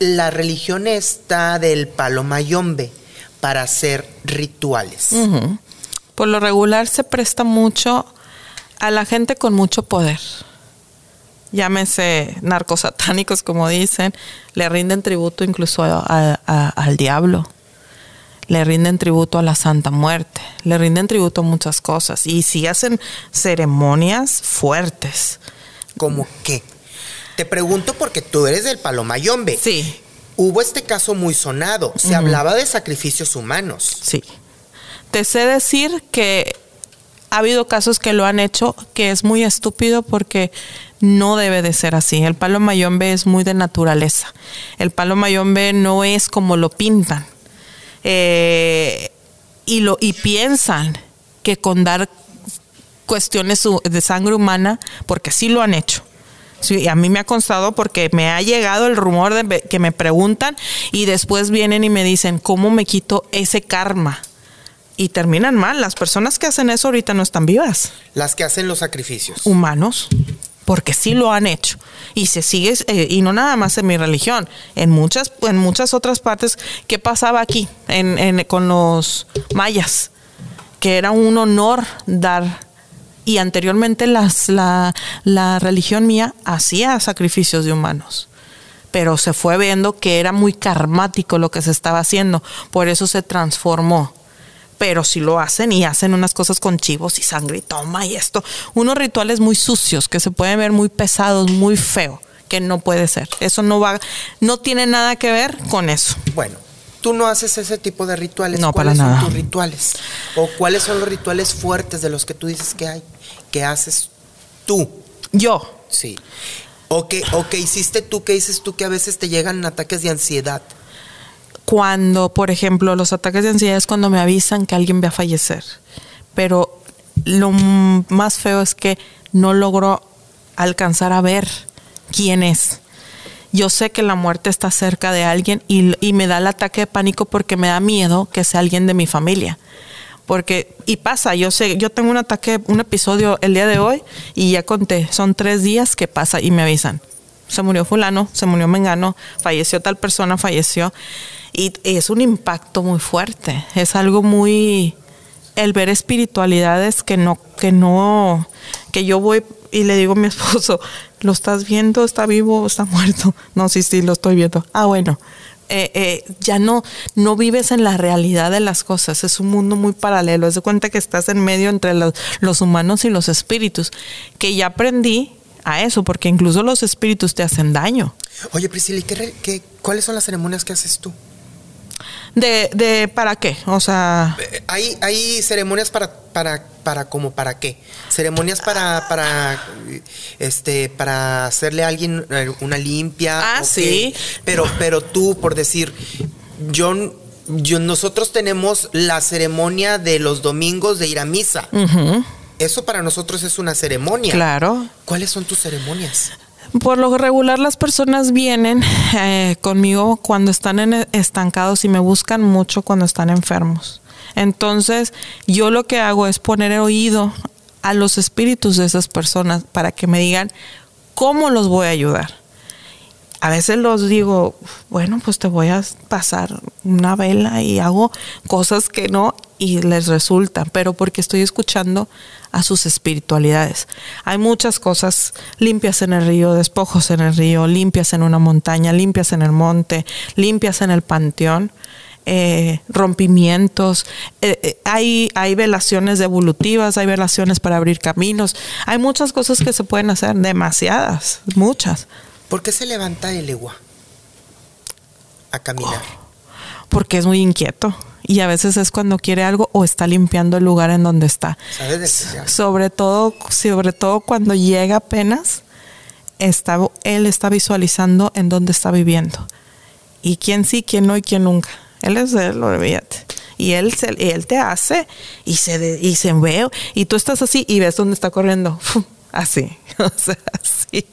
la 0.00 0.30
religión 0.30 0.86
esta 0.86 1.58
del 1.58 1.88
palo 1.88 2.24
mayombe 2.24 2.92
para 3.44 3.60
hacer 3.60 4.08
rituales. 4.24 5.10
Por 6.14 6.28
lo 6.28 6.40
regular 6.40 6.88
se 6.88 7.04
presta 7.04 7.44
mucho 7.44 8.06
a 8.80 8.90
la 8.90 9.04
gente 9.04 9.36
con 9.36 9.52
mucho 9.52 9.82
poder. 9.82 10.18
Llámese 11.52 12.38
narcosatánicos, 12.40 13.42
como 13.42 13.68
dicen, 13.68 14.14
le 14.54 14.66
rinden 14.70 15.02
tributo 15.02 15.44
incluso 15.44 15.82
al 15.84 16.96
diablo, 16.96 17.46
le 18.46 18.64
rinden 18.64 18.96
tributo 18.96 19.36
a 19.36 19.42
la 19.42 19.54
Santa 19.54 19.90
Muerte, 19.90 20.40
le 20.62 20.78
rinden 20.78 21.06
tributo 21.06 21.42
a 21.42 21.44
muchas 21.44 21.82
cosas. 21.82 22.26
Y 22.26 22.40
sí 22.40 22.66
hacen 22.66 22.98
ceremonias 23.30 24.40
fuertes. 24.40 25.38
¿Cómo 25.98 26.26
qué? 26.44 26.62
Te 27.36 27.44
pregunto 27.44 27.92
porque 27.92 28.22
tú 28.22 28.46
eres 28.46 28.64
del 28.64 28.78
Palomayombe. 28.78 29.58
Sí. 29.62 30.00
Hubo 30.36 30.60
este 30.60 30.82
caso 30.82 31.14
muy 31.14 31.34
sonado. 31.34 31.92
Se 31.96 32.14
hablaba 32.14 32.54
de 32.54 32.66
sacrificios 32.66 33.36
humanos. 33.36 33.98
Sí. 34.02 34.22
Te 35.10 35.24
sé 35.24 35.46
decir 35.46 36.02
que 36.10 36.56
ha 37.30 37.38
habido 37.38 37.68
casos 37.68 37.98
que 37.98 38.12
lo 38.12 38.24
han 38.24 38.40
hecho 38.40 38.74
que 38.94 39.10
es 39.10 39.22
muy 39.22 39.44
estúpido 39.44 40.02
porque 40.02 40.50
no 41.00 41.36
debe 41.36 41.62
de 41.62 41.72
ser 41.72 41.94
así. 41.94 42.22
El 42.22 42.34
palo 42.34 42.58
mayombe 42.58 43.12
es 43.12 43.26
muy 43.26 43.44
de 43.44 43.54
naturaleza. 43.54 44.34
El 44.78 44.90
palo 44.90 45.14
mayombe 45.14 45.72
no 45.72 46.02
es 46.02 46.28
como 46.28 46.56
lo 46.56 46.70
pintan. 46.70 47.26
Eh, 48.02 49.10
y, 49.66 49.80
lo, 49.80 49.96
y 50.00 50.14
piensan 50.14 50.98
que 51.42 51.56
con 51.56 51.84
dar 51.84 52.08
cuestiones 53.06 53.62
de 53.84 54.00
sangre 54.00 54.34
humana, 54.34 54.80
porque 55.06 55.30
sí 55.30 55.48
lo 55.48 55.62
han 55.62 55.74
hecho 55.74 56.02
Sí, 56.64 56.88
a 56.88 56.94
mí 56.94 57.10
me 57.10 57.18
ha 57.18 57.24
constado 57.24 57.72
porque 57.72 58.08
me 58.12 58.30
ha 58.30 58.40
llegado 58.40 58.86
el 58.86 58.96
rumor 58.96 59.34
de 59.34 59.60
que 59.60 59.78
me 59.78 59.92
preguntan 59.92 60.56
y 60.92 61.04
después 61.04 61.50
vienen 61.50 61.84
y 61.84 61.90
me 61.90 62.04
dicen, 62.04 62.38
¿cómo 62.38 62.70
me 62.70 62.86
quito 62.86 63.24
ese 63.32 63.60
karma? 63.60 64.22
Y 64.96 65.10
terminan 65.10 65.56
mal. 65.56 65.82
Las 65.82 65.94
personas 65.94 66.38
que 66.38 66.46
hacen 66.46 66.70
eso 66.70 66.88
ahorita 66.88 67.12
no 67.12 67.22
están 67.22 67.44
vivas. 67.44 67.92
Las 68.14 68.34
que 68.34 68.44
hacen 68.44 68.66
los 68.66 68.78
sacrificios. 68.78 69.44
Humanos. 69.44 70.08
Porque 70.64 70.94
sí 70.94 71.12
lo 71.12 71.32
han 71.32 71.46
hecho. 71.46 71.76
Y 72.14 72.26
se 72.26 72.40
sigue, 72.40 72.72
eh, 72.86 73.08
y 73.10 73.20
no 73.20 73.34
nada 73.34 73.56
más 73.56 73.76
en 73.76 73.86
mi 73.86 73.98
religión, 73.98 74.48
en 74.74 74.88
muchas, 74.88 75.32
en 75.42 75.58
muchas 75.58 75.92
otras 75.92 76.20
partes. 76.20 76.58
¿Qué 76.86 76.98
pasaba 76.98 77.42
aquí 77.42 77.68
en, 77.88 78.42
con 78.44 78.68
los 78.68 79.26
mayas? 79.52 80.12
Que 80.80 80.96
era 80.96 81.10
un 81.10 81.36
honor 81.36 81.84
dar 82.06 82.63
y 83.24 83.38
anteriormente 83.38 84.06
las, 84.06 84.48
la, 84.48 84.94
la 85.24 85.58
religión 85.58 86.06
mía 86.06 86.34
hacía 86.44 86.98
sacrificios 87.00 87.64
de 87.64 87.72
humanos 87.72 88.28
pero 88.94 89.18
se 89.18 89.32
fue 89.32 89.58
viendo 89.58 89.98
que 89.98 90.20
era 90.20 90.30
muy 90.30 90.52
karmático 90.52 91.36
lo 91.38 91.50
que 91.50 91.60
se 91.62 91.72
estaba 91.72 91.98
haciendo, 91.98 92.44
por 92.70 92.86
eso 92.86 93.08
se 93.08 93.24
transformó. 93.24 94.14
Pero 94.78 95.02
si 95.02 95.18
lo 95.18 95.40
hacen 95.40 95.72
y 95.72 95.84
hacen 95.84 96.14
unas 96.14 96.32
cosas 96.32 96.60
con 96.60 96.78
chivos 96.78 97.18
y 97.18 97.22
sangre 97.22 97.58
y 97.58 97.60
toma 97.60 98.06
y 98.06 98.14
esto, 98.14 98.44
unos 98.72 98.96
rituales 98.96 99.40
muy 99.40 99.56
sucios 99.56 100.08
que 100.08 100.20
se 100.20 100.30
pueden 100.30 100.60
ver 100.60 100.70
muy 100.70 100.90
pesados, 100.90 101.50
muy 101.50 101.76
feo, 101.76 102.22
que 102.48 102.60
no 102.60 102.78
puede 102.78 103.08
ser. 103.08 103.28
Eso 103.40 103.64
no 103.64 103.80
va, 103.80 103.98
no 104.38 104.58
tiene 104.58 104.86
nada 104.86 105.16
que 105.16 105.32
ver 105.32 105.58
con 105.70 105.90
eso. 105.90 106.14
Bueno, 106.36 106.56
tú 107.00 107.14
no 107.14 107.26
haces 107.26 107.58
ese 107.58 107.78
tipo 107.78 108.06
de 108.06 108.14
rituales. 108.14 108.60
No, 108.60 108.72
¿Cuáles 108.72 108.96
para 108.96 109.08
son 109.08 109.16
nada. 109.16 109.26
tus 109.26 109.34
rituales? 109.34 109.92
¿O 110.36 110.48
cuáles 110.56 110.84
son 110.84 111.00
los 111.00 111.08
rituales 111.08 111.52
fuertes 111.52 112.00
de 112.00 112.10
los 112.10 112.24
que 112.24 112.34
tú 112.34 112.46
dices 112.46 112.74
que 112.74 112.86
hay? 112.86 113.02
Que 113.54 113.62
haces 113.62 114.10
tú. 114.66 114.90
Yo, 115.30 115.62
Sí. 115.94 116.16
O 116.88 117.06
que, 117.06 117.22
o 117.32 117.48
que 117.48 117.58
hiciste 117.58 118.02
tú, 118.02 118.24
que 118.24 118.32
dices 118.32 118.62
tú 118.62 118.74
que 118.74 118.84
a 118.84 118.88
veces 118.88 119.18
te 119.18 119.28
llegan 119.28 119.64
ataques 119.64 120.02
de 120.02 120.10
ansiedad. 120.10 120.60
cuando, 121.64 122.34
por 122.34 122.50
ejemplo, 122.50 122.96
los 122.96 123.12
ataques 123.12 123.44
de 123.44 123.50
ansiedad 123.50 123.76
es 123.76 123.86
cuando 123.86 124.10
me 124.10 124.18
avisan 124.18 124.66
que 124.66 124.74
alguien 124.74 125.00
va 125.02 125.08
a 125.08 125.12
fallecer. 125.12 125.64
Pero 126.34 126.82
lo 127.24 127.52
más 127.52 128.38
feo 128.38 128.60
es 128.60 128.74
que 128.74 128.98
no 129.32 129.54
logro 129.54 130.02
alcanzar 130.56 131.12
a 131.12 131.20
ver 131.20 131.48
quién 132.10 132.42
es. 132.42 132.80
Yo 133.52 133.70
sé 133.70 133.90
que 133.90 134.02
la 134.02 134.16
muerte 134.16 134.50
está 134.50 134.72
cerca 134.72 135.12
de 135.12 135.22
alguien 135.22 135.62
y, 135.68 135.94
y 136.04 136.12
me 136.12 136.26
da 136.26 136.38
el 136.38 136.48
ataque 136.48 136.82
de 136.82 136.86
pánico 136.88 137.24
porque 137.24 137.56
me 137.56 137.68
da 137.68 137.78
miedo 137.78 138.28
que 138.30 138.42
sea 138.42 138.60
alguien 138.60 138.86
de 138.88 138.94
mi 138.94 139.06
familia. 139.06 139.58
Porque, 140.26 140.74
y 140.86 140.96
pasa, 140.96 141.34
yo 141.34 141.50
sé, 141.50 141.76
yo 141.76 141.90
tengo 141.90 142.10
un 142.10 142.16
ataque, 142.16 142.60
un 142.66 142.80
episodio 142.80 143.38
el 143.42 143.54
día 143.54 143.66
de 143.66 143.78
hoy 143.78 144.02
y 144.34 144.52
ya 144.52 144.62
conté, 144.62 145.08
son 145.10 145.34
tres 145.34 145.62
días 145.62 145.96
que 145.96 146.08
pasa 146.08 146.40
y 146.40 146.50
me 146.50 146.62
avisan. 146.62 147.00
Se 147.46 147.62
murió 147.62 147.84
fulano, 147.84 148.28
se 148.32 148.46
murió 148.46 148.66
mengano, 148.66 149.16
falleció 149.42 149.80
tal 149.80 149.96
persona, 149.96 150.38
falleció. 150.38 150.94
Y 151.52 151.72
es 151.84 152.10
un 152.10 152.20
impacto 152.20 152.82
muy 152.82 152.98
fuerte, 152.98 153.64
es 153.74 153.94
algo 153.94 154.22
muy, 154.22 154.94
el 155.56 155.72
ver 155.72 155.88
espiritualidades 155.88 157.02
que 157.02 157.16
no, 157.16 157.38
que 157.58 157.70
no, 157.70 158.48
que 158.92 159.04
yo 159.04 159.20
voy 159.20 159.44
y 159.70 159.84
le 159.84 159.96
digo 159.96 160.12
a 160.12 160.16
mi 160.16 160.26
esposo, 160.28 160.80
¿lo 161.20 161.32
estás 161.32 161.66
viendo? 161.66 162.04
¿Está 162.04 162.26
vivo? 162.26 162.66
¿Está 162.66 162.84
muerto? 162.86 163.34
No, 163.54 163.68
sí, 163.68 163.82
sí, 163.82 164.02
lo 164.02 164.14
estoy 164.14 164.36
viendo. 164.36 164.64
Ah, 164.72 164.86
bueno. 164.86 165.18
Eh, 165.68 165.90
eh, 165.94 166.24
ya 166.40 166.58
no, 166.58 166.82
no 167.14 167.36
vives 167.36 167.70
en 167.70 167.84
la 167.84 167.96
realidad 167.96 168.50
de 168.50 168.60
las 168.60 168.84
cosas, 168.84 169.24
es 169.24 169.40
un 169.40 169.48
mundo 169.48 169.76
muy 169.76 169.92
paralelo, 169.92 170.46
es 170.46 170.54
de 170.54 170.60
cuenta 170.60 170.90
que 170.90 170.98
estás 170.98 171.28
en 171.30 171.38
medio 171.42 171.70
entre 171.70 171.94
los, 171.94 172.12
los 172.40 172.60
humanos 172.60 173.04
y 173.04 173.10
los 173.10 173.28
espíritus, 173.28 173.90
que 174.38 174.54
ya 174.54 174.66
aprendí 174.66 175.32
a 175.64 175.82
eso, 175.82 176.02
porque 176.02 176.28
incluso 176.28 176.62
los 176.62 176.82
espíritus 176.82 177.34
te 177.34 177.42
hacen 177.42 177.72
daño. 177.72 178.14
Oye, 178.52 178.68
Priscila, 178.68 178.98
¿y 178.98 179.02
qué 179.02 179.34
qué- 179.42 179.62
cuáles 179.80 180.04
son 180.04 180.14
las 180.14 180.24
ceremonias 180.24 180.64
que 180.64 180.74
haces 180.74 180.98
tú? 180.98 181.12
¿De, 182.34 182.68
de 182.74 183.08
para 183.08 183.36
qué? 183.36 183.56
O 183.66 183.78
sea, 183.80 184.36
Eh, 184.40 184.62
Hay, 184.66 184.98
hay 185.00 185.42
ceremonias 185.42 185.90
para, 185.90 186.12
para, 186.12 186.66
para, 186.82 187.04
como 187.08 187.30
para 187.30 187.58
qué? 187.60 187.78
Ceremonias 188.10 188.60
para, 188.60 189.06
para, 189.08 189.62
este, 190.38 190.88
para 190.88 191.46
hacerle 191.46 191.84
a 191.84 191.88
alguien 191.88 192.26
una 192.60 192.76
limpia. 192.78 193.56
Ah, 193.58 193.64
sí. 193.64 194.14
Pero, 194.44 194.64
pero 194.78 195.00
tú, 195.00 195.38
por 195.40 195.54
decir, 195.54 195.94
yo, 196.70 197.14
yo, 197.46 197.78
nosotros 197.78 198.32
tenemos 198.32 198.88
la 198.92 199.20
ceremonia 199.20 199.98
de 199.98 200.18
los 200.18 200.42
domingos 200.42 200.98
de 200.98 201.06
ir 201.06 201.20
a 201.20 201.24
misa. 201.24 201.68
Eso 202.58 202.84
para 202.84 203.02
nosotros 203.02 203.42
es 203.44 203.58
una 203.58 203.74
ceremonia. 203.74 204.32
claro. 204.32 204.88
¿Cuáles 205.04 205.30
son 205.30 205.44
tus 205.44 205.58
ceremonias? 205.60 206.32
Por 206.80 206.98
lo 206.98 207.16
regular 207.16 207.58
las 207.58 207.76
personas 207.76 208.32
vienen 208.32 208.82
eh, 209.14 209.56
conmigo 209.60 210.16
cuando 210.16 210.50
están 210.50 211.06
estancados 211.12 211.84
y 211.84 211.88
me 211.88 212.00
buscan 212.00 212.42
mucho 212.42 212.82
cuando 212.82 213.04
están 213.04 213.30
enfermos. 213.30 214.00
Entonces 214.34 215.12
yo 215.46 215.70
lo 215.70 215.84
que 215.84 216.00
hago 216.00 216.26
es 216.26 216.38
poner 216.38 216.78
oído 216.80 217.32
a 217.82 217.94
los 217.94 218.18
espíritus 218.18 218.76
de 218.76 218.86
esas 218.86 219.08
personas 219.08 219.64
para 219.70 219.92
que 219.92 220.06
me 220.06 220.18
digan 220.18 220.50
cómo 221.14 221.50
los 221.50 221.68
voy 221.68 221.86
a 221.86 221.90
ayudar. 221.90 222.34
A 223.40 223.50
veces 223.50 223.76
los 223.76 224.08
digo, 224.08 224.56
bueno, 224.88 225.20
pues 225.22 225.38
te 225.38 225.48
voy 225.48 225.68
a 225.68 225.84
pasar 226.08 226.60
una 226.82 227.14
vela 227.14 227.62
y 227.62 227.78
hago 227.78 228.10
cosas 228.48 228.88
que 228.88 229.08
no 229.08 229.36
y 229.64 229.80
les 229.80 230.08
resultan, 230.08 230.68
pero 230.70 230.92
porque 230.92 231.22
estoy 231.22 231.40
escuchando 231.40 232.06
a 232.52 232.62
sus 232.62 232.84
espiritualidades. 232.84 233.88
Hay 234.24 234.36
muchas 234.36 234.78
cosas 234.78 235.32
limpias 235.58 236.02
en 236.02 236.12
el 236.12 236.26
río, 236.26 236.52
despojos 236.52 237.10
en 237.10 237.20
el 237.20 237.34
río, 237.34 237.66
limpias 237.66 238.12
en 238.12 238.22
una 238.22 238.38
montaña, 238.38 238.92
limpias 238.92 239.32
en 239.32 239.40
el 239.40 239.52
monte, 239.52 240.04
limpias 240.36 240.82
en 240.82 240.90
el 240.90 241.00
panteón, 241.00 241.72
eh, 242.26 242.80
rompimientos. 242.88 244.04
eh, 244.42 244.58
eh, 244.62 244.78
hay, 244.84 245.30
hay 245.34 245.54
velaciones 245.54 246.20
evolutivas, 246.20 246.98
hay 246.98 247.06
velaciones 247.06 247.58
para 247.58 247.78
abrir 247.78 248.00
caminos. 248.00 248.54
Hay 248.84 248.98
muchas 248.98 249.32
cosas 249.32 249.60
que 249.60 249.72
se 249.72 249.82
pueden 249.82 250.10
hacer, 250.10 250.36
demasiadas, 250.36 251.40
muchas. 251.56 252.06
¿Por 252.50 252.62
qué 252.62 252.70
se 252.70 252.84
levanta 252.84 253.32
el 253.32 253.48
egua 253.48 253.76
a 255.50 255.58
caminar? 255.58 256.02
porque 256.90 257.18
es 257.18 257.26
muy 257.26 257.40
inquieto 257.40 257.96
y 258.26 258.40
a 258.40 258.46
veces 258.46 258.76
es 258.76 258.90
cuando 258.90 259.18
quiere 259.18 259.44
algo 259.44 259.68
o 259.72 259.84
está 259.84 260.06
limpiando 260.06 260.56
el 260.56 260.64
lugar 260.64 260.90
en 260.90 261.02
donde 261.02 261.26
está. 261.26 261.58
Sobre 262.48 262.90
todo, 262.90 263.34
sobre 263.50 263.92
todo 263.92 264.20
cuando 264.20 264.54
llega 264.54 264.96
apenas, 264.96 265.62
está, 266.38 266.78
él 267.04 267.26
está 267.26 267.48
visualizando 267.50 268.32
en 268.34 268.48
dónde 268.48 268.72
está 268.72 268.90
viviendo. 268.90 269.46
Y 270.22 270.38
quién 270.38 270.64
sí, 270.64 270.82
quién 270.82 271.06
no 271.06 271.16
y 271.16 271.22
quién 271.22 271.44
nunca. 271.44 271.68
Él 272.02 272.16
es 272.16 272.32
él, 272.34 272.62
olvídate. 272.62 273.26
Y 273.56 273.72
él, 273.72 273.94
se, 273.94 274.14
y 274.18 274.30
él 274.30 274.46
te 274.46 274.56
hace 274.58 275.06
y 275.44 275.56
se, 275.56 275.78
de- 275.78 275.98
y 276.00 276.16
se 276.16 276.32
ve. 276.32 276.68
Y 276.94 277.04
tú 277.04 277.16
estás 277.16 277.40
así 277.42 277.64
y 277.68 277.78
ves 277.80 277.96
dónde 277.96 278.14
está 278.14 278.30
corriendo. 278.30 278.80
Así. 279.32 279.76
O 279.98 280.10
sea, 280.16 280.36
así. 280.60 281.06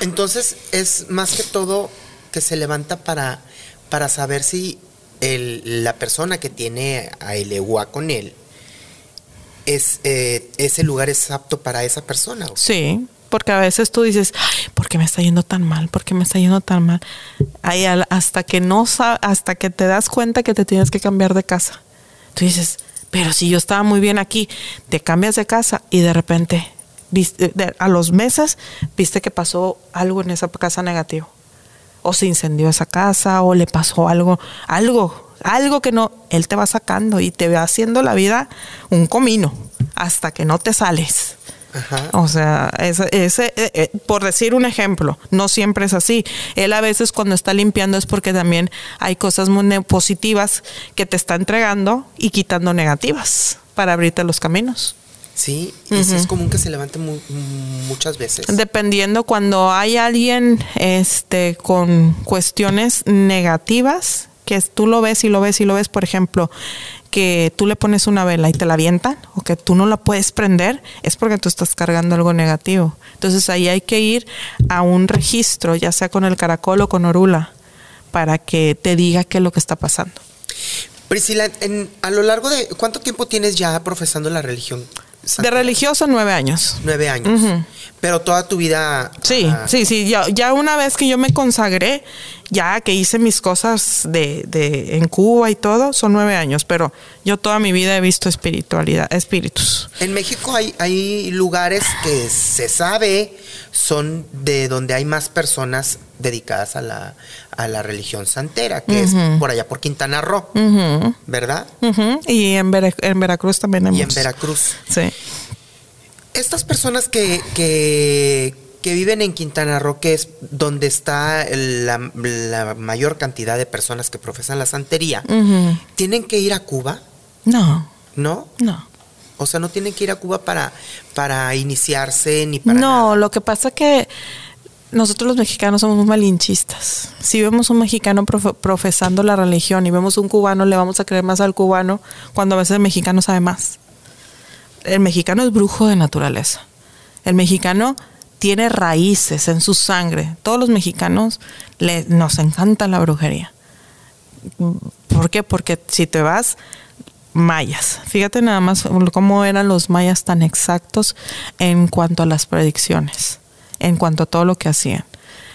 Entonces 0.00 0.56
es 0.72 1.06
más 1.08 1.32
que 1.32 1.42
todo 1.44 1.90
que 2.32 2.40
se 2.40 2.56
levanta 2.56 3.04
para, 3.04 3.40
para 3.90 4.08
saber 4.08 4.42
si 4.42 4.78
el- 5.22 5.82
la 5.84 5.94
persona 5.94 6.38
que 6.38 6.50
tiene 6.50 7.10
a 7.20 7.34
el 7.36 7.50
egua 7.52 7.90
con 7.90 8.10
él 8.10 8.34
es, 9.64 10.00
eh, 10.04 10.50
ese 10.58 10.82
lugar 10.82 11.08
es 11.08 11.30
apto 11.30 11.60
para 11.60 11.84
esa 11.84 12.02
persona. 12.04 12.46
Sí, 12.56 13.06
porque 13.28 13.52
a 13.52 13.58
veces 13.60 13.90
tú 13.92 14.02
dices, 14.02 14.34
"Ay, 14.36 14.66
¿por 14.74 14.88
qué 14.88 14.98
me 14.98 15.04
está 15.04 15.22
yendo 15.22 15.42
tan 15.42 15.62
mal? 15.62 15.88
¿Por 15.88 16.04
qué 16.04 16.14
me 16.14 16.24
está 16.24 16.38
yendo 16.38 16.60
tan 16.60 16.82
mal? 16.84 17.00
Hasta 18.10 18.42
que 18.42 18.60
no 18.60 18.84
hasta 19.22 19.54
que 19.54 19.70
te 19.70 19.86
das 19.86 20.08
cuenta 20.08 20.42
que 20.42 20.52
te 20.54 20.64
tienes 20.64 20.90
que 20.90 21.00
cambiar 21.00 21.32
de 21.32 21.44
casa. 21.44 21.80
Tú 22.34 22.44
dices, 22.44 22.78
pero 23.10 23.32
si 23.32 23.48
yo 23.48 23.58
estaba 23.58 23.82
muy 23.84 24.00
bien 24.00 24.18
aquí, 24.18 24.48
te 24.88 25.00
cambias 25.00 25.36
de 25.36 25.46
casa 25.46 25.82
y 25.90 26.00
de 26.00 26.12
repente 26.12 26.66
viste- 27.10 27.52
de- 27.54 27.74
a 27.78 27.88
los 27.88 28.10
meses 28.10 28.58
viste 28.96 29.20
que 29.20 29.30
pasó 29.30 29.78
algo 29.92 30.22
en 30.22 30.30
esa 30.30 30.48
casa 30.48 30.82
negativo. 30.82 31.28
O 32.02 32.12
se 32.12 32.26
incendió 32.26 32.68
esa 32.68 32.86
casa 32.86 33.42
o 33.42 33.54
le 33.54 33.66
pasó 33.66 34.08
algo, 34.08 34.38
algo, 34.66 35.32
algo 35.42 35.80
que 35.80 35.92
no, 35.92 36.10
él 36.30 36.48
te 36.48 36.56
va 36.56 36.66
sacando 36.66 37.20
y 37.20 37.30
te 37.30 37.48
va 37.48 37.62
haciendo 37.62 38.02
la 38.02 38.14
vida 38.14 38.48
un 38.90 39.06
comino 39.06 39.52
hasta 39.94 40.32
que 40.32 40.44
no 40.44 40.58
te 40.58 40.72
sales. 40.72 41.36
Ajá. 41.74 42.10
O 42.12 42.28
sea, 42.28 42.70
ese, 42.78 43.08
ese, 43.12 43.54
eh, 43.56 43.70
eh, 43.74 43.90
por 44.06 44.22
decir 44.22 44.54
un 44.54 44.66
ejemplo, 44.66 45.18
no 45.30 45.48
siempre 45.48 45.86
es 45.86 45.94
así. 45.94 46.24
Él 46.54 46.72
a 46.72 46.80
veces 46.80 47.12
cuando 47.12 47.34
está 47.34 47.54
limpiando 47.54 47.96
es 47.96 48.06
porque 48.06 48.32
también 48.32 48.70
hay 48.98 49.16
cosas 49.16 49.48
muy 49.48 49.80
positivas 49.80 50.62
que 50.94 51.06
te 51.06 51.16
está 51.16 51.34
entregando 51.34 52.06
y 52.18 52.30
quitando 52.30 52.74
negativas 52.74 53.58
para 53.74 53.94
abrirte 53.94 54.22
los 54.24 54.38
caminos. 54.38 54.96
Sí, 55.34 55.72
y 55.90 56.04
sí 56.04 56.14
es 56.14 56.26
común 56.26 56.50
que 56.50 56.58
se 56.58 56.68
levante 56.70 56.98
mu- 56.98 57.18
muchas 57.88 58.18
veces. 58.18 58.46
Dependiendo 58.48 59.24
cuando 59.24 59.72
hay 59.72 59.96
alguien 59.96 60.62
este, 60.76 61.56
con 61.62 62.12
cuestiones 62.24 63.02
negativas, 63.06 64.28
que 64.44 64.60
tú 64.60 64.86
lo 64.86 65.00
ves 65.00 65.24
y 65.24 65.28
lo 65.28 65.40
ves 65.40 65.60
y 65.60 65.64
lo 65.64 65.74
ves, 65.74 65.88
por 65.88 66.04
ejemplo, 66.04 66.50
que 67.10 67.52
tú 67.56 67.66
le 67.66 67.76
pones 67.76 68.06
una 68.06 68.24
vela 68.24 68.48
y 68.48 68.52
te 68.52 68.66
la 68.66 68.74
avientan 68.74 69.16
o 69.34 69.40
que 69.42 69.56
tú 69.56 69.74
no 69.74 69.86
la 69.86 69.96
puedes 69.96 70.32
prender, 70.32 70.82
es 71.02 71.16
porque 71.16 71.38
tú 71.38 71.48
estás 71.48 71.74
cargando 71.74 72.14
algo 72.14 72.32
negativo. 72.32 72.96
Entonces 73.14 73.48
ahí 73.50 73.68
hay 73.68 73.80
que 73.80 74.00
ir 74.00 74.26
a 74.68 74.82
un 74.82 75.08
registro, 75.08 75.76
ya 75.76 75.92
sea 75.92 76.08
con 76.10 76.24
el 76.24 76.36
caracol 76.36 76.80
o 76.82 76.88
con 76.88 77.04
orula, 77.04 77.52
para 78.10 78.38
que 78.38 78.76
te 78.80 78.96
diga 78.96 79.24
qué 79.24 79.38
es 79.38 79.44
lo 79.44 79.52
que 79.52 79.60
está 79.60 79.76
pasando. 79.76 80.12
Priscila, 81.08 81.50
en- 81.60 81.88
a 82.02 82.10
lo 82.10 82.22
largo 82.22 82.48
de... 82.50 82.68
¿Cuánto 82.76 83.00
tiempo 83.00 83.26
tienes 83.26 83.56
ya 83.56 83.82
profesando 83.84 84.28
la 84.30 84.42
religión? 84.42 84.84
De 85.38 85.50
religioso, 85.50 86.06
nueve 86.06 86.32
años. 86.32 86.76
Nueve 86.84 87.08
años. 87.08 87.40
Pero 88.00 88.20
toda 88.20 88.48
tu 88.48 88.56
vida... 88.56 89.12
Sí, 89.22 89.46
ah, 89.48 89.66
sí, 89.68 89.86
sí. 89.86 90.08
Ya, 90.08 90.26
ya 90.28 90.52
una 90.52 90.76
vez 90.76 90.96
que 90.96 91.06
yo 91.06 91.18
me 91.18 91.32
consagré, 91.32 92.02
ya 92.50 92.80
que 92.80 92.92
hice 92.92 93.20
mis 93.20 93.40
cosas 93.40 94.02
de, 94.08 94.42
de 94.48 94.96
en 94.96 95.06
Cuba 95.06 95.50
y 95.50 95.54
todo, 95.54 95.92
son 95.92 96.12
nueve 96.12 96.34
años. 96.34 96.64
Pero 96.64 96.92
yo 97.24 97.36
toda 97.36 97.60
mi 97.60 97.70
vida 97.70 97.96
he 97.96 98.00
visto 98.00 98.28
espiritualidad, 98.28 99.06
espíritus. 99.12 99.88
En 100.00 100.12
México 100.12 100.52
hay, 100.52 100.74
hay 100.78 101.30
lugares 101.30 101.84
que 102.02 102.28
se 102.28 102.68
sabe 102.68 103.38
son 103.70 104.26
de 104.32 104.68
donde 104.68 104.94
hay 104.94 105.04
más 105.04 105.28
personas 105.28 105.98
dedicadas 106.18 106.76
a 106.76 106.82
la, 106.82 107.14
a 107.56 107.68
la 107.68 107.82
religión 107.82 108.26
santera, 108.26 108.82
que 108.82 109.02
es 109.02 109.12
por 109.38 109.50
allá 109.50 109.66
por 109.68 109.80
Quintana 109.80 110.20
Roo, 110.20 110.48
¿verdad? 111.26 111.66
Y 112.26 112.54
en, 112.54 112.70
Vera- 112.70 112.94
en 113.00 113.20
Veracruz 113.20 113.58
también 113.58 113.86
hay 113.86 113.96
Y 113.98 114.02
en. 114.02 114.08
Veracruz. 114.08 114.76
Sí. 114.88 115.12
Estas 116.34 116.64
personas 116.64 117.08
que, 117.08 117.42
que, 117.54 118.54
que 118.80 118.94
viven 118.94 119.20
en 119.20 119.34
Quintana 119.34 119.78
Roo, 119.78 120.00
que 120.00 120.14
es 120.14 120.28
donde 120.50 120.86
está 120.86 121.46
la, 121.50 122.10
la 122.14 122.74
mayor 122.74 123.18
cantidad 123.18 123.58
de 123.58 123.66
personas 123.66 124.08
que 124.10 124.18
profesan 124.18 124.58
la 124.58 124.66
santería. 124.66 125.22
¿tienen 125.94 126.24
que 126.24 126.38
ir 126.38 126.52
a 126.54 126.60
Cuba? 126.60 127.00
No, 127.44 127.88
¿No? 128.16 128.48
no. 128.60 128.86
O 129.42 129.46
sea, 129.46 129.60
no 129.60 129.68
tienen 129.68 129.92
que 129.92 130.04
ir 130.04 130.10
a 130.10 130.16
Cuba 130.16 130.38
para, 130.42 130.72
para 131.14 131.54
iniciarse 131.54 132.46
ni 132.46 132.58
para 132.60 132.78
no, 132.78 133.02
nada. 133.04 133.16
lo 133.16 133.30
que 133.30 133.40
pasa 133.40 133.70
que 133.70 134.08
nosotros 134.90 135.28
los 135.28 135.36
mexicanos 135.36 135.80
somos 135.80 135.96
muy 135.96 136.06
malinchistas. 136.06 137.10
Si 137.20 137.40
vemos 137.40 137.70
un 137.70 137.78
mexicano 137.78 138.24
profe- 138.24 138.54
profesando 138.54 139.22
la 139.22 139.36
religión 139.36 139.86
y 139.86 139.90
vemos 139.90 140.18
un 140.18 140.28
cubano, 140.28 140.64
le 140.66 140.76
vamos 140.76 141.00
a 141.00 141.04
creer 141.04 141.24
más 141.24 141.40
al 141.40 141.54
cubano 141.54 142.00
cuando 142.34 142.54
a 142.54 142.58
veces 142.58 142.72
el 142.76 142.80
mexicano 142.82 143.22
sabe 143.22 143.40
más. 143.40 143.78
El 144.84 145.00
mexicano 145.00 145.42
es 145.44 145.52
brujo 145.52 145.86
de 145.86 145.96
naturaleza. 145.96 146.60
El 147.24 147.34
mexicano 147.34 147.96
tiene 148.38 148.68
raíces 148.68 149.46
en 149.48 149.60
su 149.60 149.72
sangre. 149.74 150.36
Todos 150.42 150.58
los 150.58 150.68
mexicanos 150.68 151.40
le, 151.78 152.04
nos 152.08 152.38
encanta 152.38 152.88
la 152.88 152.98
brujería. 152.98 153.52
¿Por 155.08 155.30
qué? 155.30 155.42
Porque 155.42 155.80
si 155.86 156.06
te 156.06 156.20
vas 156.20 156.56
mayas, 157.34 158.00
fíjate 158.06 158.42
nada 158.42 158.60
más 158.60 158.84
cómo 159.12 159.44
eran 159.44 159.68
los 159.68 159.90
mayas 159.90 160.24
tan 160.24 160.42
exactos 160.42 161.16
en 161.58 161.88
cuanto 161.88 162.22
a 162.22 162.26
las 162.26 162.46
predicciones, 162.46 163.40
en 163.78 163.96
cuanto 163.96 164.24
a 164.24 164.26
todo 164.26 164.44
lo 164.44 164.56
que 164.56 164.68
hacían. 164.68 165.04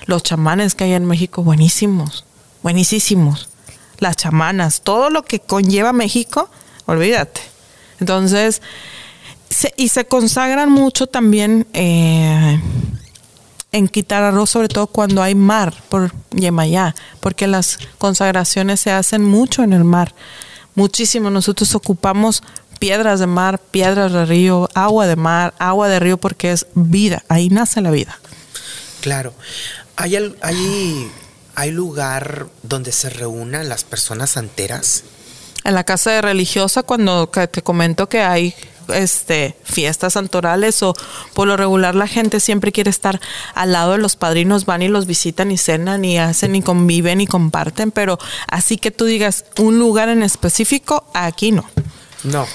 Los 0.06 0.24
chamanes 0.24 0.74
que 0.74 0.86
hay 0.86 0.94
en 0.94 1.06
México, 1.06 1.44
buenísimos, 1.44 2.26
buenísimos. 2.64 3.50
Las 4.00 4.16
chamanas, 4.16 4.82
todo 4.82 5.10
lo 5.10 5.24
que 5.24 5.40
conlleva 5.40 5.92
México, 5.92 6.50
olvídate. 6.86 7.42
Entonces, 8.00 8.62
y 9.76 9.90
se 9.90 10.06
consagran 10.06 10.72
mucho 10.72 11.08
también 11.08 11.68
eh, 11.74 12.62
en 13.72 13.88
Quintana 13.88 14.32
Roo, 14.32 14.46
sobre 14.46 14.68
todo 14.68 14.88
cuando 14.88 15.22
hay 15.22 15.36
mar 15.36 15.74
por 15.90 16.14
Yemayá, 16.32 16.96
porque 17.20 17.48
las 17.48 17.80
consagraciones 17.98 18.80
se 18.80 18.92
hacen 18.92 19.24
mucho 19.24 19.64
en 19.64 19.74
el 19.74 19.84
mar, 19.84 20.14
muchísimo. 20.78 21.30
Nosotros 21.30 21.76
ocupamos 21.76 22.44
piedras 22.80 23.20
de 23.20 23.28
mar, 23.28 23.60
piedras 23.60 24.14
de 24.14 24.26
río, 24.26 24.70
agua 24.74 25.08
de 25.08 25.18
mar, 25.18 25.54
agua 25.60 25.90
de 25.90 26.00
río, 26.00 26.18
porque 26.18 26.52
es 26.52 26.68
vida, 26.76 27.24
ahí 27.28 27.50
nace 27.50 27.82
la 27.82 27.92
vida. 27.92 28.18
Claro. 29.02 29.34
¿Hay, 29.98 30.16
hay, 30.42 31.12
hay 31.56 31.72
lugar 31.72 32.48
donde 32.62 32.92
se 32.92 33.10
reúnan 33.10 33.68
las 33.68 33.84
personas 33.84 34.30
santeras? 34.32 35.04
En 35.64 35.74
la 35.74 35.84
casa 35.84 36.12
de 36.12 36.22
religiosa, 36.22 36.84
cuando 36.84 37.28
te 37.28 37.62
comento 37.62 38.08
que 38.08 38.22
hay 38.22 38.56
este 38.94 39.56
fiestas 39.64 40.14
santorales 40.14 40.82
o 40.84 40.94
por 41.34 41.48
lo 41.48 41.58
regular 41.58 41.96
la 41.96 42.08
gente 42.08 42.40
siempre 42.40 42.72
quiere 42.72 42.90
estar 42.90 43.20
al 43.56 43.72
lado 43.74 43.94
de 43.94 43.98
los 43.98 44.16
padrinos, 44.16 44.66
van 44.66 44.82
y 44.82 44.88
los 44.88 45.06
visitan 45.06 45.52
y 45.52 45.58
cenan 45.58 46.06
y 46.06 46.18
hacen 46.18 46.56
y 46.56 46.62
conviven 46.62 47.22
y 47.22 47.28
comparten, 47.28 47.92
pero 47.92 48.18
así 48.48 48.78
que 48.78 48.92
tú 48.92 49.06
digas 49.06 49.46
un 49.60 49.80
lugar 49.80 50.10
en 50.10 50.24
específico, 50.24 51.06
aquí 51.14 51.52
no. 51.52 51.66
No. 52.24 52.46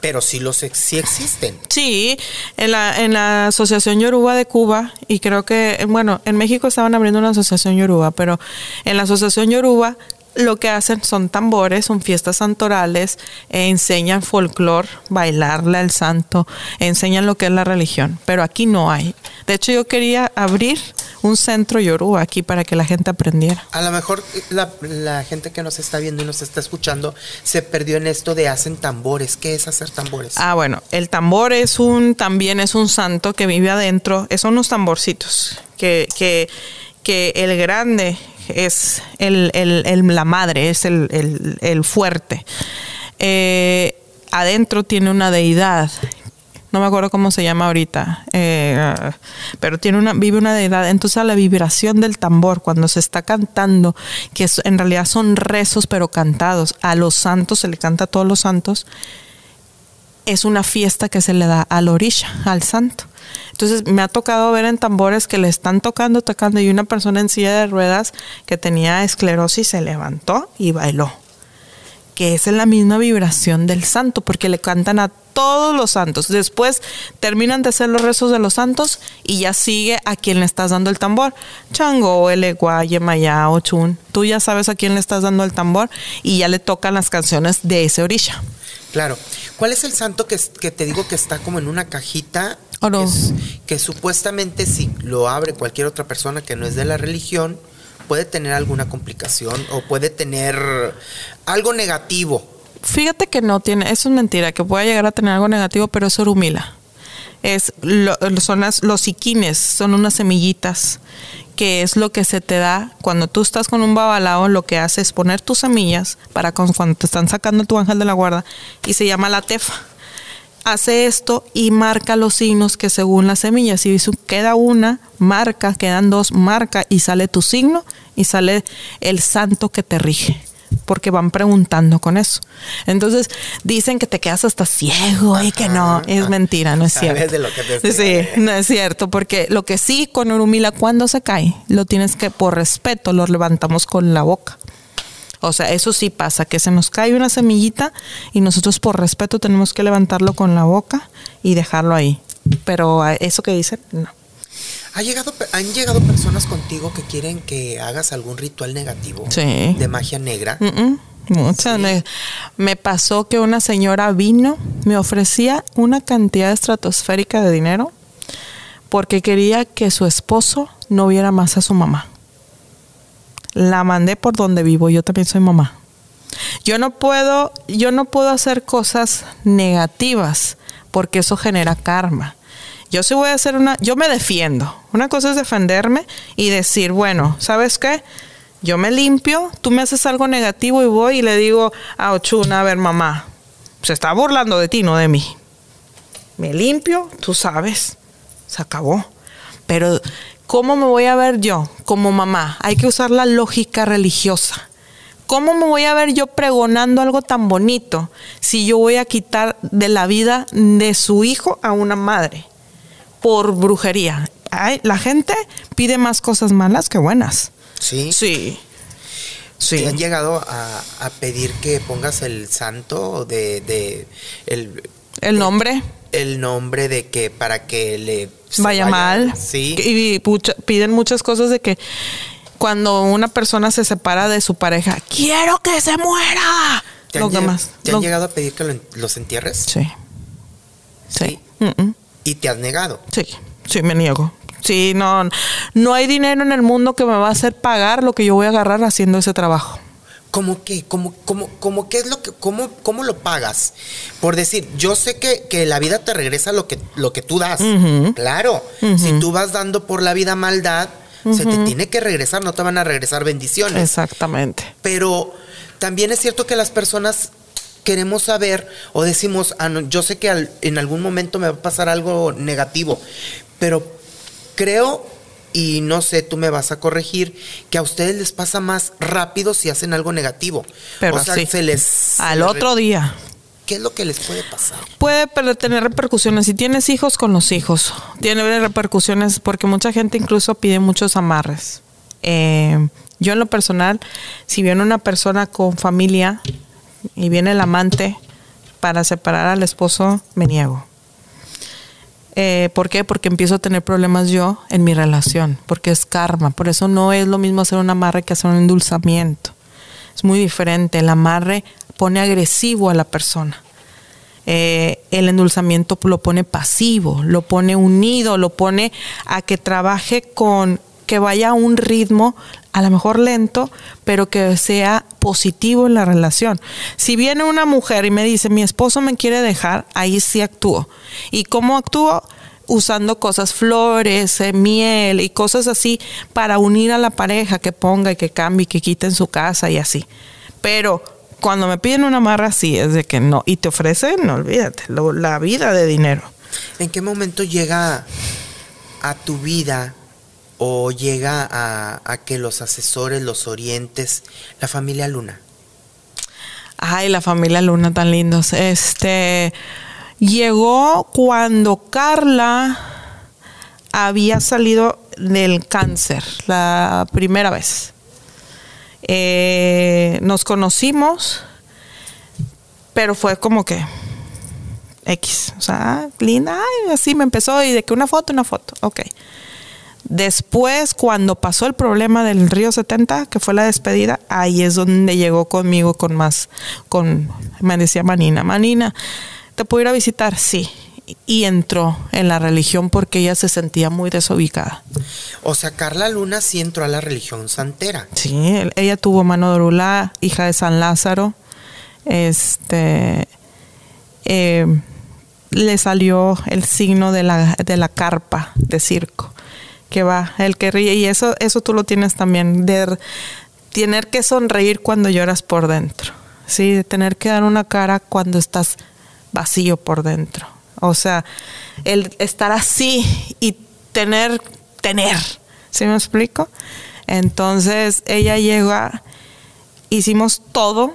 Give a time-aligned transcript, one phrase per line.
[0.00, 1.58] Pero sí los ex- sí existen.
[1.68, 2.16] Sí,
[2.56, 6.94] en la, en la Asociación Yoruba de Cuba, y creo que, bueno, en México estaban
[6.94, 8.38] abriendo una asociación Yoruba, pero
[8.84, 9.96] en la Asociación Yoruba
[10.38, 13.18] lo que hacen son tambores, son fiestas santorales,
[13.50, 16.46] eh, enseñan folclore, bailarle al santo,
[16.78, 19.14] enseñan lo que es la religión, pero aquí no hay.
[19.48, 20.78] De hecho, yo quería abrir
[21.22, 23.66] un centro Yoruba aquí para que la gente aprendiera.
[23.72, 27.62] A lo mejor la, la gente que nos está viendo y nos está escuchando se
[27.62, 29.36] perdió en esto de hacen tambores.
[29.36, 30.34] ¿Qué es hacer tambores?
[30.36, 34.68] Ah, bueno, el tambor es un, también es un santo que vive adentro, son unos
[34.68, 36.48] tamborcitos, que, que,
[37.02, 38.16] que el grande
[38.54, 41.08] es el, el- el- la madre, es el,
[41.84, 42.44] fuerte.
[43.18, 43.96] Eh,
[44.30, 45.90] adentro tiene una deidad,
[46.70, 48.94] no me acuerdo cómo se llama ahorita, eh,
[49.58, 50.88] pero tiene una, vive una deidad.
[50.90, 53.96] Entonces la vibración del tambor, cuando se está cantando,
[54.34, 58.26] que en realidad son rezos pero cantados, a los santos se le canta a todos
[58.26, 58.86] los santos,
[60.28, 63.04] es una fiesta que se le da al orisha, al santo.
[63.52, 67.20] Entonces me ha tocado ver en tambores que le están tocando, tocando, y una persona
[67.20, 68.12] en silla de ruedas
[68.44, 71.10] que tenía esclerosis se levantó y bailó.
[72.14, 76.28] Que es la misma vibración del santo, porque le cantan a todos los santos.
[76.28, 76.82] Después
[77.20, 80.72] terminan de hacer los rezos de los santos y ya sigue a quien le estás
[80.72, 81.32] dando el tambor.
[81.72, 83.96] Chango, Elegua, Yemayá, Ochun.
[84.12, 85.88] Tú ya sabes a quién le estás dando el tambor
[86.22, 88.42] y ya le tocan las canciones de ese orisha.
[88.98, 89.16] Claro.
[89.58, 92.58] ¿Cuál es el santo que, te digo que está como en una cajita?
[92.80, 92.98] Oro.
[92.98, 93.32] Que, es-
[93.64, 97.60] que supuestamente si lo abre cualquier otra persona que no es de la religión,
[98.08, 100.94] puede tener alguna complicación o puede tener
[101.46, 102.44] algo negativo.
[102.82, 106.08] Fíjate que no tiene, eso es mentira, que pueda llegar a tener algo negativo, pero
[106.08, 106.74] es orumila.
[107.44, 110.98] Es lo- son las, los iquines, son unas semillitas,
[111.58, 114.78] que es lo que se te da cuando tú estás con un babalao, lo que
[114.78, 118.12] hace es poner tus semillas para con- cuando te están sacando tu ángel de la
[118.12, 118.44] guarda
[118.86, 119.74] y se llama la tefa.
[120.62, 123.96] Hace esto y marca los signos que según las semillas, si
[124.28, 127.84] queda una, marca, quedan dos, marca y sale tu signo
[128.14, 128.64] y sale
[129.00, 130.40] el santo que te rige
[130.88, 132.40] porque van preguntando con eso.
[132.86, 133.28] Entonces
[133.62, 137.30] dicen que te quedas hasta ciego y que no, es mentira, no es cierto.
[137.30, 141.06] de lo que te Sí, no es cierto, porque lo que sí con Urumila cuando
[141.06, 144.58] se cae, lo tienes que por respeto lo levantamos con la boca.
[145.40, 147.92] O sea, eso sí pasa, que se nos cae una semillita
[148.32, 151.10] y nosotros por respeto tenemos que levantarlo con la boca
[151.42, 152.18] y dejarlo ahí.
[152.64, 154.17] Pero a eso que dicen, no.
[154.98, 159.26] ¿Ha llegado, ¿Han llegado personas contigo que quieren que hagas algún ritual negativo?
[159.28, 159.76] Sí.
[159.78, 160.58] De magia negra.
[160.58, 160.98] Mm,
[161.34, 162.04] mm, Sí.
[162.56, 167.92] Me pasó que una señora vino, me ofrecía una cantidad estratosférica de dinero
[168.88, 172.08] porque quería que su esposo no viera más a su mamá.
[173.52, 175.74] La mandé por donde vivo, yo también soy mamá.
[176.64, 180.56] Yo no puedo, yo no puedo hacer cosas negativas
[180.90, 182.34] porque eso genera karma.
[182.90, 184.74] Yo sí voy a hacer una, yo me defiendo.
[184.92, 188.02] Una cosa es defenderme y decir, bueno, ¿sabes qué?
[188.62, 192.60] Yo me limpio, tú me haces algo negativo y voy y le digo a Ochuna,
[192.60, 193.26] a ver, mamá,
[193.82, 195.36] se está burlando de ti, no de mí.
[196.38, 197.98] Me limpio, tú sabes,
[198.46, 199.04] se acabó.
[199.66, 200.00] Pero,
[200.46, 202.56] ¿cómo me voy a ver yo como mamá?
[202.60, 204.68] Hay que usar la lógica religiosa.
[205.26, 208.10] ¿Cómo me voy a ver yo pregonando algo tan bonito
[208.40, 212.46] si yo voy a quitar de la vida de su hijo a una madre
[213.20, 214.28] por brujería?
[214.50, 215.34] Ay, la gente
[215.74, 217.52] pide más cosas malas que buenas.
[217.78, 218.12] Sí.
[218.12, 218.58] Sí.
[219.58, 219.78] Sí.
[219.78, 224.06] ¿Te han llegado a, a pedir que pongas el santo de, de
[224.46, 224.82] el,
[225.20, 229.34] El nombre el nombre de que para que le se vaya mal.
[229.36, 229.74] Sí.
[229.78, 230.22] Y
[230.64, 231.78] piden muchas cosas de que
[232.56, 236.82] cuando una persona se separa de su pareja, quiero que se muera.
[237.12, 237.68] ¿Te, han, lleg- más.
[237.82, 239.64] ¿te han llegado a pedir que lo los entierres?
[239.66, 239.86] Sí.
[241.10, 241.24] Sí.
[241.26, 241.40] Sí.
[241.58, 241.94] Mm, mm.
[242.28, 243.00] Y te has negado.
[243.10, 243.26] Sí,
[243.66, 244.32] sí, me niego.
[244.62, 245.30] Sí, no,
[245.72, 248.34] no hay dinero en el mundo que me va a hacer pagar lo que yo
[248.34, 249.78] voy a agarrar haciendo ese trabajo.
[250.30, 250.84] ¿Cómo qué?
[250.86, 253.72] ¿Cómo, cómo, cómo qué es lo que, cómo, cómo lo pagas?
[254.20, 257.38] Por decir, yo sé que, que la vida te regresa lo que, lo que tú
[257.38, 257.62] das.
[258.14, 258.62] Claro.
[258.98, 260.90] Si tú vas dando por la vida maldad,
[261.34, 263.82] se te tiene que regresar, no te van a regresar bendiciones.
[263.82, 264.74] Exactamente.
[264.82, 265.32] Pero
[265.78, 267.30] también es cierto que las personas
[267.88, 271.54] queremos saber o decimos, "Ah, no, yo sé que al- en algún momento me va
[271.54, 273.00] a pasar algo negativo,
[273.58, 273.82] pero
[274.56, 275.06] creo,
[275.54, 277.34] y no sé, tú me vas a corregir,
[277.70, 280.66] que a ustedes les pasa más rápido si hacen algo negativo.
[281.00, 281.46] Pero o sea, sí.
[281.46, 281.80] se les...
[281.82, 283.14] se Al les otro día.
[283.64, 284.78] ¿Qué es lo que les puede pasar?
[284.98, 285.26] Puede
[285.56, 286.44] tener repercusiones.
[286.44, 291.80] Si tienes hijos con los hijos, tiene repercusiones porque mucha gente incluso pide muchos amarres.
[292.22, 293.98] Eh, yo en lo personal,
[294.46, 296.40] si viene una persona con familia
[297.14, 298.16] y viene el amante
[298.80, 300.84] para separar al esposo, me niego.
[302.36, 303.02] Eh, ¿Por qué?
[303.02, 306.50] Porque empiezo a tener problemas yo en mi relación, porque es karma.
[306.50, 309.50] Por eso no es lo mismo hacer un amarre que hacer un endulzamiento.
[310.14, 311.00] Es muy diferente.
[311.00, 311.64] El amarre
[311.96, 313.60] pone agresivo a la persona.
[314.46, 318.92] Eh, el endulzamiento lo pone pasivo, lo pone unido, lo pone
[319.26, 322.36] a que trabaje con, que vaya a un ritmo,
[322.72, 323.68] a lo mejor lento,
[324.04, 326.60] pero que sea positivo en la relación.
[326.96, 330.88] Si viene una mujer y me dice, mi esposo me quiere dejar, ahí sí actúo.
[331.32, 332.22] ¿Y cómo actúo?
[332.66, 335.98] Usando cosas, flores, eh, miel y cosas así
[336.34, 339.70] para unir a la pareja, que ponga y que cambie, que quite en su casa
[339.70, 340.04] y así.
[340.60, 341.02] Pero
[341.40, 343.42] cuando me piden una amarra así, es de que no.
[343.46, 346.22] Y te ofrecen, no olvídate, lo- la vida de dinero.
[346.78, 348.04] ¿En qué momento llega
[349.00, 349.94] a tu vida
[350.58, 354.24] o llega a, que los asesores, los orientes,
[354.60, 355.40] la familia Luna?
[356.76, 358.52] Ay, la familia Luna tan lindos.
[358.52, 359.52] Este
[360.18, 362.78] llegó cuando Carla
[363.92, 367.94] había salido del cáncer la primera vez.
[369.02, 371.42] Eh, nos conocimos,
[372.94, 373.84] pero fue como que
[375.04, 375.54] X.
[375.56, 376.60] O sea, linda,
[376.92, 378.74] así me empezó y de que una foto, una foto.
[378.80, 379.00] Ok.
[380.08, 385.16] Después, cuando pasó el problema del Río 70, que fue la despedida, ahí es donde
[385.18, 386.48] llegó conmigo con más,
[386.88, 387.30] con,
[387.60, 388.94] me decía Manina, Manina,
[389.54, 390.36] ¿te puedo ir a visitar?
[390.38, 390.70] Sí.
[391.24, 394.82] Y entró en la religión porque ella se sentía muy desubicada.
[395.42, 398.08] O sea, Carla Luna sí entró a la religión santera.
[398.14, 401.32] Sí, ella tuvo mano de Orulá, hija de San Lázaro.
[402.04, 403.26] Este
[404.24, 404.66] eh,
[405.50, 409.32] le salió el signo de la, de la carpa de circo
[409.90, 412.98] que va, el que ríe, y eso, eso tú lo tienes también, de
[413.72, 416.12] tener que sonreír cuando lloras por dentro,
[416.46, 418.76] sí, de tener que dar una cara cuando estás
[419.32, 420.46] vacío por dentro.
[420.80, 421.24] O sea,
[421.84, 423.04] el estar así
[423.40, 423.56] y
[423.92, 424.40] tener,
[424.80, 425.16] tener,
[425.70, 426.48] ¿sí me explico?
[427.06, 429.02] Entonces ella llega,
[429.90, 430.92] hicimos todo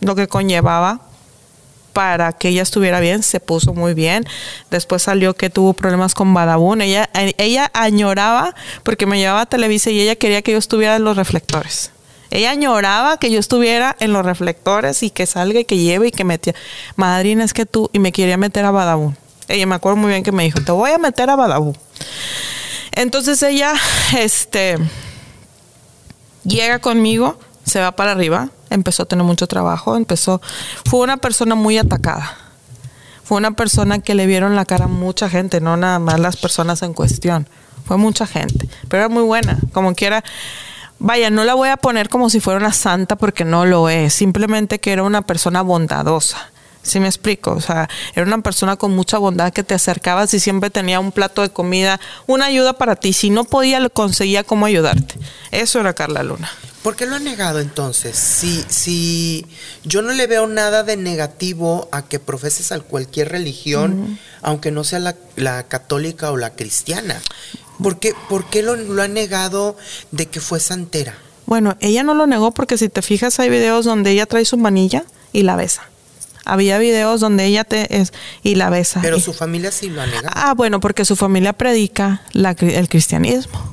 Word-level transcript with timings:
lo 0.00 0.14
que 0.14 0.28
conllevaba 0.28 1.02
para 1.94 2.32
que 2.32 2.48
ella 2.48 2.60
estuviera 2.60 3.00
bien, 3.00 3.22
se 3.22 3.40
puso 3.40 3.72
muy 3.72 3.94
bien. 3.94 4.26
Después 4.70 5.02
salió 5.02 5.32
que 5.32 5.48
tuvo 5.48 5.72
problemas 5.72 6.14
con 6.14 6.34
Badabun. 6.34 6.82
Ella, 6.82 7.08
ella 7.14 7.70
añoraba 7.72 8.54
porque 8.82 9.06
me 9.06 9.18
llevaba 9.18 9.42
a 9.42 9.46
Televisa 9.46 9.90
y 9.90 10.00
ella 10.00 10.16
quería 10.16 10.42
que 10.42 10.52
yo 10.52 10.58
estuviera 10.58 10.96
en 10.96 11.04
los 11.04 11.16
reflectores. 11.16 11.92
Ella 12.30 12.50
añoraba 12.50 13.16
que 13.18 13.30
yo 13.30 13.38
estuviera 13.38 13.96
en 14.00 14.12
los 14.12 14.26
reflectores 14.26 15.02
y 15.02 15.10
que 15.10 15.24
salga 15.24 15.60
y 15.60 15.64
que 15.64 15.78
lleve 15.78 16.08
y 16.08 16.10
que 16.10 16.24
metía. 16.24 16.54
Madrina, 16.96 17.44
es 17.44 17.54
que 17.54 17.64
tú, 17.64 17.88
y 17.92 18.00
me 18.00 18.10
quería 18.12 18.36
meter 18.36 18.64
a 18.64 18.72
Badabun. 18.72 19.16
Ella 19.46 19.66
me 19.66 19.76
acuerdo 19.76 19.96
muy 19.96 20.10
bien 20.10 20.24
que 20.24 20.32
me 20.32 20.42
dijo, 20.42 20.60
te 20.60 20.72
voy 20.72 20.90
a 20.90 20.98
meter 20.98 21.30
a 21.30 21.36
Badabun. 21.36 21.76
Entonces 22.92 23.40
ella, 23.42 23.74
este, 24.18 24.78
llega 26.42 26.80
conmigo, 26.80 27.38
se 27.64 27.80
va 27.80 27.92
para 27.92 28.12
arriba, 28.12 28.50
empezó 28.70 29.04
a 29.04 29.06
tener 29.06 29.24
mucho 29.24 29.46
trabajo, 29.46 29.96
empezó, 29.96 30.40
fue 30.86 31.00
una 31.00 31.16
persona 31.16 31.54
muy 31.54 31.78
atacada. 31.78 32.36
Fue 33.24 33.38
una 33.38 33.52
persona 33.52 34.00
que 34.00 34.14
le 34.14 34.26
vieron 34.26 34.54
la 34.54 34.66
cara 34.66 34.84
a 34.84 34.88
mucha 34.88 35.30
gente, 35.30 35.60
no 35.60 35.78
nada 35.78 35.98
más 35.98 36.20
las 36.20 36.36
personas 36.36 36.82
en 36.82 36.92
cuestión. 36.92 37.48
Fue 37.86 37.96
mucha 37.96 38.26
gente, 38.26 38.68
pero 38.88 39.04
era 39.04 39.08
muy 39.08 39.22
buena, 39.22 39.58
como 39.72 39.94
quiera. 39.94 40.22
Vaya, 40.98 41.30
no 41.30 41.44
la 41.44 41.54
voy 41.54 41.70
a 41.70 41.78
poner 41.78 42.08
como 42.08 42.28
si 42.28 42.40
fuera 42.40 42.60
una 42.60 42.72
santa 42.72 43.16
porque 43.16 43.44
no 43.44 43.64
lo 43.64 43.88
es, 43.88 44.12
simplemente 44.12 44.78
que 44.78 44.92
era 44.92 45.02
una 45.02 45.22
persona 45.22 45.62
bondadosa. 45.62 46.50
¿Sí 46.84 47.00
me 47.00 47.08
explico? 47.08 47.52
O 47.52 47.60
sea, 47.60 47.88
era 48.14 48.26
una 48.26 48.40
persona 48.42 48.76
con 48.76 48.94
mucha 48.94 49.18
bondad 49.18 49.52
que 49.52 49.64
te 49.64 49.74
acercabas 49.74 50.32
y 50.34 50.38
siempre 50.38 50.70
tenía 50.70 51.00
un 51.00 51.12
plato 51.12 51.42
de 51.42 51.48
comida, 51.48 51.98
una 52.26 52.44
ayuda 52.44 52.74
para 52.74 52.94
ti. 52.94 53.12
Si 53.12 53.30
no 53.30 53.44
podía, 53.44 53.80
le 53.80 53.90
conseguía 53.90 54.44
cómo 54.44 54.66
ayudarte. 54.66 55.16
Eso 55.50 55.80
era 55.80 55.94
Carla 55.94 56.22
Luna. 56.22 56.50
¿Por 56.82 56.94
qué 56.94 57.06
lo 57.06 57.16
ha 57.16 57.18
negado 57.18 57.60
entonces? 57.60 58.14
Si, 58.18 58.62
si 58.68 59.46
yo 59.84 60.02
no 60.02 60.12
le 60.12 60.26
veo 60.26 60.46
nada 60.46 60.82
de 60.82 60.98
negativo 60.98 61.88
a 61.90 62.02
que 62.02 62.20
profeses 62.20 62.72
a 62.72 62.80
cualquier 62.80 63.30
religión, 63.30 64.18
aunque 64.42 64.70
no 64.70 64.84
sea 64.84 64.98
la, 64.98 65.16
la 65.36 65.62
católica 65.62 66.30
o 66.30 66.36
la 66.36 66.50
cristiana. 66.50 67.22
¿Por 67.82 67.98
qué, 67.98 68.12
por 68.28 68.44
qué 68.50 68.62
lo, 68.62 68.76
lo 68.76 69.02
ha 69.02 69.08
negado 69.08 69.78
de 70.10 70.26
que 70.26 70.40
fue 70.40 70.60
santera? 70.60 71.16
Bueno, 71.46 71.78
ella 71.80 72.02
no 72.02 72.12
lo 72.12 72.26
negó 72.26 72.52
porque 72.52 72.76
si 72.76 72.90
te 72.90 73.00
fijas 73.00 73.40
hay 73.40 73.48
videos 73.48 73.86
donde 73.86 74.10
ella 74.10 74.26
trae 74.26 74.44
su 74.44 74.58
manilla 74.58 75.04
y 75.32 75.42
la 75.42 75.56
besa. 75.56 75.88
Había 76.44 76.78
videos 76.78 77.20
donde 77.20 77.46
ella 77.46 77.64
te 77.64 78.00
es 78.00 78.12
y 78.42 78.54
la 78.56 78.70
besa. 78.70 79.00
Pero 79.02 79.16
Y- 79.16 79.20
su 79.20 79.32
familia 79.32 79.72
sí 79.72 79.88
lo 79.90 80.02
ha 80.02 80.06
negado. 80.06 80.28
Ah, 80.34 80.54
bueno, 80.54 80.80
porque 80.80 81.04
su 81.04 81.16
familia 81.16 81.52
predica 81.52 82.22
la 82.32 82.50
el 82.58 82.88
cristianismo. 82.88 83.72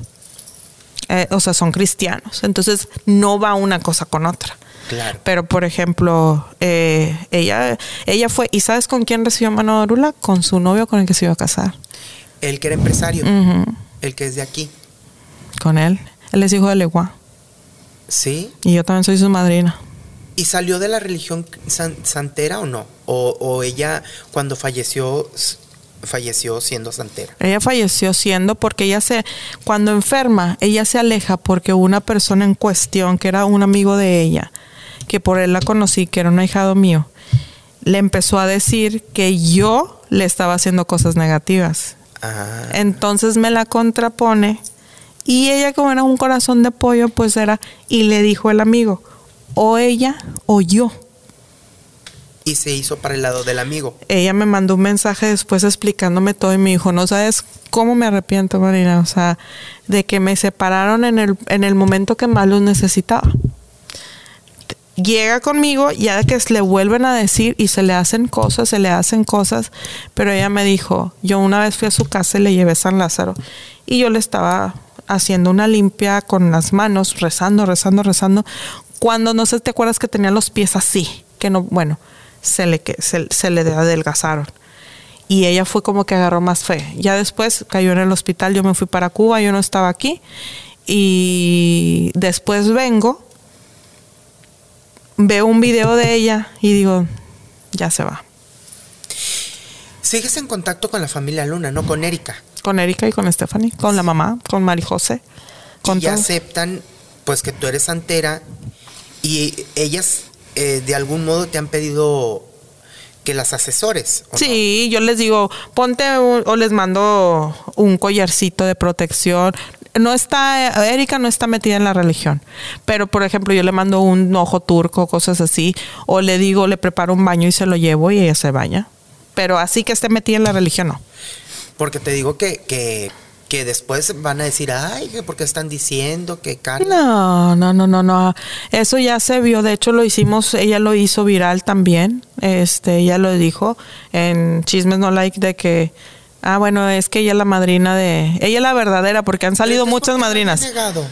Eh, 1.08 1.26
o 1.30 1.40
sea, 1.40 1.52
son 1.52 1.72
cristianos. 1.72 2.42
Entonces 2.44 2.88
no 3.06 3.38
va 3.38 3.54
una 3.54 3.80
cosa 3.80 4.04
con 4.06 4.24
otra. 4.26 4.56
Claro. 4.88 5.18
Pero, 5.22 5.44
por 5.44 5.64
ejemplo, 5.64 6.46
eh, 6.60 7.16
ella, 7.30 7.78
ella 8.06 8.28
fue, 8.28 8.48
¿y 8.50 8.60
sabes 8.60 8.88
con 8.88 9.04
quién 9.04 9.24
recibió 9.24 9.50
mano 9.50 9.76
de 9.78 9.82
Orula? 9.84 10.12
Con 10.12 10.42
su 10.42 10.58
novio 10.60 10.86
con 10.86 11.00
el 11.00 11.06
que 11.06 11.14
se 11.14 11.26
iba 11.26 11.32
a 11.32 11.36
casar. 11.36 11.74
El 12.40 12.58
que 12.60 12.68
era 12.68 12.74
empresario, 12.74 13.24
el 14.00 14.14
que 14.14 14.26
es 14.26 14.34
de 14.34 14.42
aquí. 14.42 14.68
Con 15.62 15.78
él. 15.78 16.00
Él 16.32 16.42
es 16.42 16.52
hijo 16.52 16.68
de 16.68 16.74
Legua. 16.74 17.12
¿Sí? 18.08 18.52
Y 18.64 18.74
yo 18.74 18.84
también 18.84 19.04
soy 19.04 19.16
su 19.18 19.28
madrina. 19.28 19.76
¿Y 20.36 20.46
salió 20.46 20.78
de 20.78 20.88
la 20.88 20.98
religión 21.00 21.46
san- 21.66 21.96
santera 22.04 22.60
o 22.60 22.66
no? 22.66 22.86
O, 23.06 23.36
o 23.40 23.62
ella 23.62 24.02
cuando 24.32 24.56
falleció, 24.56 25.28
falleció 26.02 26.60
siendo 26.60 26.90
santera? 26.92 27.34
Ella 27.38 27.60
falleció 27.60 28.12
siendo 28.14 28.54
porque 28.54 28.84
ella 28.84 29.00
se, 29.00 29.24
cuando 29.64 29.90
enferma, 29.92 30.56
ella 30.60 30.84
se 30.84 30.98
aleja 30.98 31.36
porque 31.36 31.72
una 31.72 32.00
persona 32.00 32.44
en 32.44 32.54
cuestión, 32.54 33.18
que 33.18 33.28
era 33.28 33.44
un 33.44 33.62
amigo 33.62 33.96
de 33.96 34.22
ella, 34.22 34.52
que 35.06 35.20
por 35.20 35.38
él 35.38 35.52
la 35.52 35.60
conocí, 35.60 36.06
que 36.06 36.20
era 36.20 36.30
un 36.30 36.38
ahijado 36.38 36.74
mío, 36.74 37.06
le 37.84 37.98
empezó 37.98 38.38
a 38.38 38.46
decir 38.46 39.02
que 39.12 39.38
yo 39.38 40.00
le 40.08 40.24
estaba 40.24 40.54
haciendo 40.54 40.86
cosas 40.86 41.16
negativas. 41.16 41.96
Ah, 42.22 42.68
Entonces 42.72 43.36
me 43.36 43.50
la 43.50 43.64
contrapone 43.66 44.60
y 45.24 45.50
ella 45.50 45.72
como 45.72 45.90
era 45.92 46.02
un 46.04 46.16
corazón 46.16 46.62
de 46.62 46.70
pollo, 46.70 47.08
pues 47.08 47.36
era, 47.36 47.60
y 47.88 48.04
le 48.04 48.22
dijo 48.22 48.50
el 48.50 48.60
amigo, 48.60 49.02
o 49.54 49.78
ella 49.78 50.16
o 50.46 50.60
yo. 50.60 50.92
y 52.44 52.56
se 52.56 52.72
hizo 52.72 52.96
para 52.96 53.14
el 53.14 53.22
lado 53.22 53.44
del 53.44 53.58
amigo. 53.60 53.96
ella 54.08 54.32
me 54.32 54.46
mandó 54.46 54.74
un 54.74 54.80
mensaje 54.80 55.26
después 55.26 55.62
explicándome 55.62 56.34
todo 56.34 56.52
y 56.52 56.58
me 56.58 56.70
dijo, 56.70 56.90
no 56.90 57.06
sabes 57.06 57.44
cómo 57.70 57.94
me 57.94 58.06
arrepiento, 58.06 58.60
Marina, 58.60 58.98
o 58.98 59.06
sea, 59.06 59.38
de 59.86 60.04
que 60.04 60.20
me 60.20 60.36
separaron 60.36 61.04
en 61.04 61.18
el, 61.18 61.38
en 61.46 61.64
el 61.64 61.74
momento 61.74 62.16
que 62.16 62.26
más 62.26 62.46
los 62.46 62.60
necesitaba. 62.60 63.30
Llega 64.96 65.40
conmigo, 65.40 65.90
ya 65.90 66.22
que 66.22 66.38
le 66.50 66.60
vuelven 66.60 67.06
a 67.06 67.14
decir 67.14 67.54
y 67.58 67.68
se 67.68 67.82
le 67.82 67.94
hacen 67.94 68.28
cosas, 68.28 68.68
se 68.68 68.78
le 68.78 68.90
hacen 68.90 69.24
cosas, 69.24 69.72
pero 70.12 70.30
ella 70.30 70.50
me 70.50 70.64
dijo, 70.64 71.14
yo 71.22 71.38
una 71.38 71.60
vez 71.60 71.76
fui 71.76 71.88
a 71.88 71.90
su 71.90 72.04
casa 72.04 72.38
y 72.38 72.42
le 72.42 72.52
llevé 72.52 72.74
San 72.74 72.98
Lázaro 72.98 73.34
y 73.86 73.98
yo 73.98 74.10
le 74.10 74.18
estaba 74.18 74.74
haciendo 75.06 75.50
una 75.50 75.66
limpia 75.66 76.20
con 76.20 76.50
las 76.50 76.74
manos, 76.74 77.20
rezando, 77.20 77.64
rezando, 77.64 78.02
rezando, 78.02 78.44
cuando 79.02 79.34
no 79.34 79.46
sé, 79.46 79.58
¿te 79.58 79.70
acuerdas 79.70 79.98
que 79.98 80.06
tenía 80.06 80.30
los 80.30 80.48
pies 80.50 80.76
así? 80.76 81.24
Que 81.40 81.50
no, 81.50 81.62
bueno, 81.64 81.98
se 82.40 82.66
le, 82.66 82.80
que- 82.80 82.94
se, 83.02 83.26
se 83.30 83.50
le 83.50 83.62
adelgazaron. 83.62 84.46
Y 85.26 85.46
ella 85.46 85.64
fue 85.64 85.82
como 85.82 86.04
que 86.06 86.14
agarró 86.14 86.40
más 86.40 86.62
fe. 86.62 86.86
Ya 86.96 87.16
después 87.16 87.64
cayó 87.68 87.90
en 87.90 87.98
el 87.98 88.12
hospital, 88.12 88.54
yo 88.54 88.62
me 88.62 88.74
fui 88.74 88.86
para 88.86 89.10
Cuba, 89.10 89.40
yo 89.40 89.50
no 89.50 89.58
estaba 89.58 89.88
aquí. 89.88 90.20
Y 90.86 92.12
después 92.14 92.68
vengo, 92.72 93.20
veo 95.16 95.46
un 95.46 95.60
video 95.60 95.96
de 95.96 96.14
ella 96.14 96.48
y 96.60 96.72
digo, 96.72 97.04
ya 97.72 97.90
se 97.90 98.04
va. 98.04 98.22
Sigues 100.00 100.36
en 100.36 100.46
contacto 100.46 100.90
con 100.90 101.00
la 101.00 101.08
familia 101.08 101.44
Luna, 101.44 101.72
¿no? 101.72 101.84
Con 101.84 102.04
Erika. 102.04 102.36
Con 102.62 102.78
Erika 102.78 103.08
y 103.08 103.12
con 103.12 103.32
Stephanie, 103.32 103.72
con 103.72 103.96
la 103.96 104.04
mamá, 104.04 104.38
con 104.48 104.62
Mari 104.62 104.82
José. 104.82 105.22
Con 105.82 106.00
y 106.00 106.06
aceptan, 106.06 106.82
pues, 107.24 107.42
que 107.42 107.50
tú 107.50 107.66
eres 107.66 107.82
santera 107.84 108.42
y 109.22 109.54
ellas 109.76 110.22
eh, 110.54 110.82
de 110.84 110.94
algún 110.94 111.24
modo 111.24 111.46
te 111.46 111.58
han 111.58 111.66
pedido 111.68 112.44
que 113.24 113.34
las 113.34 113.52
asesores. 113.52 114.24
Sí, 114.34 114.88
yo 114.90 115.00
les 115.00 115.16
digo, 115.16 115.50
ponte 115.74 116.02
un- 116.18 116.42
o 116.46 116.56
les 116.56 116.72
mando 116.72 117.54
un 117.76 117.96
collarcito 117.96 118.64
de 118.64 118.74
protección. 118.74 119.54
No 119.98 120.12
está, 120.12 120.86
Erika 120.92 121.18
no 121.18 121.28
está 121.28 121.46
metida 121.46 121.76
en 121.76 121.84
la 121.84 121.92
religión, 121.92 122.42
pero 122.84 123.06
por 123.06 123.22
ejemplo 123.22 123.52
yo 123.54 123.62
le 123.62 123.72
mando 123.72 124.00
un 124.00 124.34
ojo 124.34 124.60
turco, 124.60 125.06
cosas 125.06 125.40
así, 125.40 125.74
o 126.06 126.20
le 126.20 126.38
digo, 126.38 126.66
le 126.66 126.78
preparo 126.78 127.12
un 127.12 127.24
baño 127.24 127.46
y 127.46 127.52
se 127.52 127.66
lo 127.66 127.76
llevo 127.76 128.10
y 128.10 128.18
ella 128.18 128.34
se 128.34 128.50
baña. 128.50 128.88
Pero 129.34 129.58
así 129.58 129.84
que 129.84 129.92
esté 129.92 130.08
metida 130.08 130.36
en 130.38 130.44
la 130.44 130.52
religión, 130.52 130.88
no. 130.88 131.00
Porque 131.76 132.00
te 132.00 132.10
digo 132.10 132.36
que, 132.38 132.58
que, 132.66 133.10
que 133.52 133.66
después 133.66 134.22
van 134.22 134.40
a 134.40 134.44
decir, 134.44 134.72
ay, 134.72 135.08
que 135.08 135.22
porque 135.22 135.44
están 135.44 135.68
diciendo 135.68 136.40
que 136.40 136.56
Carla. 136.56 136.86
No, 136.86 137.54
no, 137.54 137.74
no, 137.74 137.86
no, 137.86 138.02
no. 138.02 138.34
Eso 138.70 138.96
ya 138.96 139.20
se 139.20 139.42
vio. 139.42 139.60
De 139.60 139.74
hecho, 139.74 139.92
lo 139.92 140.04
hicimos, 140.04 140.54
ella 140.54 140.78
lo 140.78 140.94
hizo 140.94 141.22
viral 141.22 141.62
también. 141.62 142.24
Este, 142.40 142.96
ella 142.96 143.18
lo 143.18 143.30
dijo 143.34 143.76
en 144.14 144.64
Chismes 144.64 144.98
No 144.98 145.10
Like 145.10 145.38
de 145.38 145.54
que, 145.54 145.92
ah, 146.40 146.56
bueno, 146.56 146.88
es 146.88 147.10
que 147.10 147.18
ella 147.18 147.32
es 147.32 147.36
la 147.36 147.44
madrina 147.44 147.94
de, 147.94 148.38
ella 148.40 148.56
es 148.56 148.62
la 148.62 148.72
verdadera, 148.72 149.22
porque 149.22 149.44
han 149.44 149.54
salido 149.54 149.84
muchas 149.84 150.14
¿por 150.14 150.22
qué 150.22 150.28
madrinas. 150.28 150.62
negado? 150.62 151.06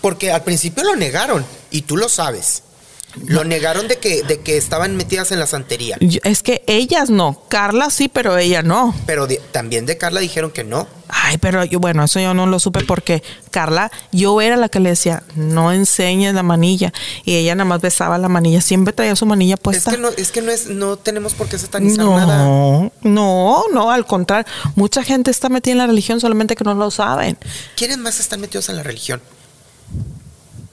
Porque 0.00 0.30
al 0.30 0.44
principio 0.44 0.84
lo 0.84 0.94
negaron 0.94 1.44
y 1.72 1.82
tú 1.82 1.96
lo 1.96 2.08
sabes. 2.08 2.62
Lo 3.26 3.44
negaron 3.44 3.88
de 3.88 3.98
que, 3.98 4.22
de 4.22 4.40
que 4.40 4.56
estaban 4.56 4.96
metidas 4.96 5.32
en 5.32 5.38
la 5.40 5.46
santería. 5.46 5.96
Es 6.22 6.42
que 6.42 6.62
ellas 6.66 7.10
no. 7.10 7.42
Carla 7.48 7.90
sí, 7.90 8.08
pero 8.08 8.36
ella 8.38 8.62
no. 8.62 8.94
Pero 9.06 9.26
de- 9.26 9.40
también 9.52 9.84
de 9.86 9.96
Carla 9.98 10.20
dijeron 10.20 10.50
que 10.50 10.62
no. 10.64 10.86
Ay, 11.08 11.38
pero 11.38 11.64
yo, 11.64 11.80
bueno, 11.80 12.04
eso 12.04 12.20
yo 12.20 12.34
no 12.34 12.46
lo 12.46 12.60
supe 12.60 12.84
porque 12.84 13.24
Carla, 13.50 13.90
yo 14.12 14.40
era 14.40 14.56
la 14.56 14.68
que 14.68 14.78
le 14.78 14.90
decía, 14.90 15.24
no 15.34 15.72
enseñes 15.72 16.34
la 16.34 16.44
manilla. 16.44 16.92
Y 17.24 17.34
ella 17.34 17.56
nada 17.56 17.64
más 17.64 17.80
besaba 17.80 18.16
la 18.16 18.28
manilla, 18.28 18.60
siempre 18.60 18.92
traía 18.92 19.16
su 19.16 19.26
manilla 19.26 19.54
Es 19.54 19.60
puesta. 19.60 19.90
que 19.90 19.98
no, 19.98 20.08
es 20.10 20.30
que 20.30 20.40
no 20.40 20.52
es, 20.52 20.66
no 20.68 20.96
tenemos 20.96 21.34
por 21.34 21.48
qué 21.48 21.58
satanizar 21.58 22.04
nada. 22.06 22.44
no, 22.44 22.92
no, 23.02 23.64
no, 23.72 23.90
al 23.90 24.06
contrario. 24.06 24.46
Mucha 24.76 25.02
gente 25.02 25.32
está 25.32 25.48
metida 25.48 25.72
en 25.72 25.78
la 25.78 25.86
religión 25.88 26.20
solamente 26.20 26.54
que 26.54 26.62
no 26.62 26.74
lo 26.74 26.90
saben. 26.92 27.36
¿Quiénes 27.76 27.98
más 27.98 28.20
están 28.20 28.40
metidos 28.40 28.68
en 28.68 28.76
la 28.76 28.84
religión? 28.84 29.20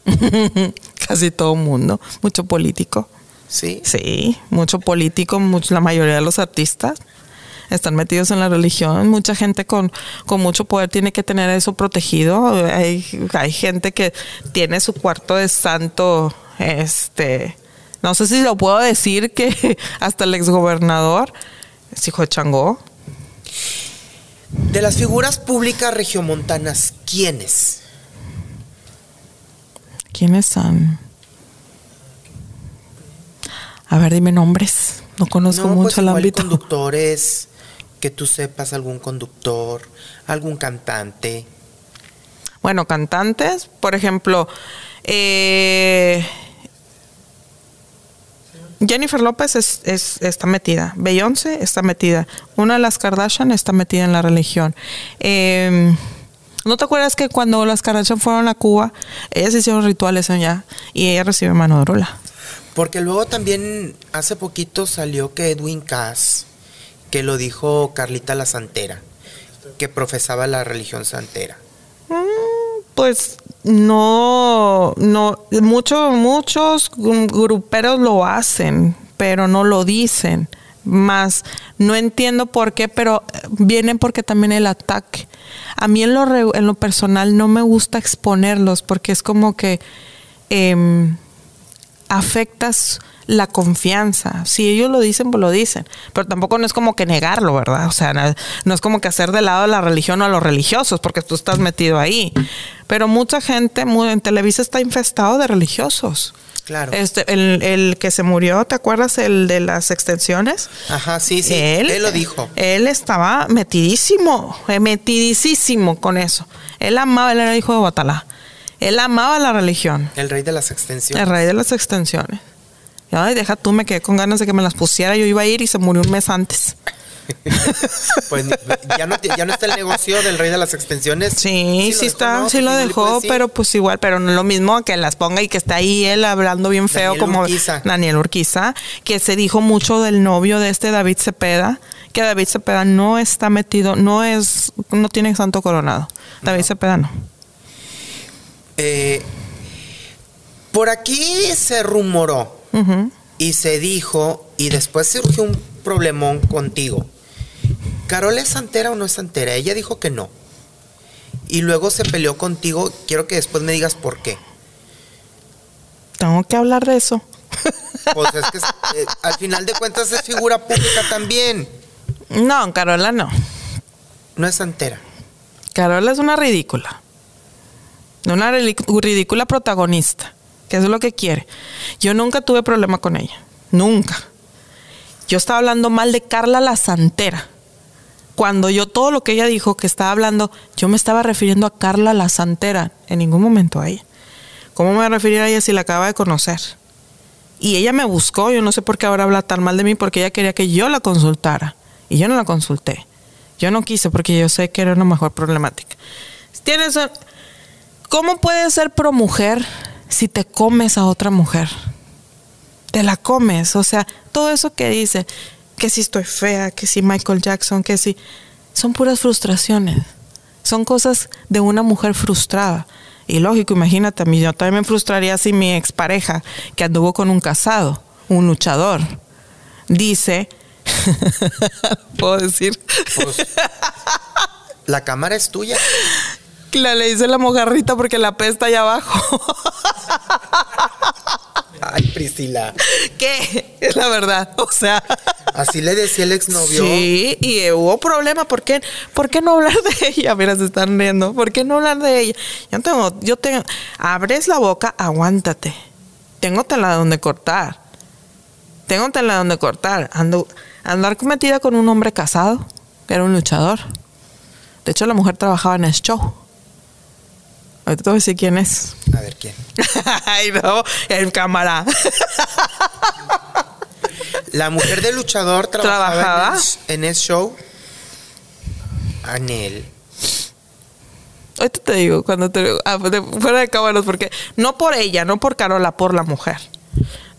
Casi 1.07 1.31
todo 1.31 1.55
mundo. 1.55 1.99
Mucho 2.21 2.43
político. 2.43 3.09
Sí. 3.47 3.81
Sí, 3.83 4.37
mucho 4.49 4.79
político, 4.79 5.39
mucho, 5.39 5.73
la 5.73 5.79
mayoría 5.79 6.15
de 6.15 6.21
los 6.21 6.37
artistas 6.37 6.99
están 7.69 7.95
metidos 7.95 8.31
en 8.31 8.39
la 8.39 8.49
religión. 8.49 9.09
Mucha 9.09 9.35
gente 9.35 9.65
con, 9.65 9.91
con 10.25 10.41
mucho 10.41 10.65
poder 10.65 10.89
tiene 10.89 11.11
que 11.11 11.23
tener 11.23 11.49
eso 11.49 11.73
protegido. 11.73 12.65
Hay, 12.65 13.05
hay 13.33 13.51
gente 13.51 13.91
que 13.91 14.13
tiene 14.51 14.79
su 14.79 14.93
cuarto 14.93 15.35
de 15.35 15.47
santo, 15.47 16.33
este, 16.59 17.55
no 18.01 18.15
sé 18.15 18.27
si 18.27 18.41
lo 18.41 18.55
puedo 18.55 18.77
decir 18.79 19.33
que 19.33 19.77
hasta 19.99 20.23
el 20.23 20.33
exgobernador 20.33 21.33
es 21.91 22.07
hijo 22.07 22.21
de 22.21 22.27
Changó. 22.27 22.79
De 24.71 24.81
las 24.81 24.95
figuras 24.95 25.39
públicas 25.39 25.93
regiomontanas, 25.93 26.93
¿quiénes? 27.05 27.81
¿Quiénes 30.17 30.45
son? 30.47 30.97
A 33.87 33.97
ver, 33.99 34.13
dime 34.13 34.31
nombres. 34.31 35.03
No 35.19 35.27
conozco 35.27 35.67
No, 35.67 35.75
mucho 35.75 35.83
pues 35.83 35.97
el 35.99 36.07
ámbito. 36.09 36.41
conductores, 36.41 37.49
que 37.99 38.09
tú 38.09 38.25
sepas 38.25 38.73
algún 38.73 38.97
conductor, 38.99 39.81
algún 40.25 40.57
cantante. 40.57 41.45
Bueno, 42.63 42.85
cantantes, 42.87 43.67
por 43.79 43.93
ejemplo, 43.93 44.47
eh, 45.03 46.25
Jennifer 48.85 49.21
López 49.21 49.55
es- 49.55 49.81
es- 49.85 50.21
está 50.21 50.47
metida, 50.47 50.93
Beyoncé 50.97 51.63
está 51.63 51.81
metida, 51.81 52.27
una 52.55 52.73
de 52.73 52.79
las 52.79 52.97
Kardashian 52.97 53.51
está 53.51 53.71
metida 53.71 54.03
en 54.03 54.13
la 54.13 54.21
religión. 54.21 54.75
Eh, 55.19 55.95
¿No 56.67 56.77
te 56.77 56.85
acuerdas 56.85 57.15
que 57.15 57.29
cuando 57.29 57.65
las 57.65 57.81
Kardashian 57.81 58.19
fueron 58.19 58.47
a 58.47 58.53
Cuba, 58.55 58.93
ellas 59.31 59.53
hicieron 59.55 59.83
rituales 59.85 60.29
allá 60.29 60.63
y 60.93 61.09
ella 61.09 61.23
recibió 61.23 61.55
mano 61.55 61.79
de 61.79 61.85
rola? 61.85 62.17
Porque 62.75 63.01
luego 63.01 63.25
también 63.25 63.95
hace 64.11 64.35
poquito 64.35 64.85
salió 64.85 65.33
que 65.33 65.51
Edwin 65.51 65.81
Cass, 65.81 66.45
que 67.09 67.23
lo 67.23 67.37
dijo 67.37 67.93
Carlita 67.95 68.35
la 68.35 68.45
Santera, 68.45 69.01
que 69.77 69.89
profesaba 69.89 70.45
la 70.47 70.63
religión 70.63 71.03
santera. 71.05 71.57
Pues 72.95 73.37
no, 73.63 74.93
no, 74.97 75.45
mucho, 75.61 76.11
muchos 76.11 76.91
gru- 76.91 77.27
gruperos 77.31 77.99
lo 77.99 78.25
hacen, 78.25 78.95
pero 79.17 79.47
no 79.47 79.63
lo 79.63 79.83
dicen. 79.85 80.47
Más, 80.87 81.43
no 81.77 81.95
entiendo 81.95 82.45
por 82.45 82.73
qué, 82.73 82.87
pero 82.87 83.23
eh, 83.33 83.39
vienen 83.49 83.99
porque 83.99 84.23
también 84.23 84.53
el 84.53 84.65
ataque. 84.67 85.27
A 85.75 85.87
mí 85.89 86.01
en 86.01 86.13
lo, 86.13 86.23
re- 86.25 86.45
en 86.53 86.65
lo 86.65 86.75
personal 86.75 87.35
no 87.35 87.49
me 87.49 87.61
gusta 87.61 87.97
exponerlos 87.97 88.83
porque 88.83 89.11
es 89.11 89.21
como 89.21 89.57
que 89.57 89.81
em, 90.49 91.17
afectas 92.09 92.99
la 93.25 93.47
confianza. 93.47 94.45
Si 94.45 94.69
ellos 94.69 94.89
lo 94.89 95.01
dicen, 95.01 95.31
pues 95.31 95.41
lo 95.41 95.51
dicen. 95.51 95.85
Pero 96.13 96.25
tampoco 96.27 96.57
no 96.57 96.65
es 96.65 96.71
como 96.71 96.95
que 96.95 97.05
negarlo, 97.05 97.53
¿verdad? 97.53 97.87
O 97.87 97.91
sea, 97.91 98.13
no, 98.13 98.21
no 98.63 98.73
es 98.73 98.79
como 98.79 99.01
que 99.01 99.09
hacer 99.09 99.33
de 99.33 99.41
lado 99.41 99.67
la 99.67 99.81
religión 99.81 100.21
o 100.21 100.25
a 100.25 100.29
los 100.29 100.41
religiosos, 100.41 101.01
porque 101.01 101.21
tú 101.21 101.35
estás 101.35 101.59
metido 101.59 101.99
ahí. 101.99 102.31
Pero 102.87 103.09
mucha 103.09 103.41
gente 103.41 103.81
en 103.81 104.21
Televisa 104.21 104.61
está 104.61 104.79
infestado 104.79 105.37
de 105.37 105.47
religiosos. 105.47 106.33
Claro. 106.67 106.91
Este, 106.91 107.31
el, 107.31 107.63
el 107.63 107.97
que 107.97 108.11
se 108.11 108.23
murió, 108.23 108.65
¿te 108.65 108.75
acuerdas? 108.75 109.17
El 109.19 109.47
de 109.47 109.61
las 109.61 109.89
extensiones. 109.89 110.69
Ajá, 110.89 111.21
sí, 111.21 111.41
sí. 111.41 111.53
Él, 111.53 112.01
lo 112.01 112.11
dijo. 112.11 112.49
Él 112.57 112.87
estaba 112.87 113.47
metidísimo, 113.47 114.53
eh, 114.67 114.81
metidísimo 114.81 115.97
con 116.01 116.17
eso. 116.17 116.45
Él 116.79 116.97
amaba, 116.97 117.31
él 117.31 117.39
era 117.39 117.55
hijo 117.55 117.73
de 117.73 117.79
Batalá. 117.79 118.25
Él 118.81 118.99
amaba 118.99 119.39
la 119.39 119.53
religión. 119.53 120.11
El 120.17 120.29
rey 120.29 120.43
de 120.43 120.51
las 120.51 120.69
extensiones. 120.69 121.23
El 121.23 121.29
rey 121.29 121.45
de 121.45 121.53
las 121.53 121.71
extensiones. 121.71 122.41
Ay, 123.11 123.33
deja 123.33 123.55
tú, 123.55 123.71
me 123.71 123.85
quedé 123.85 124.01
con 124.01 124.17
ganas 124.17 124.39
de 124.39 124.45
que 124.45 124.51
me 124.51 124.61
las 124.61 124.73
pusiera. 124.73 125.15
Yo 125.15 125.23
iba 125.23 125.43
a 125.43 125.45
ir 125.45 125.61
y 125.61 125.67
se 125.67 125.77
murió 125.77 126.01
un 126.01 126.11
mes 126.11 126.27
antes. 126.27 126.75
Pues 128.29 128.45
ya 128.97 129.05
no, 129.05 129.15
ya 129.21 129.45
no 129.45 129.53
está 129.53 129.65
el 129.67 129.75
negocio 129.75 130.21
del 130.21 130.37
rey 130.37 130.49
de 130.49 130.57
las 130.57 130.73
extensiones. 130.73 131.33
Sí, 131.33 131.93
sí, 131.97 132.05
está, 132.05 132.49
sí 132.49 132.61
lo 132.61 132.75
dejó, 132.75 133.19
pero 133.27 133.47
pues 133.47 133.73
igual, 133.75 133.99
pero 133.99 134.19
no 134.19 134.29
es 134.29 134.35
lo 134.35 134.43
mismo 134.43 134.81
que 134.83 134.97
las 134.97 135.15
ponga 135.15 135.41
y 135.41 135.47
que 135.47 135.57
está 135.57 135.75
ahí 135.75 136.05
él 136.05 136.25
hablando 136.25 136.69
bien 136.69 136.89
feo 136.89 137.11
Daniel 137.11 137.19
como 137.19 137.41
Urquiza. 137.41 137.81
Daniel 137.85 138.17
Urquiza, 138.17 138.75
que 139.03 139.19
se 139.19 139.35
dijo 139.35 139.61
mucho 139.61 140.01
del 140.01 140.23
novio 140.23 140.59
de 140.59 140.69
este 140.69 140.91
David 140.91 141.17
Cepeda, 141.17 141.79
que 142.13 142.21
David 142.21 142.47
Cepeda 142.47 142.85
no 142.85 143.17
está 143.17 143.49
metido, 143.49 143.95
no 143.95 144.23
es, 144.23 144.73
no 144.91 145.09
tiene 145.09 145.35
santo 145.35 145.61
coronado. 145.61 146.07
David 146.41 146.63
Cepeda 146.63 146.97
no. 146.97 147.09
Eh, 148.77 149.21
por 150.71 150.89
aquí 150.89 151.51
se 151.55 151.81
rumoró 151.83 152.55
y 153.39 153.53
se 153.53 153.79
dijo, 153.79 154.47
y 154.57 154.69
después 154.69 155.07
surgió 155.07 155.43
un 155.43 155.59
problemón 155.83 156.39
contigo. 156.39 157.05
¿Carol 158.07 158.37
es 158.37 158.47
santera 158.47 158.91
o 158.91 158.95
no 158.95 159.05
es 159.05 159.11
santera? 159.11 159.53
Ella 159.53 159.73
dijo 159.73 159.99
que 159.99 160.09
no. 160.09 160.29
Y 161.49 161.61
luego 161.61 161.91
se 161.91 162.03
peleó 162.03 162.37
contigo. 162.37 162.91
Quiero 163.07 163.27
que 163.27 163.35
después 163.35 163.63
me 163.63 163.73
digas 163.73 163.95
por 163.95 164.21
qué. 164.21 164.37
Tengo 166.17 166.43
que 166.43 166.55
hablar 166.55 166.85
de 166.85 166.97
eso. 166.97 167.21
Pues 168.13 168.33
es 168.33 168.51
que 168.51 168.57
eh, 168.57 169.05
al 169.21 169.35
final 169.35 169.65
de 169.65 169.73
cuentas 169.73 170.11
es 170.11 170.21
figura 170.21 170.65
pública 170.65 171.01
también. 171.09 171.67
No, 172.29 172.73
Carola 172.73 173.11
no. 173.11 173.29
No 174.35 174.47
es 174.47 174.55
santera. 174.55 174.99
Carola 175.73 176.11
es 176.11 176.19
una 176.19 176.35
ridícula. 176.35 177.01
Una 178.25 178.51
ridícula 178.51 179.45
protagonista. 179.45 180.33
Que 180.69 180.77
es 180.77 180.83
lo 180.83 180.99
que 180.99 181.13
quiere. 181.13 181.47
Yo 181.99 182.13
nunca 182.13 182.41
tuve 182.41 182.63
problema 182.63 182.97
con 182.97 183.15
ella. 183.15 183.39
Nunca. 183.71 184.17
Yo 185.27 185.37
estaba 185.37 185.59
hablando 185.59 185.89
mal 185.89 186.11
de 186.11 186.21
Carla 186.21 186.59
la 186.61 186.75
Santera. 186.75 187.49
Cuando 188.37 188.69
yo 188.69 188.85
todo 188.85 189.09
lo 189.09 189.23
que 189.23 189.31
ella 189.31 189.47
dijo 189.47 189.75
que 189.77 189.87
estaba 189.87 190.11
hablando, 190.11 190.51
yo 190.75 190.87
me 190.89 190.95
estaba 190.95 191.23
refiriendo 191.23 191.65
a 191.65 191.75
Carla 191.75 192.13
la 192.13 192.29
Santera. 192.29 192.91
En 193.07 193.17
ningún 193.17 193.41
momento 193.41 193.79
a 193.79 193.89
ella. 193.89 194.05
¿Cómo 194.75 194.91
me 194.91 194.97
voy 194.97 195.05
a 195.07 195.09
referir 195.09 195.39
a 195.39 195.49
ella 195.49 195.59
si 195.59 195.73
la 195.73 195.81
acaba 195.81 196.05
de 196.05 196.13
conocer? 196.13 196.61
Y 197.59 197.77
ella 197.77 197.93
me 197.93 198.05
buscó, 198.05 198.51
yo 198.51 198.61
no 198.61 198.71
sé 198.71 198.83
por 198.83 198.99
qué 198.99 199.07
ahora 199.07 199.23
habla 199.23 199.41
tan 199.41 199.63
mal 199.63 199.75
de 199.75 199.83
mí, 199.83 199.95
porque 199.95 200.19
ella 200.19 200.29
quería 200.29 200.53
que 200.53 200.69
yo 200.69 200.87
la 200.87 200.99
consultara. 200.99 201.75
Y 202.09 202.19
yo 202.19 202.27
no 202.27 202.35
la 202.35 202.43
consulté. 202.43 203.07
Yo 203.57 203.71
no 203.71 203.81
quise 203.81 204.11
porque 204.11 204.37
yo 204.37 204.49
sé 204.49 204.69
que 204.69 204.83
era 204.83 204.93
una 204.93 205.03
mejor 205.03 205.31
problemática. 205.31 205.97
Tienes. 206.63 206.99
¿Cómo 208.07 208.37
puedes 208.37 208.71
ser 208.71 208.91
pro 208.91 209.11
mujer 209.11 209.65
si 210.09 210.27
te 210.27 210.45
comes 210.45 210.99
a 210.99 211.05
otra 211.05 211.31
mujer? 211.31 211.69
Te 212.91 213.01
la 213.01 213.17
comes. 213.17 213.75
O 213.75 213.83
sea, 213.83 214.05
todo 214.31 214.51
eso 214.51 214.75
que 214.75 214.91
dice, 214.91 215.25
que 215.77 215.89
si 215.89 216.01
estoy 216.01 216.23
fea, 216.23 216.71
que 216.71 216.87
si 216.87 217.01
Michael 217.01 217.41
Jackson, 217.41 217.83
que 217.83 217.97
si. 217.97 218.17
Son 218.73 218.93
puras 218.93 219.19
frustraciones. 219.19 220.05
Son 220.63 220.85
cosas 220.85 221.29
de 221.49 221.59
una 221.61 221.81
mujer 221.81 222.13
frustrada. 222.13 222.85
Y 223.25 223.39
lógico, 223.39 223.73
imagínate, 223.73 224.23
a 224.23 224.25
mí 224.25 224.39
yo 224.39 224.53
también 224.53 224.81
me 224.81 224.83
frustraría 224.83 225.37
si 225.37 225.53
mi 225.53 225.73
expareja, 225.73 226.43
que 226.75 226.83
anduvo 226.83 227.13
con 227.13 227.29
un 227.29 227.39
casado, 227.39 228.01
un 228.29 228.47
luchador, 228.47 229.01
dice. 229.87 230.49
¿Puedo 232.17 232.37
decir? 232.37 232.79
Pues, 233.15 233.37
la 234.85 235.03
cámara 235.03 235.35
es 235.35 235.49
tuya. 235.49 235.77
La 236.71 236.95
le 236.95 237.07
dice 237.07 237.27
la 237.27 237.37
mojarrita 237.37 237.95
porque 237.95 238.17
la 238.17 238.37
pesta 238.37 238.67
allá 238.67 238.81
abajo. 238.81 239.41
Ay, 241.93 242.03
Priscila. 242.13 242.73
¿Qué? 243.17 243.77
Es 243.79 243.95
la 243.95 244.07
verdad. 244.09 244.53
O 244.57 244.71
sea. 244.71 245.03
Así 245.53 245.81
le 245.81 245.95
decía 245.95 246.25
el 246.25 246.31
exnovio. 246.31 246.83
Sí, 246.83 247.37
y 247.39 247.59
eh, 247.59 247.73
hubo 247.73 247.97
problema. 247.99 248.45
¿Por 248.47 248.61
qué, 248.61 248.81
¿Por 249.13 249.29
qué 249.29 249.41
no 249.41 249.55
hablar 249.55 249.73
de 249.73 250.07
ella? 250.15 250.35
Mira, 250.35 250.55
se 250.55 250.65
están 250.65 250.97
riendo. 250.99 251.33
¿Por 251.33 251.51
qué 251.51 251.63
no 251.63 251.75
hablar 251.75 251.99
de 251.99 252.19
ella? 252.19 252.33
Yo 252.71 252.79
tengo, 252.81 253.19
yo 253.21 253.37
tengo. 253.37 253.63
Abres 253.97 254.47
la 254.47 254.57
boca, 254.59 254.93
aguántate. 254.97 255.73
Tengo 256.39 256.63
tela 256.63 256.93
donde 256.95 257.19
cortar. 257.19 257.81
Tengo 258.87 259.09
tela 259.09 259.35
donde 259.35 259.57
cortar. 259.57 260.09
Ando, 260.13 260.47
andar 260.83 261.17
metida 261.23 261.59
con 261.59 261.75
un 261.75 261.89
hombre 261.89 262.13
casado, 262.13 262.65
que 263.07 263.15
era 263.15 263.23
un 263.23 263.33
luchador. 263.33 263.79
De 264.85 264.91
hecho, 264.91 265.05
la 265.05 265.13
mujer 265.13 265.35
trabajaba 265.35 265.75
en 265.75 265.85
el 265.85 265.91
show. 265.93 266.33
Ahorita 267.87 268.03
te 268.03 268.09
voy 268.09 268.15
a 268.15 268.19
decir 268.19 268.35
quién 268.35 268.57
es. 268.57 268.97
A 269.17 269.21
ver 269.21 269.37
quién. 269.37 269.55
Ay, 270.25 270.51
no, 270.51 270.83
el 271.07 271.31
cámara. 271.31 271.85
La 274.51 274.69
mujer 274.69 275.01
del 275.01 275.15
luchador 275.15 275.67
trabajaba, 275.67 276.13
¿Trabajaba? 276.13 276.57
En, 276.89 277.05
ese 277.05 277.21
show. 277.21 277.55
Anel. 279.23 279.85
Ahorita 281.59 281.79
te 281.79 281.93
digo, 281.93 282.23
cuando 282.23 282.51
te 282.51 282.77
ah, 282.83 282.99
fuera 283.39 283.59
de 283.59 283.69
cámaras, 283.69 284.03
porque 284.03 284.31
no 284.57 284.77
por 284.77 284.93
ella, 284.93 285.23
no 285.23 285.37
por 285.37 285.55
Carola, 285.55 285.95
por 285.95 286.13
la 286.13 286.23
mujer. 286.23 286.57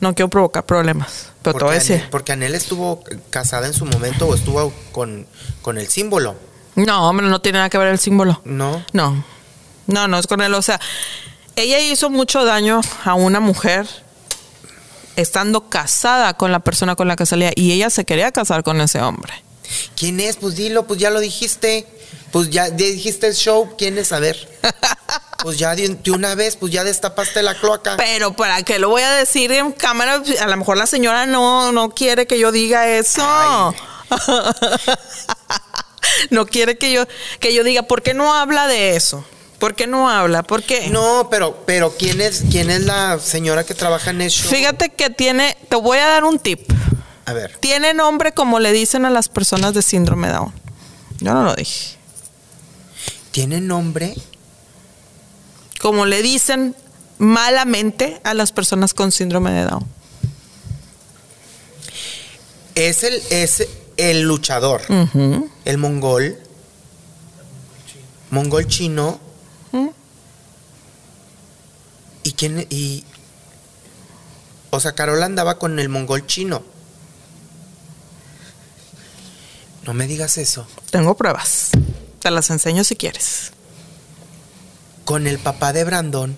No 0.01 0.15
quiero 0.15 0.31
provocar 0.31 0.65
problemas. 0.65 1.27
Pero 1.43 1.59
te 1.59 1.65
voy 1.65 1.75
a 1.75 1.77
Anel, 1.77 1.89
decir. 1.89 2.09
porque 2.11 2.33
Anel 2.33 2.55
estuvo 2.55 3.05
casada 3.29 3.67
en 3.67 3.75
su 3.75 3.85
momento 3.85 4.27
o 4.27 4.35
estuvo 4.35 4.73
con, 4.93 5.27
con 5.61 5.77
el 5.77 5.89
símbolo. 5.89 6.37
No, 6.75 7.07
hombre, 7.07 7.27
no 7.27 7.43
tiene 7.43 7.59
nada 7.59 7.69
que 7.69 7.77
ver 7.77 7.89
el 7.89 7.99
símbolo. 7.99 8.41
No. 8.47 8.83
No, 8.95 9.23
no, 9.89 10.07
no 10.07 10.19
es 10.19 10.27
con 10.27 10.41
él. 10.41 10.55
O 10.55 10.63
sea, 10.63 10.81
ella 11.57 11.81
hizo 11.81 12.11
mucho 12.11 12.45
daño 12.45 12.81
a 13.05 13.15
una 13.15 13.41
mujer 13.41 13.89
estando 15.17 15.69
casada 15.69 16.35
con 16.35 16.53
la 16.53 16.61
persona 16.61 16.95
con 16.95 17.09
la 17.09 17.17
que 17.17 17.27
salía 17.27 17.51
y 17.57 17.73
ella 17.73 17.91
se 17.91 18.05
quería 18.05 18.31
casar 18.31 18.63
con 18.63 18.81
ese 18.81 19.01
hombre. 19.01 19.33
¿Quién 19.97 20.21
es? 20.21 20.37
Pues 20.37 20.55
dilo, 20.55 20.87
pues 20.87 21.01
ya 21.01 21.11
lo 21.11 21.21
dijiste. 21.21 21.87
Pues 22.31 22.51
ya 22.51 22.71
dijiste 22.71 23.27
el 23.27 23.35
show. 23.35 23.75
¿Quién 23.77 23.99
es? 23.99 24.13
A 24.13 24.21
ver. 24.21 24.49
Pues 25.41 25.57
ya 25.57 25.77
de, 25.77 25.97
una 26.11 26.35
vez, 26.35 26.57
pues 26.57 26.73
ya 26.73 26.83
destapaste 26.83 27.45
la 27.45 27.55
cloaca. 27.55 27.97
Pero 27.97 28.33
para 28.33 28.61
qué 28.65 28.81
lo 28.81 28.89
voy 28.89 29.03
a 29.03 29.13
decir 29.13 29.53
en 29.53 29.71
cámara, 29.71 30.21
a 30.41 30.47
lo 30.49 30.57
mejor 30.57 30.77
la 30.77 30.89
señora 30.89 31.27
no, 31.27 31.71
no 31.71 31.91
quiere 31.91 32.27
que 32.27 32.41
yo 32.41 32.51
diga 32.51 32.89
eso. 32.89 33.75
No 36.31 36.47
quiere 36.47 36.79
que 36.79 36.93
yo, 36.93 37.07
que 37.41 37.55
yo 37.55 37.63
diga, 37.65 37.83
¿por 37.83 38.03
qué 38.03 38.15
no 38.15 38.35
habla 38.35 38.67
de 38.67 38.97
eso? 38.97 39.25
¿Por 39.59 39.75
qué 39.75 39.87
no 39.87 40.09
habla? 40.09 40.43
¿Por 40.43 40.63
qué? 40.63 40.89
No, 40.89 41.29
pero, 41.31 41.65
pero 41.67 41.95
¿quién 41.99 42.21
es, 42.21 42.45
quién 42.51 42.71
es 42.71 42.83
la 42.83 43.19
señora 43.19 43.65
que 43.65 43.75
trabaja 43.75 44.11
en 44.11 44.21
el 44.21 44.31
show? 44.31 44.51
Fíjate 44.51 44.91
que 44.91 45.11
tiene, 45.11 45.57
te 45.69 45.77
voy 45.77 45.99
a 45.99 46.07
dar 46.07 46.25
un 46.25 46.39
tip. 46.39 46.71
A 47.27 47.33
ver. 47.33 47.57
Tiene 47.59 47.93
nombre 47.93 48.33
como 48.33 48.61
le 48.61 48.73
dicen 48.73 49.05
a 49.05 49.11
las 49.11 49.29
personas 49.29 49.75
de 49.75 49.83
síndrome 49.83 50.29
Down. 50.29 50.53
Yo 51.21 51.35
no 51.35 51.43
lo 51.43 51.55
dije. 51.55 51.97
¿Tiene 53.33 53.61
nombre? 53.61 54.15
Como 55.81 56.07
le 56.07 56.23
dicen 56.23 56.75
malamente 57.19 58.21
a 58.25 58.35
las 58.35 58.53
personas 58.53 58.95
con 58.95 59.13
síndrome 59.13 59.51
de 59.51 59.65
Down. 59.65 59.87
Es 62.75 63.03
el, 63.03 63.21
es 63.31 63.67
el 63.97 64.23
luchador. 64.23 64.83
El 65.65 65.79
mongol. 65.79 66.39
Mongol 68.31 68.67
chino. 68.67 69.21
¿Mm? 69.73 69.89
¿Y 72.29 72.33
quién? 72.33 72.67
Y. 72.69 73.05
O 74.69 74.81
sea, 74.81 74.93
Carola 74.95 75.25
andaba 75.25 75.59
con 75.59 75.79
el 75.79 75.89
mongol 75.89 76.27
chino. 76.27 76.63
No 79.87 79.95
me 79.95 80.07
digas 80.07 80.37
eso. 80.37 80.67
Tengo 80.91 81.17
pruebas. 81.17 81.71
Te 82.21 82.31
las 82.31 82.51
enseño 82.51 82.85
si 82.85 82.97
quieres. 82.97 83.53
Con 85.07 85.27
el 85.27 85.39
papá 85.39 85.73
de 85.73 85.85
Brandon. 85.85 86.37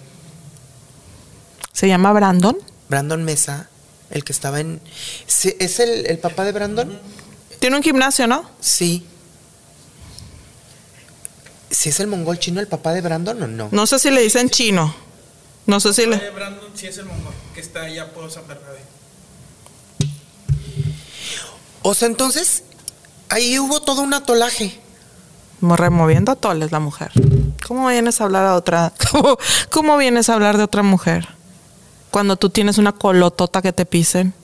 Se 1.72 1.88
llama 1.88 2.12
Brandon. 2.12 2.56
Brandon 2.88 3.24
Mesa. 3.24 3.68
El 4.10 4.22
que 4.22 4.32
estaba 4.32 4.60
en. 4.60 4.80
¿Sí- 5.26 5.56
¿Es 5.58 5.80
el, 5.80 6.06
el 6.06 6.18
papá 6.18 6.44
de 6.44 6.52
Brandon? 6.52 7.00
Tiene 7.58 7.76
un 7.76 7.82
gimnasio, 7.82 8.28
¿no? 8.28 8.48
Sí. 8.60 9.04
¿Si 11.68 11.88
es 11.88 11.98
el 11.98 12.06
mongol 12.06 12.38
chino 12.38 12.60
el 12.60 12.68
papá 12.68 12.92
de 12.92 13.00
Brandon 13.00 13.42
o 13.42 13.46
no? 13.48 13.68
No 13.72 13.86
sé 13.88 13.98
si 13.98 14.10
le 14.12 14.20
dicen 14.20 14.50
chino. 14.50 14.94
No 15.70 15.78
sé 15.78 15.94
si 15.94 16.04
le. 16.04 16.16
Brandon 16.30 16.68
sí 16.74 16.88
es 16.88 16.98
el 16.98 17.06
mongol, 17.06 17.32
que 17.54 17.60
está 17.60 17.82
allá 17.82 18.12
por 18.12 18.28
San 18.30 18.44
Bernabé. 18.48 18.80
O 21.82 21.94
sea, 21.94 22.08
entonces. 22.08 22.64
Ahí 23.28 23.56
hubo 23.60 23.80
todo 23.80 24.02
un 24.02 24.12
atolaje. 24.12 24.80
Mo- 25.60 25.76
Removiendo 25.76 26.32
atoles 26.32 26.72
la 26.72 26.80
mujer. 26.80 27.12
¿Cómo 27.64 27.86
vienes 27.86 28.20
a 28.20 28.24
hablar 28.24 28.44
a 28.46 28.56
otra? 28.56 28.92
¿Cómo, 29.12 29.38
cómo 29.70 29.96
vienes 29.96 30.28
a 30.28 30.34
hablar 30.34 30.56
de 30.56 30.64
otra 30.64 30.82
mujer? 30.82 31.28
Cuando 32.10 32.34
tú 32.36 32.50
tienes 32.50 32.78
una 32.78 32.90
colotota 32.90 33.62
que 33.62 33.72
te 33.72 33.86
pisen. 33.86 34.34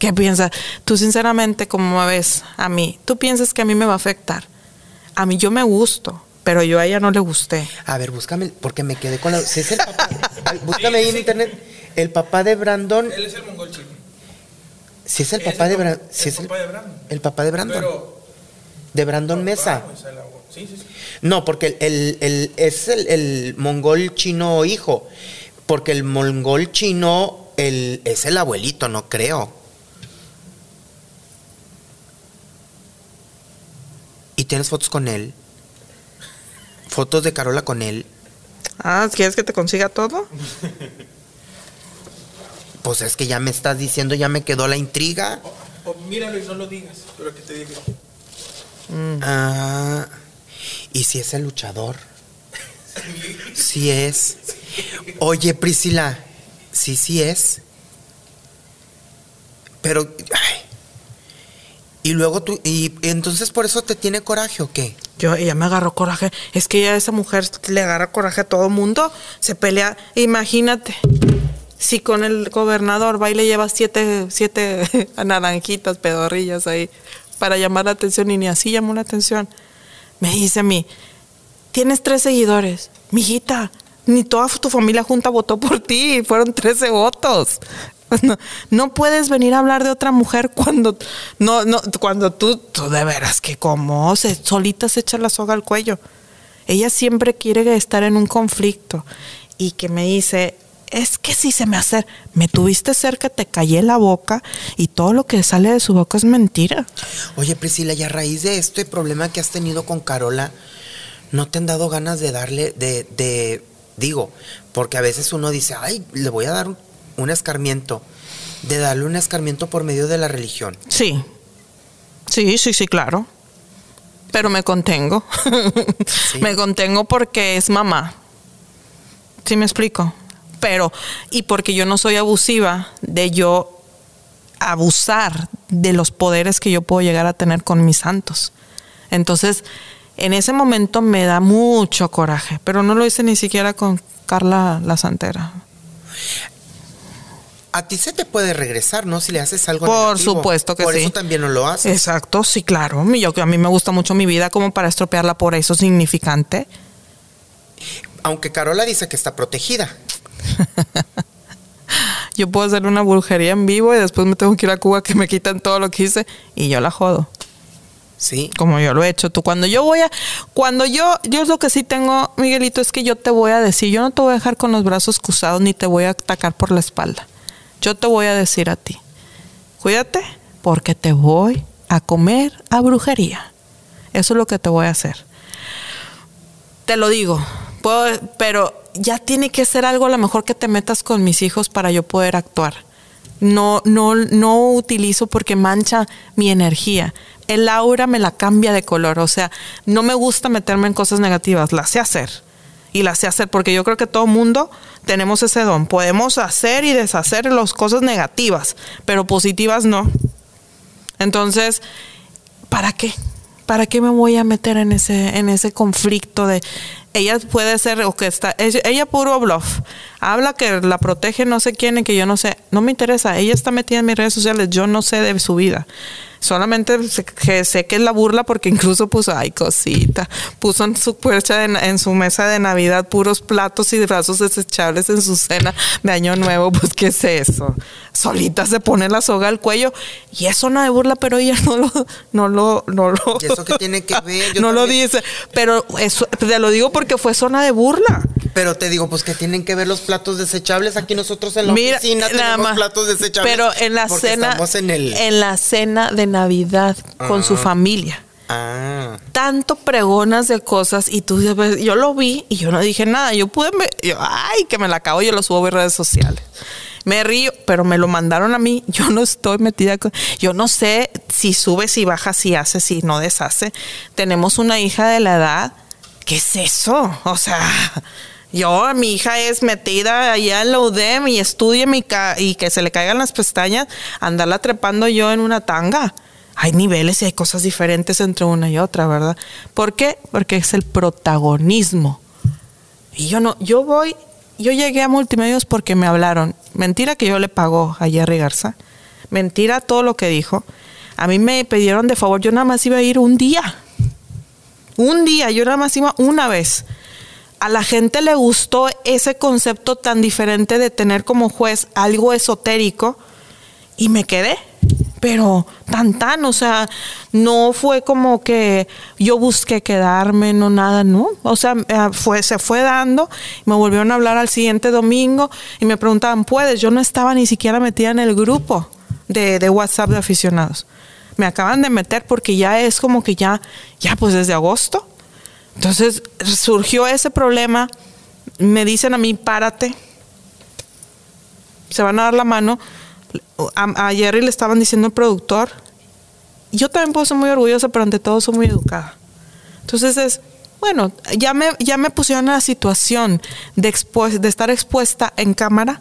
¿Qué 0.00 0.12
piensas? 0.12 0.50
Tú 0.84 0.96
sinceramente, 0.96 1.68
como 1.68 2.00
me 2.00 2.06
ves 2.08 2.42
a 2.56 2.68
mí, 2.68 2.98
tú 3.04 3.16
piensas 3.16 3.54
que 3.54 3.62
a 3.62 3.64
mí 3.64 3.76
me 3.76 3.86
va 3.86 3.92
a 3.92 3.96
afectar. 3.96 4.42
A 5.14 5.24
mí 5.26 5.36
yo 5.36 5.52
me 5.52 5.62
gusto, 5.62 6.20
pero 6.44 6.62
yo 6.62 6.78
a 6.78 6.86
ella 6.86 7.00
no 7.00 7.10
le 7.10 7.20
gusté. 7.20 7.68
A 7.86 7.98
ver, 7.98 8.10
búscame, 8.10 8.48
porque 8.60 8.82
me 8.82 8.96
quedé 8.96 9.18
con 9.18 9.32
la. 9.32 9.40
Si 9.40 9.60
es 9.60 9.72
el 9.72 9.78
papá. 9.78 10.08
Búscame 10.64 10.98
ahí 10.98 11.08
en 11.08 11.16
internet. 11.18 11.52
El 11.96 12.10
papá 12.10 12.42
de 12.44 12.54
Brandon. 12.56 13.10
Él 13.12 13.26
es 13.26 13.34
el 13.34 13.44
mongol 13.44 13.70
chino. 13.70 13.86
Si 15.04 15.22
es 15.24 15.32
el 15.32 15.42
papá 15.42 15.64
de 15.68 15.74
el 15.74 15.76
Brandon. 15.80 16.08
Si 16.10 16.28
el 16.28 16.34
es 16.34 16.40
el, 16.40 16.46
papá 16.46 16.58
de 16.60 16.66
Brandon. 16.66 17.00
el 17.08 17.20
papá 17.20 17.44
de 17.44 17.50
Brandon. 17.50 17.80
Pero. 17.80 18.20
de 18.94 19.04
Brandon 19.04 19.44
Mesa. 19.44 19.76
Agua. 19.76 19.92
Sí, 20.52 20.66
sí, 20.70 20.76
sí. 20.76 20.82
No, 21.22 21.44
porque 21.44 21.76
el, 21.80 22.18
el- 22.20 22.32
el- 22.32 22.52
es 22.56 22.88
el, 22.88 23.06
el 23.08 23.54
mongol 23.56 24.14
chino 24.14 24.64
hijo. 24.64 25.08
Porque 25.66 25.92
el 25.92 26.02
mongol 26.04 26.72
chino 26.72 27.48
el, 27.56 28.02
es 28.04 28.24
el 28.26 28.36
abuelito, 28.36 28.88
no 28.88 29.08
creo. 29.08 29.52
Y 34.36 34.44
tienes 34.44 34.68
fotos 34.68 34.88
con 34.90 35.08
él. 35.08 35.32
Fotos 36.92 37.22
de 37.22 37.32
Carola 37.32 37.62
con 37.62 37.80
él. 37.80 38.04
Ah, 38.78 39.08
¿quieres 39.12 39.34
que 39.34 39.42
te 39.42 39.54
consiga 39.54 39.88
todo? 39.88 40.28
Pues 42.82 43.00
es 43.00 43.16
que 43.16 43.26
ya 43.26 43.40
me 43.40 43.50
estás 43.50 43.78
diciendo, 43.78 44.14
ya 44.14 44.28
me 44.28 44.42
quedó 44.42 44.68
la 44.68 44.76
intriga. 44.76 45.40
O, 45.84 45.90
o 45.90 45.94
míralo 46.08 46.38
y 46.38 46.42
no 46.42 46.54
lo 46.54 46.66
digas, 46.66 46.98
pero 47.16 47.34
que 47.34 47.40
te 47.40 47.54
diga. 47.54 47.80
Ah, 49.22 50.06
¿y 50.92 51.04
si 51.04 51.18
es 51.18 51.32
el 51.34 51.42
luchador? 51.44 51.96
Sí 53.54 53.90
es. 53.90 54.36
Oye, 55.18 55.54
Priscila, 55.54 56.18
sí, 56.72 56.96
sí 56.96 57.22
es. 57.22 57.62
Pero. 59.80 60.14
Y 62.02 62.14
luego 62.14 62.42
tú, 62.42 62.60
y 62.64 62.92
entonces 63.02 63.50
por 63.50 63.64
eso 63.64 63.82
te 63.82 63.94
tiene 63.94 64.22
coraje 64.22 64.62
o 64.62 64.72
qué? 64.72 64.96
Yo, 65.18 65.36
ella 65.36 65.54
me 65.54 65.66
agarró 65.66 65.94
coraje. 65.94 66.32
Es 66.52 66.66
que 66.66 66.80
ella, 66.80 66.96
esa 66.96 67.12
mujer, 67.12 67.48
le 67.68 67.80
agarra 67.80 68.10
coraje 68.10 68.40
a 68.40 68.48
todo 68.48 68.68
mundo. 68.70 69.12
Se 69.38 69.54
pelea. 69.54 69.96
Imagínate. 70.16 70.96
Si 71.78 72.00
con 72.00 72.24
el 72.24 72.48
gobernador 72.50 73.22
va 73.22 73.30
y 73.30 73.34
le 73.34 73.46
lleva 73.46 73.68
siete, 73.68 74.26
siete 74.30 75.08
naranjitas, 75.24 75.98
pedorrillas 75.98 76.66
ahí 76.66 76.90
para 77.38 77.56
llamar 77.56 77.84
la 77.84 77.92
atención 77.92 78.30
y 78.30 78.38
ni 78.38 78.48
así 78.48 78.70
llamó 78.70 78.94
la 78.94 79.00
atención. 79.00 79.48
Me 80.20 80.30
dice 80.30 80.60
a 80.60 80.62
mí, 80.62 80.86
tienes 81.72 82.02
tres 82.02 82.22
seguidores. 82.22 82.90
Mijita, 83.10 83.72
ni 84.06 84.24
toda 84.24 84.48
tu 84.48 84.70
familia 84.70 85.02
junta 85.02 85.30
votó 85.30 85.58
por 85.58 85.80
ti. 85.80 86.22
Fueron 86.24 86.52
13 86.52 86.90
votos. 86.90 87.58
No, 88.70 88.94
puedes 88.94 89.28
venir 89.28 89.54
a 89.54 89.58
hablar 89.58 89.84
de 89.84 89.90
otra 89.90 90.12
mujer 90.12 90.50
cuando 90.54 90.96
no, 91.38 91.62
cuando 92.00 92.32
tú, 92.32 92.56
tú 92.56 92.88
de 92.88 93.04
veras 93.04 93.40
que 93.40 93.56
como 93.56 94.14
se 94.16 94.34
solita 94.34 94.88
se 94.88 95.00
echa 95.00 95.18
la 95.18 95.30
soga 95.30 95.54
al 95.54 95.62
cuello. 95.62 95.98
Ella 96.66 96.90
siempre 96.90 97.34
quiere 97.34 97.74
estar 97.76 98.02
en 98.02 98.16
un 98.16 98.26
conflicto 98.26 99.04
y 99.58 99.72
que 99.72 99.88
me 99.88 100.04
dice, 100.06 100.56
es 100.90 101.18
que 101.18 101.34
si 101.34 101.52
se 101.52 101.66
me 101.66 101.76
hace, 101.76 102.06
me 102.34 102.48
tuviste 102.48 102.94
cerca, 102.94 103.28
te 103.28 103.46
callé 103.46 103.82
la 103.82 103.96
boca 103.96 104.42
y 104.76 104.88
todo 104.88 105.12
lo 105.12 105.26
que 105.26 105.42
sale 105.42 105.72
de 105.72 105.80
su 105.80 105.94
boca 105.94 106.18
es 106.18 106.24
mentira. 106.24 106.86
Oye, 107.36 107.56
Priscila, 107.56 107.94
y 107.94 108.02
a 108.02 108.08
raíz 108.08 108.42
de 108.42 108.58
este 108.58 108.84
problema 108.84 109.32
que 109.32 109.40
has 109.40 109.48
tenido 109.48 109.84
con 109.84 110.00
Carola, 110.00 110.52
¿no 111.32 111.48
te 111.48 111.58
han 111.58 111.66
dado 111.66 111.88
ganas 111.88 112.20
de 112.20 112.30
darle, 112.30 112.72
de, 112.76 113.04
de 113.16 113.64
digo, 113.96 114.30
porque 114.72 114.98
a 114.98 115.00
veces 115.00 115.32
uno 115.32 115.50
dice, 115.50 115.74
ay, 115.78 116.04
le 116.12 116.28
voy 116.28 116.44
a 116.44 116.52
dar 116.52 116.76
un, 117.16 117.30
escarmiento, 117.30 118.02
de 118.62 118.78
darle 118.78 119.04
un 119.04 119.16
escarmiento 119.16 119.68
por 119.68 119.84
medio 119.84 120.06
de 120.06 120.18
la 120.18 120.28
religión? 120.28 120.76
Sí, 120.88 121.22
sí, 122.26 122.58
sí, 122.58 122.72
sí, 122.72 122.86
claro. 122.86 123.26
Pero 124.30 124.48
me 124.48 124.62
contengo. 124.62 125.24
Sí. 126.06 126.38
me 126.40 126.56
contengo 126.56 127.04
porque 127.04 127.56
es 127.56 127.68
mamá. 127.68 128.14
¿Sí 129.44 129.56
me 129.56 129.64
explico? 129.64 130.14
Pero, 130.60 130.92
y 131.30 131.42
porque 131.42 131.74
yo 131.74 131.84
no 131.84 131.98
soy 131.98 132.16
abusiva 132.16 132.88
de 133.02 133.30
yo 133.30 133.82
abusar 134.60 135.48
de 135.68 135.92
los 135.92 136.10
poderes 136.10 136.60
que 136.60 136.70
yo 136.70 136.82
puedo 136.82 137.02
llegar 137.02 137.26
a 137.26 137.32
tener 137.32 137.64
con 137.64 137.84
mis 137.84 137.98
santos. 137.98 138.52
Entonces, 139.10 139.64
en 140.16 140.32
ese 140.32 140.52
momento 140.52 141.02
me 141.02 141.24
da 141.24 141.40
mucho 141.40 142.10
coraje, 142.10 142.60
pero 142.64 142.82
no 142.82 142.94
lo 142.94 143.04
hice 143.04 143.22
ni 143.22 143.36
siquiera 143.36 143.74
con 143.74 144.00
Carla 144.26 144.80
la 144.84 144.96
Santera. 144.96 145.52
A 147.72 147.88
ti 147.88 147.96
se 147.96 148.12
te 148.12 148.24
puede 148.26 148.52
regresar, 148.52 149.06
¿no? 149.06 149.20
Si 149.20 149.32
le 149.32 149.40
haces 149.40 149.66
algo 149.68 149.86
Por 149.86 149.96
negativo. 150.08 150.34
supuesto 150.34 150.76
que 150.76 150.84
Por 150.84 150.94
sí. 150.94 151.00
eso 151.00 151.10
también 151.10 151.40
no 151.40 151.48
lo 151.48 151.66
haces. 151.66 151.90
Exacto, 151.92 152.44
sí, 152.44 152.62
claro. 152.62 153.04
Yo, 153.14 153.32
a 153.42 153.46
mí 153.46 153.56
me 153.56 153.68
gusta 153.68 153.92
mucho 153.92 154.14
mi 154.14 154.26
vida 154.26 154.50
como 154.50 154.72
para 154.72 154.88
estropearla 154.88 155.38
por 155.38 155.54
eso 155.54 155.74
significante. 155.74 156.68
Aunque 158.22 158.52
Carola 158.52 158.84
dice 158.84 159.08
que 159.08 159.16
está 159.16 159.34
protegida. 159.34 159.88
Yo 162.36 162.48
puedo 162.48 162.66
hacer 162.66 162.86
una 162.86 163.02
brujería 163.02 163.52
en 163.52 163.66
vivo 163.66 163.94
y 163.94 163.98
después 163.98 164.26
me 164.26 164.36
tengo 164.36 164.56
que 164.56 164.66
ir 164.66 164.70
a 164.70 164.76
Cuba 164.78 165.02
que 165.02 165.14
me 165.14 165.28
quitan 165.28 165.60
todo 165.60 165.78
lo 165.78 165.90
que 165.90 166.04
hice 166.04 166.26
y 166.54 166.68
yo 166.70 166.80
la 166.80 166.90
jodo. 166.90 167.28
Sí. 168.16 168.50
Como 168.56 168.78
yo 168.80 168.94
lo 168.94 169.02
he 169.02 169.08
hecho. 169.08 169.30
Tú, 169.30 169.42
cuando 169.42 169.66
yo 169.66 169.82
voy 169.82 170.00
a. 170.00 170.10
Cuando 170.54 170.86
yo. 170.86 171.18
Yo 171.24 171.44
lo 171.44 171.58
que 171.58 171.68
sí 171.68 171.82
tengo, 171.82 172.32
Miguelito, 172.36 172.80
es 172.80 172.92
que 172.92 173.02
yo 173.02 173.16
te 173.16 173.30
voy 173.30 173.50
a 173.50 173.60
decir. 173.60 173.92
Yo 173.92 174.00
no 174.00 174.12
te 174.12 174.22
voy 174.22 174.30
a 174.30 174.34
dejar 174.34 174.56
con 174.56 174.72
los 174.72 174.84
brazos 174.84 175.18
cruzados 175.18 175.60
ni 175.60 175.74
te 175.74 175.86
voy 175.86 176.04
a 176.04 176.10
atacar 176.10 176.54
por 176.54 176.70
la 176.70 176.80
espalda. 176.80 177.26
Yo 177.82 177.96
te 177.96 178.06
voy 178.06 178.26
a 178.26 178.34
decir 178.34 178.70
a 178.70 178.76
ti. 178.76 178.98
Cuídate 179.80 180.22
porque 180.62 180.94
te 180.94 181.12
voy 181.12 181.64
a 181.88 182.00
comer 182.00 182.64
a 182.70 182.80
brujería. 182.80 183.52
Eso 184.12 184.34
es 184.34 184.38
lo 184.38 184.46
que 184.46 184.60
te 184.60 184.68
voy 184.68 184.86
a 184.86 184.90
hacer. 184.90 185.16
Te 186.84 186.96
lo 186.96 187.08
digo. 187.08 187.44
Pero 188.38 188.72
ya 188.94 189.18
tiene 189.18 189.50
que 189.50 189.64
ser 189.64 189.84
algo 189.84 190.06
a 190.06 190.10
lo 190.10 190.18
mejor 190.18 190.44
que 190.44 190.54
te 190.54 190.68
metas 190.68 191.02
con 191.02 191.24
mis 191.24 191.42
hijos 191.42 191.68
para 191.68 191.90
yo 191.90 192.04
poder 192.04 192.36
actuar. 192.36 192.74
No, 193.40 193.82
no, 193.84 194.14
no 194.14 194.70
utilizo 194.70 195.26
porque 195.26 195.56
mancha 195.56 196.06
mi 196.36 196.50
energía. 196.50 197.12
El 197.48 197.68
aura 197.68 198.06
me 198.06 198.20
la 198.20 198.30
cambia 198.30 198.72
de 198.72 198.84
color. 198.84 199.18
O 199.18 199.26
sea, 199.26 199.50
no 199.84 200.04
me 200.04 200.14
gusta 200.14 200.48
meterme 200.48 200.86
en 200.86 200.94
cosas 200.94 201.18
negativas. 201.18 201.72
La 201.72 201.84
sé 201.84 201.98
hacer. 201.98 202.30
Y 202.92 203.02
la 203.02 203.14
sé 203.14 203.26
hacer 203.26 203.48
porque 203.48 203.72
yo 203.72 203.84
creo 203.84 203.96
que 203.96 204.06
todo 204.06 204.26
mundo 204.26 204.70
tenemos 205.06 205.42
ese 205.42 205.60
don. 205.60 205.86
Podemos 205.86 206.38
hacer 206.38 206.84
y 206.84 206.92
deshacer 206.92 207.46
las 207.46 207.72
cosas 207.72 208.02
negativas, 208.02 208.76
pero 209.04 209.26
positivas 209.26 209.84
no. 209.84 210.10
Entonces, 211.18 211.82
¿para 212.68 212.92
qué? 212.92 213.12
¿Para 213.66 213.86
qué 213.86 214.00
me 214.00 214.10
voy 214.10 214.36
a 214.36 214.44
meter 214.44 214.76
en 214.76 214.92
ese, 214.92 215.38
en 215.38 215.48
ese 215.48 215.72
conflicto 215.72 216.46
de 216.46 216.60
ella 217.14 217.38
puede 217.38 217.78
ser 217.78 218.02
o 218.02 218.12
que 218.14 218.26
está, 218.26 218.54
ella, 218.58 218.80
ella 218.84 219.06
puro 219.06 219.38
bluff, 219.38 219.80
habla 220.22 220.52
que 220.54 220.80
la 220.80 220.98
protege 220.98 221.44
no 221.44 221.60
sé 221.60 221.72
quién 221.74 221.98
y 221.98 222.04
que 222.04 222.16
yo 222.16 222.24
no 222.26 222.36
sé, 222.36 222.56
no 222.70 222.80
me 222.80 222.90
interesa, 222.92 223.36
ella 223.38 223.52
está 223.52 223.70
metida 223.70 223.98
en 223.98 224.06
mis 224.06 224.16
redes 224.16 224.32
sociales, 224.34 224.70
yo 224.70 224.86
no 224.86 225.02
sé 225.02 225.20
de 225.20 225.38
su 225.38 225.54
vida. 225.56 225.86
Solamente 226.38 227.00
sé 227.08 227.24
que, 227.24 227.64
sé 227.64 227.86
que 227.86 227.94
es 227.94 228.02
la 228.02 228.10
burla 228.10 228.42
porque 228.42 228.68
incluso 228.68 229.06
puso, 229.06 229.32
ay 229.36 229.52
cosita, 229.52 230.28
puso 230.58 230.82
en 230.82 230.96
su 230.96 231.16
puerta, 231.16 231.56
de 231.58 231.68
na- 231.68 231.86
en 231.86 232.00
su 232.00 232.12
mesa 232.14 232.48
de 232.48 232.58
Navidad 232.58 233.08
puros 233.08 233.40
platos 233.40 233.92
y 233.92 234.00
brazos 234.00 234.40
desechables 234.40 235.08
en 235.08 235.22
su 235.22 235.36
cena 235.36 235.72
de 236.02 236.10
Año 236.10 236.34
Nuevo, 236.34 236.72
pues 236.80 236.94
¿qué 236.94 237.06
es 237.08 237.22
eso? 237.22 237.76
Solita 238.12 238.66
se 238.66 238.80
pone 238.80 239.08
la 239.08 239.20
soga 239.22 239.46
al 239.46 239.60
cuello 239.60 239.92
y 240.36 240.46
es 240.46 240.56
zona 240.56 240.82
de 240.82 240.90
burla, 240.90 241.14
pero 241.14 241.38
ella 241.38 241.54
no 241.64 241.76
lo, 241.76 241.92
no 242.32 242.48
lo, 242.48 242.84
no 242.88 243.10
lo, 243.12 243.38
¿Y 243.40 243.46
eso 243.46 243.64
qué 243.64 243.74
tiene 243.78 244.04
que 244.04 244.20
ver? 244.22 244.52
Yo 244.52 244.60
no 244.62 244.72
lo 244.72 244.88
dice, 244.88 245.22
pero 245.54 245.86
eso, 246.00 246.26
te 246.26 246.58
lo 246.58 246.70
digo 246.72 246.90
porque 246.90 247.18
fue 247.18 247.34
zona 247.34 247.62
de 247.62 247.70
burla. 247.70 248.20
Pero 248.52 248.74
te 248.74 248.90
digo, 248.90 249.08
pues 249.08 249.22
que 249.22 249.34
tienen 249.34 249.64
que 249.64 249.76
ver 249.76 249.86
los 249.86 250.00
platos 250.00 250.11
desechables. 250.18 250.96
Aquí 250.96 251.14
nosotros 251.14 251.56
en 251.56 251.66
la 251.68 251.72
Mira, 251.72 251.96
oficina 251.98 252.28
tenemos 252.28 252.72
platos 252.72 253.08
desechables. 253.08 253.52
Pero 253.52 253.70
en 253.78 253.94
la 253.94 254.08
cena, 254.08 254.48
Estamos 254.50 254.74
en 254.74 254.90
el. 254.90 255.12
en 255.14 255.40
la 255.40 255.56
cena 255.56 256.10
de 256.12 256.26
Navidad 256.26 256.96
con 257.28 257.42
su 257.44 257.54
Ah. 257.54 257.58
familia. 257.58 258.24
Ah. 258.54 259.16
tanto 259.30 259.76
pregonas 259.76 260.46
de 260.46 260.60
cosas 260.60 261.08
y 261.08 261.22
tú 261.22 261.40
yo 261.40 261.94
lo 261.94 262.14
vi 262.14 262.44
y 262.50 262.56
yo 262.56 262.70
no 262.70 262.80
dije 262.80 263.06
nada. 263.06 263.32
Yo 263.32 263.46
pude, 263.46 263.70
me- 263.72 263.88
yo, 264.06 264.16
ay, 264.20 264.64
que 264.68 264.76
me 264.76 264.88
la 264.88 264.96
acabo, 264.96 265.22
yo 265.22 265.32
lo 265.32 265.42
subo 265.42 265.60
a 265.60 265.62
mis 265.62 265.72
redes 265.72 265.94
sociales. 265.94 266.42
Me 267.04 267.24
río, 267.24 267.50
pero 267.66 267.82
me 267.82 267.96
lo 267.96 268.08
mandaron 268.08 268.54
a 268.54 268.58
mí. 268.58 268.84
Yo 268.88 269.08
no 269.10 269.22
estoy 269.22 269.58
metida 269.58 269.96
con. 269.98 270.12
Yo 270.38 270.52
no 270.52 270.68
sé 270.68 271.10
si 271.34 271.52
sube, 271.54 271.88
si 271.88 272.04
baja, 272.04 272.32
si 272.34 272.54
hace, 272.54 272.78
si 272.80 273.00
no 273.02 273.18
deshace. 273.20 273.72
Tenemos 274.14 274.58
una 274.58 274.78
hija 274.78 275.08
de 275.08 275.18
la 275.20 275.36
edad. 275.36 275.72
¿Qué 276.26 276.36
es 276.36 276.54
eso? 276.56 277.18
O 277.24 277.36
sea, 277.38 277.58
yo, 278.52 278.92
mi 278.94 279.14
hija 279.14 279.38
es 279.40 279.62
metida 279.62 280.32
allá 280.32 280.62
en 280.62 280.72
la 280.72 280.78
UDEM 280.80 281.28
y 281.28 281.38
estudia 281.38 281.86
mi 281.86 282.02
ca- 282.02 282.36
y 282.38 282.54
que 282.54 282.70
se 282.70 282.82
le 282.82 282.90
caigan 282.90 283.18
las 283.18 283.32
pestañas, 283.32 283.88
andarla 284.20 284.58
trepando 284.60 285.08
yo 285.08 285.32
en 285.32 285.40
una 285.40 285.60
tanga. 285.62 286.14
Hay 286.54 286.72
niveles 286.72 287.22
y 287.22 287.24
hay 287.24 287.32
cosas 287.32 287.62
diferentes 287.62 288.20
entre 288.20 288.44
una 288.44 288.68
y 288.68 288.78
otra, 288.78 289.06
¿verdad? 289.06 289.36
¿Por 289.72 289.94
qué? 289.94 290.18
Porque 290.30 290.56
es 290.56 290.74
el 290.74 290.82
protagonismo. 290.82 292.20
Y 293.16 293.28
yo 293.28 293.40
no, 293.40 293.56
yo 293.58 293.84
voy, 293.84 294.14
yo 294.58 294.70
llegué 294.72 295.02
a 295.02 295.08
multimedios 295.08 295.64
porque 295.64 295.94
me 295.94 296.06
hablaron. 296.06 296.54
Mentira 296.74 297.16
que 297.16 297.26
yo 297.26 297.38
le 297.38 297.48
pago 297.48 297.96
a 297.98 298.08
Jerry 298.08 298.38
Garza. 298.38 298.74
Mentira 299.30 299.80
todo 299.80 300.02
lo 300.02 300.14
que 300.14 300.28
dijo. 300.28 300.62
A 301.16 301.26
mí 301.26 301.38
me 301.38 301.64
pidieron 301.64 302.06
de 302.06 302.16
favor, 302.16 302.40
yo 302.40 302.52
nada 302.52 302.64
más 302.66 302.84
iba 302.84 302.98
a 302.98 303.02
ir 303.02 303.18
un 303.18 303.38
día. 303.38 303.76
Un 304.96 305.24
día, 305.24 305.50
yo 305.50 305.64
nada 305.64 305.78
más 305.78 305.96
iba 305.96 306.14
una 306.18 306.48
vez. 306.48 306.84
A 307.62 307.68
la 307.68 307.84
gente 307.84 308.22
le 308.22 308.34
gustó 308.34 308.88
ese 309.04 309.36
concepto 309.36 309.94
tan 309.94 310.20
diferente 310.20 310.78
de 310.78 310.90
tener 310.90 311.22
como 311.22 311.48
juez 311.48 311.86
algo 311.94 312.32
esotérico 312.32 313.16
y 313.96 314.08
me 314.08 314.24
quedé. 314.24 314.58
Pero 315.20 315.64
tan 315.88 316.18
tan, 316.18 316.44
o 316.44 316.52
sea, 316.52 316.88
no 317.30 317.72
fue 317.72 318.02
como 318.02 318.40
que 318.40 318.88
yo 319.16 319.38
busqué 319.38 319.80
quedarme, 319.80 320.52
no 320.52 320.70
nada, 320.70 321.04
no. 321.04 321.28
O 321.44 321.54
sea, 321.54 321.76
eh, 321.86 322.08
fue, 322.10 322.42
se 322.42 322.58
fue 322.58 322.80
dando, 322.80 323.30
me 323.64 323.76
volvieron 323.76 324.10
a 324.10 324.16
hablar 324.16 324.38
al 324.38 324.48
siguiente 324.48 324.90
domingo 324.90 325.48
y 325.78 325.84
me 325.84 325.96
preguntaban, 325.96 326.44
¿puedes? 326.44 326.80
Yo 326.80 326.90
no 326.90 327.00
estaba 327.00 327.32
ni 327.32 327.46
siquiera 327.46 327.78
metida 327.78 328.10
en 328.10 328.18
el 328.18 328.34
grupo 328.34 328.88
de, 329.28 329.60
de 329.60 329.70
WhatsApp 329.70 330.10
de 330.10 330.16
aficionados. 330.16 330.84
Me 331.36 331.46
acaban 331.46 331.80
de 331.80 331.90
meter 331.90 332.26
porque 332.26 332.56
ya 332.56 332.80
es 332.80 333.00
como 333.00 333.22
que 333.22 333.36
ya, 333.36 333.62
ya 334.00 334.16
pues 334.16 334.34
desde 334.34 334.52
agosto. 334.52 335.06
Entonces 335.76 336.22
surgió 336.44 337.06
ese 337.06 337.30
problema, 337.30 337.88
me 338.58 338.84
dicen 338.84 339.14
a 339.14 339.18
mí, 339.18 339.34
párate, 339.34 339.94
se 341.90 342.02
van 342.02 342.18
a 342.18 342.24
dar 342.24 342.34
la 342.34 342.44
mano. 342.44 342.78
A, 343.74 344.08
a 344.08 344.14
Jerry 344.14 344.40
le 344.40 344.50
estaban 344.50 344.78
diciendo 344.78 345.06
el 345.06 345.12
productor. 345.12 345.70
Yo 346.72 346.88
también 346.88 347.12
puedo 347.12 347.26
ser 347.26 347.36
muy 347.36 347.50
orgullosa, 347.50 347.88
pero 347.88 348.02
ante 348.02 348.18
todo 348.18 348.40
soy 348.40 348.54
muy 348.54 348.66
educada. 348.66 349.16
Entonces 349.82 350.16
es, 350.16 350.40
bueno, 350.80 351.12
ya 351.36 351.54
me, 351.54 351.66
ya 351.78 351.96
me 351.96 352.10
pusieron 352.10 352.46
en 352.46 352.54
la 352.54 352.60
situación 352.60 353.42
de 353.76 354.48
estar 354.48 354.70
expuesta 354.70 355.32
en 355.36 355.54
cámara, 355.54 356.00